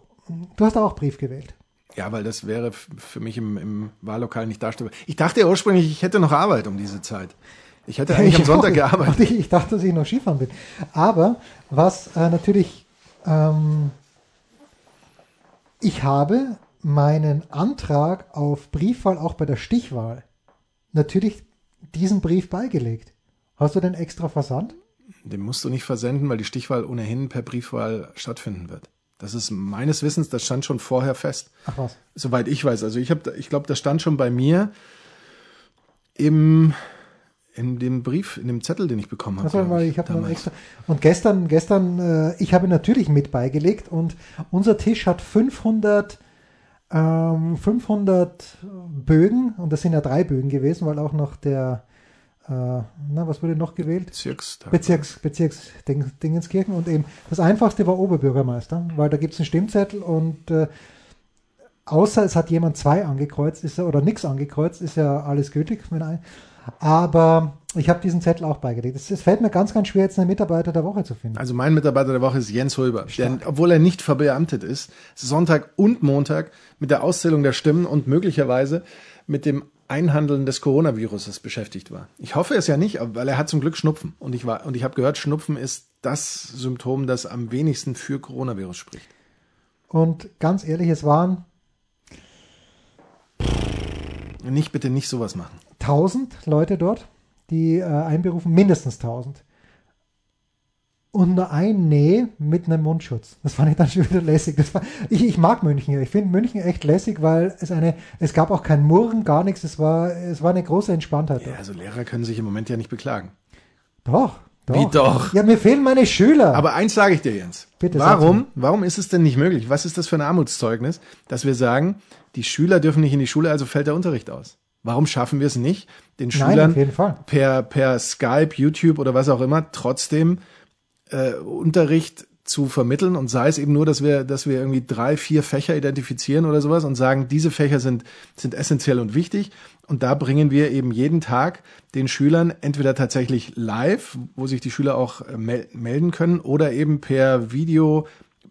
du 0.56 0.64
hast 0.64 0.76
auch 0.78 0.94
Brief 0.94 1.18
gewählt. 1.18 1.54
Ja, 1.96 2.12
weil 2.12 2.22
das 2.24 2.46
wäre 2.46 2.72
für 2.72 3.20
mich 3.20 3.36
im, 3.38 3.56
im 3.58 3.90
Wahllokal 4.02 4.46
nicht 4.46 4.62
darstellbar. 4.62 4.94
Ich 5.06 5.16
dachte 5.16 5.46
ursprünglich, 5.48 5.90
ich 5.90 6.02
hätte 6.02 6.20
noch 6.20 6.32
Arbeit 6.32 6.66
um 6.66 6.76
diese 6.76 7.02
Zeit. 7.02 7.30
Ich 7.86 7.98
hätte 7.98 8.14
eigentlich 8.16 8.36
am 8.36 8.42
Ich 8.42 8.46
Sonntag 8.46 8.70
auch. 8.70 8.74
gearbeitet. 8.74 9.20
Ich, 9.20 9.32
ich 9.38 9.48
dachte, 9.48 9.74
dass 9.76 9.84
ich 9.84 9.92
noch 9.92 10.06
Skifahren 10.06 10.38
bin. 10.38 10.48
Aber 10.92 11.36
was 11.70 12.08
äh, 12.16 12.30
natürlich, 12.30 12.85
ähm, 13.26 13.90
ich 15.80 16.02
habe 16.02 16.56
meinen 16.82 17.50
Antrag 17.50 18.36
auf 18.36 18.70
Briefwahl 18.70 19.18
auch 19.18 19.34
bei 19.34 19.44
der 19.44 19.56
Stichwahl 19.56 20.24
natürlich 20.92 21.44
diesen 21.94 22.20
Brief 22.20 22.48
beigelegt. 22.48 23.12
Hast 23.56 23.74
du 23.74 23.80
den 23.80 23.94
extra 23.94 24.28
versandt? 24.28 24.74
Den 25.24 25.40
musst 25.40 25.64
du 25.64 25.68
nicht 25.68 25.84
versenden, 25.84 26.28
weil 26.28 26.38
die 26.38 26.44
Stichwahl 26.44 26.84
ohnehin 26.84 27.28
per 27.28 27.42
Briefwahl 27.42 28.12
stattfinden 28.14 28.68
wird. 28.68 28.88
Das 29.18 29.34
ist 29.34 29.50
meines 29.50 30.02
Wissens, 30.02 30.28
das 30.28 30.44
stand 30.44 30.64
schon 30.64 30.78
vorher 30.78 31.14
fest. 31.14 31.50
Ach 31.66 31.78
was. 31.78 31.96
Soweit 32.14 32.48
ich 32.48 32.64
weiß. 32.64 32.84
Also 32.84 32.98
ich 32.98 33.10
habe, 33.10 33.34
ich 33.36 33.48
glaube, 33.48 33.66
das 33.66 33.78
stand 33.78 34.02
schon 34.02 34.16
bei 34.16 34.30
mir 34.30 34.72
im 36.14 36.74
in 37.56 37.78
dem 37.78 38.02
Brief, 38.02 38.36
in 38.36 38.46
dem 38.46 38.62
Zettel, 38.62 38.86
den 38.86 38.98
ich 38.98 39.08
bekommen 39.08 39.38
habe. 39.38 39.46
Also, 39.46 39.70
weil 39.70 39.86
ich 39.86 39.98
habe 39.98 40.12
noch 40.12 40.28
extra. 40.28 40.50
Und 40.86 41.00
gestern, 41.00 41.48
gestern, 41.48 41.98
äh, 41.98 42.34
ich 42.38 42.54
habe 42.54 42.68
natürlich 42.68 43.08
mit 43.08 43.30
beigelegt 43.30 43.88
und 43.90 44.16
unser 44.50 44.76
Tisch 44.76 45.06
hat 45.06 45.22
500, 45.22 46.18
ähm, 46.90 47.56
500 47.56 48.58
Bögen 48.88 49.54
und 49.56 49.72
das 49.72 49.82
sind 49.82 49.92
ja 49.92 50.00
drei 50.00 50.22
Bögen 50.24 50.50
gewesen, 50.50 50.86
weil 50.86 50.98
auch 50.98 51.12
noch 51.12 51.36
der, 51.36 51.84
äh, 52.48 52.52
na, 52.52 53.26
was 53.26 53.42
wurde 53.42 53.56
noch 53.56 53.74
gewählt? 53.74 54.06
Bezirkstag. 54.06 54.70
Bezirks, 54.70 55.18
Bezirks 55.18 55.70
Ding- 55.88 56.12
Dingenskirchen 56.22 56.74
und 56.74 56.88
eben 56.88 57.04
das 57.30 57.40
einfachste 57.40 57.86
war 57.86 57.98
Oberbürgermeister, 57.98 58.86
weil 58.96 59.08
da 59.08 59.16
gibt 59.16 59.32
es 59.34 59.40
einen 59.40 59.46
Stimmzettel 59.46 60.02
und 60.02 60.50
äh, 60.50 60.68
außer 61.86 62.24
es 62.24 62.36
hat 62.36 62.50
jemand 62.50 62.76
zwei 62.76 63.04
angekreuzt 63.04 63.64
ist 63.64 63.78
ja, 63.78 63.84
oder 63.84 64.02
nichts 64.02 64.24
angekreuzt, 64.24 64.82
ist 64.82 64.96
ja 64.96 65.22
alles 65.22 65.52
gültig. 65.52 65.84
Wenn 65.90 66.02
ein, 66.02 66.18
aber 66.78 67.58
ich 67.74 67.88
habe 67.88 68.00
diesen 68.00 68.20
Zettel 68.20 68.44
auch 68.44 68.58
beigelegt. 68.58 68.96
Es, 68.96 69.10
es 69.10 69.22
fällt 69.22 69.40
mir 69.40 69.50
ganz, 69.50 69.74
ganz 69.74 69.88
schwer, 69.88 70.04
jetzt 70.04 70.18
einen 70.18 70.28
Mitarbeiter 70.28 70.72
der 70.72 70.84
Woche 70.84 71.04
zu 71.04 71.14
finden. 71.14 71.38
Also 71.38 71.54
mein 71.54 71.74
Mitarbeiter 71.74 72.12
der 72.12 72.20
Woche 72.20 72.38
ist 72.38 72.50
Jens 72.50 72.78
Hulber, 72.78 73.06
der, 73.18 73.38
obwohl 73.44 73.70
er 73.70 73.78
nicht 73.78 74.02
verbeamtet 74.02 74.62
ist, 74.62 74.90
Sonntag 75.14 75.70
und 75.76 76.02
Montag 76.02 76.50
mit 76.78 76.90
der 76.90 77.02
Auszählung 77.02 77.42
der 77.42 77.52
Stimmen 77.52 77.86
und 77.86 78.06
möglicherweise 78.06 78.82
mit 79.26 79.44
dem 79.44 79.64
Einhandeln 79.88 80.46
des 80.46 80.60
Coronaviruses 80.60 81.38
beschäftigt 81.40 81.90
war. 81.90 82.08
Ich 82.18 82.34
hoffe 82.34 82.54
es 82.54 82.66
ja 82.66 82.76
nicht, 82.76 82.98
weil 83.00 83.28
er 83.28 83.38
hat 83.38 83.48
zum 83.48 83.60
Glück 83.60 83.76
Schnupfen 83.76 84.14
und 84.18 84.34
ich 84.34 84.44
war 84.44 84.66
und 84.66 84.76
ich 84.76 84.82
habe 84.82 84.94
gehört, 84.94 85.16
Schnupfen 85.16 85.56
ist 85.56 85.90
das 86.02 86.42
Symptom, 86.42 87.06
das 87.06 87.24
am 87.26 87.52
wenigsten 87.52 87.94
für 87.94 88.18
Coronavirus 88.18 88.76
spricht. 88.76 89.08
Und 89.88 90.28
ganz 90.40 90.66
ehrlich, 90.66 90.88
es 90.88 91.04
waren 91.04 91.44
Nicht 94.50 94.72
bitte 94.72 94.90
nicht 94.90 95.08
sowas 95.08 95.34
machen. 95.34 95.58
1000 95.80 96.46
Leute 96.46 96.78
dort, 96.78 97.08
die 97.50 97.78
äh, 97.78 97.84
einberufen, 97.84 98.52
mindestens 98.52 98.96
1000. 98.96 99.42
Und 101.12 101.34
nur 101.34 101.50
ein 101.50 101.88
Nee 101.88 102.26
mit 102.38 102.66
einem 102.66 102.82
Mundschutz. 102.82 103.38
Das 103.42 103.54
fand 103.54 103.70
ich 103.70 103.76
dann 103.76 103.88
schon 103.88 104.08
wieder 104.10 104.20
lässig. 104.20 104.56
Das 104.56 104.74
war, 104.74 104.82
ich, 105.08 105.24
ich 105.24 105.38
mag 105.38 105.62
München. 105.62 105.94
ja. 105.94 106.00
Ich 106.00 106.10
finde 106.10 106.28
München 106.30 106.60
echt 106.60 106.84
lässig, 106.84 107.22
weil 107.22 107.56
es 107.58 107.70
eine, 107.72 107.94
es 108.18 108.34
gab 108.34 108.50
auch 108.50 108.62
kein 108.62 108.82
Murren, 108.82 109.24
gar 109.24 109.42
nichts. 109.42 109.64
Es 109.64 109.78
war, 109.78 110.14
es 110.14 110.42
war 110.42 110.50
eine 110.50 110.62
große 110.62 110.92
Entspanntheit. 110.92 111.46
Ja, 111.46 111.54
also 111.54 111.72
Lehrer 111.72 112.04
können 112.04 112.24
sich 112.24 112.38
im 112.38 112.44
Moment 112.44 112.68
ja 112.68 112.76
nicht 112.76 112.90
beklagen. 112.90 113.30
Doch, 114.04 114.34
doch. 114.66 114.74
Wie 114.74 114.90
doch? 114.90 115.32
Ja, 115.32 115.42
mir 115.42 115.56
fehlen 115.56 115.82
meine 115.82 116.04
Schüler. 116.04 116.54
Aber 116.54 116.74
eins 116.74 116.92
sage 116.92 117.14
ich 117.14 117.22
dir, 117.22 117.34
Jens. 117.34 117.68
Bitte, 117.78 117.98
warum, 117.98 118.48
warum 118.54 118.84
ist 118.84 118.98
es 118.98 119.08
denn 119.08 119.22
nicht 119.22 119.38
möglich? 119.38 119.70
Was 119.70 119.86
ist 119.86 119.96
das 119.96 120.08
für 120.08 120.16
ein 120.16 120.22
Armutszeugnis, 120.22 121.00
dass 121.28 121.46
wir 121.46 121.54
sagen, 121.54 121.96
die 122.34 122.44
Schüler 122.44 122.78
dürfen 122.78 123.00
nicht 123.00 123.14
in 123.14 123.20
die 123.20 123.26
Schule, 123.26 123.50
also 123.50 123.64
fällt 123.64 123.86
der 123.86 123.94
Unterricht 123.94 124.28
aus? 124.28 124.58
Warum 124.86 125.06
schaffen 125.06 125.40
wir 125.40 125.46
es 125.46 125.56
nicht, 125.56 125.88
den 126.18 126.28
Nein, 126.28 126.50
Schülern 126.50 126.92
Fall. 126.92 127.18
per, 127.26 127.62
per 127.62 127.98
Skype, 127.98 128.50
YouTube 128.56 128.98
oder 128.98 129.14
was 129.14 129.28
auch 129.28 129.40
immer 129.40 129.70
trotzdem 129.72 130.38
äh, 131.10 131.34
Unterricht 131.34 132.26
zu 132.46 132.66
vermitteln 132.66 133.16
und 133.16 133.28
sei 133.28 133.48
es 133.48 133.58
eben 133.58 133.72
nur, 133.72 133.84
dass 133.84 134.02
wir, 134.02 134.24
dass 134.24 134.46
wir 134.46 134.58
irgendwie 134.58 134.84
drei, 134.86 135.16
vier 135.16 135.42
Fächer 135.42 135.76
identifizieren 135.76 136.44
oder 136.44 136.60
sowas 136.60 136.84
und 136.84 136.94
sagen, 136.94 137.28
diese 137.28 137.50
Fächer 137.50 137.80
sind, 137.80 138.04
sind 138.36 138.54
essentiell 138.54 139.00
und 139.00 139.14
wichtig 139.14 139.50
und 139.88 140.02
da 140.02 140.14
bringen 140.14 140.50
wir 140.50 140.70
eben 140.70 140.92
jeden 140.92 141.20
Tag 141.20 141.62
den 141.94 142.08
Schülern 142.08 142.54
entweder 142.60 142.94
tatsächlich 142.94 143.52
live, 143.56 144.16
wo 144.36 144.46
sich 144.46 144.60
die 144.60 144.70
Schüler 144.70 144.96
auch 144.96 145.22
äh, 145.22 145.36
mel 145.36 145.66
melden 145.72 146.12
können 146.12 146.40
oder 146.40 146.72
eben 146.72 147.00
per 147.00 147.52
Video 147.52 148.06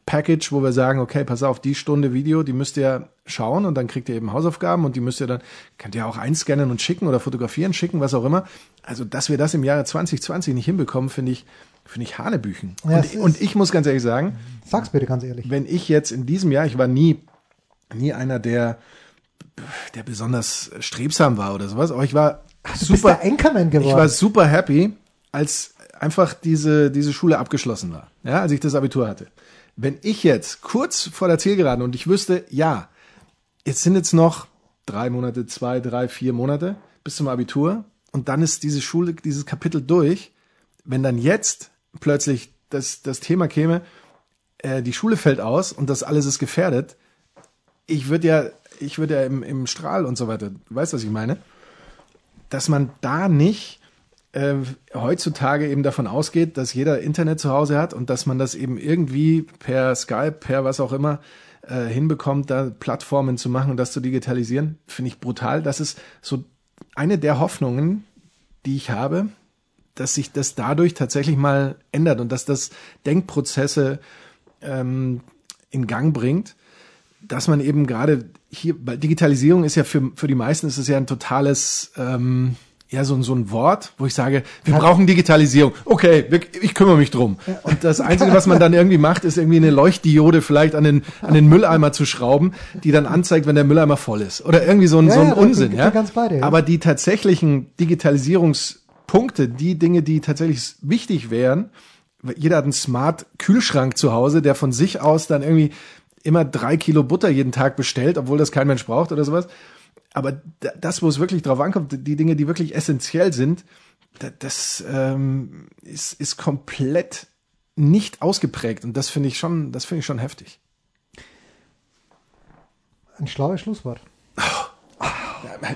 Package, 0.05 0.51
wo 0.51 0.61
wir 0.61 0.71
sagen, 0.71 0.99
okay, 0.99 1.23
pass 1.23 1.41
auf, 1.41 1.59
die 1.59 1.75
Stunde 1.75 2.13
Video, 2.13 2.43
die 2.43 2.53
müsst 2.53 2.77
ihr 2.77 3.09
schauen 3.25 3.65
und 3.65 3.75
dann 3.75 3.87
kriegt 3.87 4.07
ihr 4.09 4.15
eben 4.15 4.33
Hausaufgaben 4.33 4.85
und 4.85 4.95
die 4.95 4.99
müsst 4.99 5.19
ihr 5.19 5.27
dann, 5.27 5.41
könnt 5.77 5.95
ihr 5.95 6.05
auch 6.05 6.17
einscannen 6.17 6.69
und 6.69 6.81
schicken 6.81 7.07
oder 7.07 7.19
fotografieren, 7.19 7.73
schicken, 7.73 7.99
was 7.99 8.13
auch 8.13 8.23
immer. 8.23 8.45
Also, 8.83 9.03
dass 9.03 9.29
wir 9.29 9.37
das 9.37 9.53
im 9.53 9.63
Jahre 9.63 9.83
2020 9.83 10.53
nicht 10.53 10.65
hinbekommen, 10.65 11.09
finde 11.09 11.31
ich, 11.31 11.45
finde 11.85 12.07
ich 12.07 12.17
Hanebüchen. 12.19 12.75
Ja, 12.87 12.97
und, 12.97 13.15
und 13.15 13.41
ich 13.41 13.55
muss 13.55 13.71
ganz 13.71 13.87
ehrlich 13.87 14.03
sagen, 14.03 14.37
Sag's 14.65 14.89
bitte 14.89 15.05
ganz 15.07 15.23
ehrlich. 15.23 15.49
wenn 15.49 15.65
ich 15.65 15.89
jetzt 15.89 16.11
in 16.11 16.25
diesem 16.25 16.51
Jahr, 16.51 16.65
ich 16.65 16.77
war 16.77 16.87
nie, 16.87 17.19
nie 17.93 18.13
einer, 18.13 18.39
der, 18.39 18.77
der 19.95 20.03
besonders 20.03 20.69
strebsam 20.79 21.37
war 21.37 21.55
oder 21.55 21.67
sowas, 21.67 21.91
aber 21.91 22.03
ich 22.03 22.13
war 22.13 22.43
Du 22.63 22.71
bist 22.71 22.85
super, 22.87 23.19
der 23.21 23.31
Anchorman 23.31 23.69
geworden. 23.69 23.89
ich 23.89 23.95
war 23.95 24.09
super 24.09 24.47
happy, 24.47 24.93
als 25.31 25.75
einfach 25.99 26.33
diese, 26.33 26.89
diese 26.91 27.13
Schule 27.13 27.37
abgeschlossen 27.37 27.91
war. 27.91 28.07
Ja, 28.23 28.41
als 28.41 28.51
ich 28.51 28.59
das 28.59 28.73
Abitur 28.75 29.07
hatte. 29.07 29.27
Wenn 29.75 29.97
ich 30.01 30.23
jetzt 30.23 30.61
kurz 30.61 31.09
vor 31.11 31.27
der 31.27 31.37
Zielgeraden 31.37 31.83
und 31.83 31.93
ich 31.95 32.07
wüsste, 32.07 32.43
ja, 32.49 32.89
jetzt 33.65 33.81
sind 33.81 33.95
jetzt 33.95 34.13
noch 34.13 34.47
drei 34.85 35.09
Monate, 35.09 35.45
zwei, 35.45 35.79
drei, 35.79 36.07
vier 36.07 36.33
Monate 36.33 36.75
bis 37.03 37.15
zum 37.15 37.27
Abitur 37.27 37.83
und 38.11 38.29
dann 38.29 38.41
ist 38.41 38.63
diese 38.63 38.81
Schule, 38.81 39.13
dieses 39.13 39.45
Kapitel 39.45 39.81
durch. 39.81 40.31
Wenn 40.83 41.03
dann 41.03 41.17
jetzt 41.17 41.71
plötzlich 41.99 42.53
das, 42.69 43.01
das 43.01 43.19
Thema 43.19 43.47
käme, 43.47 43.81
äh, 44.59 44.81
die 44.81 44.93
Schule 44.93 45.17
fällt 45.17 45.39
aus 45.39 45.71
und 45.71 45.89
das 45.89 46.03
alles 46.03 46.25
ist 46.25 46.39
gefährdet, 46.39 46.95
ich 47.87 48.09
würde 48.09 48.27
ja, 48.27 48.45
ich 48.79 48.99
würde 48.99 49.15
ja 49.15 49.23
im, 49.23 49.43
im 49.43 49.67
Strahl 49.67 50.05
und 50.05 50.17
so 50.17 50.27
weiter, 50.27 50.49
du 50.49 50.59
weißt, 50.69 50.93
was 50.93 51.03
ich 51.03 51.09
meine, 51.09 51.37
dass 52.49 52.69
man 52.69 52.91
da 53.01 53.27
nicht 53.27 53.79
äh, 54.33 54.55
heutzutage 54.93 55.67
eben 55.67 55.83
davon 55.83 56.07
ausgeht, 56.07 56.57
dass 56.57 56.73
jeder 56.73 57.01
Internet 57.01 57.39
zu 57.39 57.49
Hause 57.49 57.77
hat 57.77 57.93
und 57.93 58.09
dass 58.09 58.25
man 58.25 58.37
das 58.37 58.53
eben 58.53 58.77
irgendwie 58.77 59.41
per 59.41 59.95
Skype, 59.95 60.33
per 60.33 60.63
was 60.63 60.79
auch 60.79 60.93
immer 60.93 61.19
äh, 61.67 61.85
hinbekommt, 61.85 62.49
da 62.49 62.69
Plattformen 62.69 63.37
zu 63.37 63.49
machen 63.49 63.71
und 63.71 63.77
das 63.77 63.91
zu 63.91 63.99
digitalisieren, 63.99 64.77
finde 64.87 65.09
ich 65.09 65.19
brutal. 65.19 65.61
Das 65.61 65.79
ist 65.79 65.99
so 66.21 66.43
eine 66.95 67.17
der 67.17 67.39
Hoffnungen, 67.39 68.03
die 68.65 68.75
ich 68.75 68.89
habe, 68.89 69.27
dass 69.95 70.13
sich 70.13 70.31
das 70.31 70.55
dadurch 70.55 70.93
tatsächlich 70.93 71.37
mal 71.37 71.75
ändert 71.91 72.19
und 72.19 72.31
dass 72.31 72.45
das 72.45 72.71
Denkprozesse 73.05 73.99
ähm, 74.61 75.21
in 75.71 75.87
Gang 75.87 76.13
bringt, 76.13 76.55
dass 77.21 77.47
man 77.47 77.59
eben 77.59 77.87
gerade 77.87 78.25
hier, 78.49 78.75
weil 78.85 78.97
Digitalisierung 78.97 79.63
ist 79.63 79.75
ja 79.75 79.83
für, 79.83 80.11
für 80.15 80.27
die 80.27 80.35
meisten 80.35 80.67
ist 80.67 80.77
es 80.77 80.87
ja 80.87 80.97
ein 80.97 81.07
totales, 81.07 81.91
ähm, 81.97 82.55
ja, 82.89 83.03
so, 83.03 83.15
ein- 83.15 83.23
so 83.23 83.33
ein 83.33 83.49
Wort, 83.51 83.93
wo 83.97 84.05
ich 84.05 84.13
sage, 84.13 84.43
wir 84.63 84.75
brauchen 84.75 85.07
Digitalisierung. 85.07 85.73
Okay, 85.85 86.25
wir, 86.29 86.39
ich 86.61 86.73
kümmere 86.75 86.97
mich 86.97 87.09
drum. 87.11 87.37
Und 87.63 87.83
das 87.83 87.99
Einzige, 87.99 88.31
was 88.33 88.45
man 88.47 88.59
dann 88.59 88.73
irgendwie 88.73 88.97
macht, 88.99 89.25
ist 89.25 89.37
irgendwie 89.37 89.57
eine 89.57 89.71
Leuchtdiode 89.71 90.41
vielleicht 90.41 90.75
an 90.75 90.83
den, 90.83 91.03
an 91.21 91.33
den 91.33 91.47
Mülleimer 91.49 91.91
zu 91.93 92.05
schrauben, 92.05 92.53
die 92.83 92.91
dann 92.91 93.05
anzeigt, 93.07 93.47
wenn 93.47 93.55
der 93.55 93.63
Mülleimer 93.63 93.97
voll 93.97 94.21
ist. 94.21 94.45
Oder 94.45 94.65
irgendwie 94.65 94.87
so 94.87 94.99
ein, 94.99 95.07
Ja, 95.07 95.13
so 95.13 95.19
ein 95.21 95.27
ja, 95.29 95.33
Unsinn. 95.33 95.75
Ja? 95.75 95.89
ganz 95.89 96.11
bei 96.11 96.27
dir, 96.29 96.37
ja. 96.37 96.43
Aber 96.43 96.61
die 96.61 96.79
tatsächlichen 96.79 97.67
Digitalisierungspunkte, 97.79 99.47
die 99.47 99.77
Dinge, 99.77 100.01
die 100.03 100.19
tatsächlich 100.21 100.75
wichtig 100.81 101.29
wären, 101.29 101.69
jeder 102.37 102.57
hat 102.57 102.63
einen 102.63 102.73
Smart-Kühlschrank 102.73 103.97
zu 103.97 104.11
Hause, 104.11 104.41
der 104.41 104.55
von 104.55 104.71
sich 104.71 105.01
aus 105.01 105.27
dann 105.27 105.43
irgendwie 105.43 105.71
immer 106.23 106.43
drei 106.43 106.75
Kilo 106.77 107.03
Butter 107.03 107.29
jeden 107.29 107.51
Tag 107.51 107.75
bestellt, 107.75 108.17
obwohl 108.17 108.37
das 108.39 108.51
kein 108.51 108.65
Mensch 108.67 108.85
braucht 108.85 109.11
oder 109.11 109.23
sowas. 109.23 109.47
Aber 110.15 110.41
da- 110.61 110.71
das, 110.79 111.01
wo 111.03 111.09
es 111.09 111.19
wirklich 111.19 111.41
drauf 111.43 111.59
ankommt, 111.59 111.91
die 111.91 112.15
Dinge, 112.15 112.35
die 112.37 112.47
wirklich 112.47 112.73
essentiell 112.73 113.33
sind, 113.33 113.65
da- 114.19 114.29
das 114.39 114.83
ähm, 114.89 115.67
ist, 115.81 116.13
ist 116.19 116.37
komplett 116.37 117.27
nicht 117.75 118.21
ausgeprägt. 118.21 118.85
Und 118.85 118.95
das 118.95 119.09
finde 119.09 119.27
ich 119.27 119.37
schon, 119.37 119.73
das 119.73 119.83
finde 119.83 119.99
ich 119.99 120.05
schon 120.05 120.19
heftig. 120.19 120.59
Ein 123.19 123.27
schlaues 123.27 123.61
Schlusswort. 123.61 123.99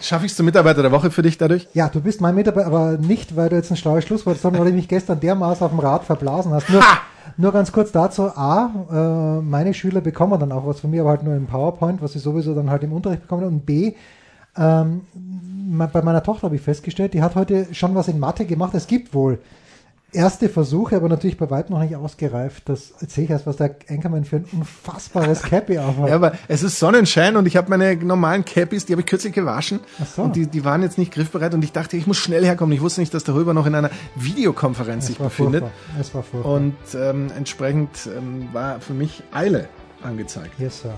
Schaffe 0.02 0.26
ich 0.26 0.32
es 0.32 0.38
zum 0.38 0.46
Mitarbeiter 0.46 0.82
der 0.82 0.92
Woche 0.92 1.12
für 1.12 1.22
dich 1.22 1.38
dadurch? 1.38 1.68
Ja, 1.74 1.90
du 1.90 2.02
bist 2.02 2.22
mein 2.22 2.36
Mitarbeiter, 2.36 2.68
aber 2.68 2.98
nicht, 2.98 3.36
weil 3.36 3.50
du 3.50 3.56
jetzt 3.56 3.72
ein 3.72 3.78
schlaues 3.78 4.04
Schlusswort 4.06 4.40
sondern 4.40 4.62
weil 4.64 4.72
du 4.72 4.76
mich 4.76 4.88
gestern 4.88 5.20
dermaßen 5.20 5.64
auf 5.66 5.72
dem 5.72 5.80
Rad 5.80 6.04
verblasen 6.06 6.54
hast. 6.54 6.70
Nur, 6.70 6.84
nur 7.38 7.52
ganz 7.52 7.72
kurz 7.72 7.92
dazu. 7.92 8.24
A, 8.36 9.38
äh, 9.40 9.42
meine 9.42 9.74
Schüler 9.74 10.02
bekommen 10.02 10.40
dann 10.40 10.52
auch 10.52 10.66
was 10.66 10.80
von 10.80 10.92
mir, 10.92 11.02
aber 11.02 11.12
halt 11.12 11.24
nur 11.24 11.36
im 11.36 11.48
PowerPoint, 11.48 12.02
was 12.02 12.14
sie 12.14 12.20
sowieso 12.20 12.56
dann 12.56 12.70
halt 12.70 12.84
im 12.84 12.94
Unterricht 12.94 13.22
bekommen. 13.24 13.44
Und 13.46 13.66
B, 13.66 13.94
ähm, 14.58 15.02
bei 15.94 16.02
meiner 16.02 16.24
Tochter 16.24 16.44
habe 16.44 16.56
ich 16.56 16.62
festgestellt, 16.62 17.14
die 17.14 17.22
hat 17.22 17.36
heute 17.36 17.74
schon 17.74 17.96
was 17.96 18.08
in 18.08 18.20
Mathe 18.20 18.46
gemacht. 18.46 18.74
Es 18.74 18.88
gibt 18.88 19.14
wohl 19.14 19.40
erste 20.12 20.50
Versuche, 20.50 20.96
aber 20.96 21.10
natürlich 21.10 21.38
bei 21.38 21.50
weitem 21.50 21.76
noch 21.76 21.84
nicht 21.84 21.96
ausgereift. 21.96 22.68
Das 22.68 22.94
sehe 23.00 23.26
ich 23.26 23.30
erst, 23.30 23.46
was 23.46 23.58
der 23.58 23.76
Enkermann 23.88 24.26
für 24.26 24.38
ein 24.38 24.46
unfassbares 24.52 25.44
Cappy 25.44 25.78
aufhat. 25.78 26.10
Ja, 26.10 26.16
aber 26.16 26.34
es 26.48 26.64
ist 26.64 26.80
Sonnenschein 26.80 27.36
und 27.36 27.46
ich 27.46 27.58
habe 27.58 27.70
meine 27.70 27.96
normalen 27.96 28.46
Cappies, 28.46 28.86
die 28.86 28.94
habe 28.94 29.02
ich 29.02 29.08
kürzlich 29.08 29.34
gewaschen 29.34 29.80
Ach 30.02 30.06
so. 30.08 30.24
und 30.24 30.36
die, 30.36 30.48
die 30.48 30.66
waren 30.66 30.82
jetzt 30.82 30.98
nicht 30.98 31.14
griffbereit 31.14 31.54
und 31.54 31.64
ich 31.64 31.72
dachte, 31.72 31.98
ich 31.98 32.08
muss 32.08 32.18
schnell 32.18 32.44
herkommen. 32.44 32.74
Ich 32.74 32.82
wusste 32.82 33.02
nicht, 33.02 33.14
dass 33.14 33.24
der 33.24 33.36
Röber 33.36 33.54
noch 33.54 33.66
in 33.66 33.76
einer 33.76 33.92
Videokonferenz 34.16 35.08
sich 35.08 35.20
war 35.20 35.28
befindet 35.28 35.62
furchtbar. 35.62 36.00
Es 36.00 36.16
war 36.16 36.24
furchtbar. 36.24 36.54
und 36.54 36.76
ähm, 36.96 37.32
entsprechend 37.38 37.90
ähm, 38.18 38.50
war 38.52 38.80
für 38.80 38.94
mich 38.94 39.24
Eile 39.32 39.70
angezeigt. 40.02 40.60
yes, 40.60 40.82
Sir. 40.82 40.98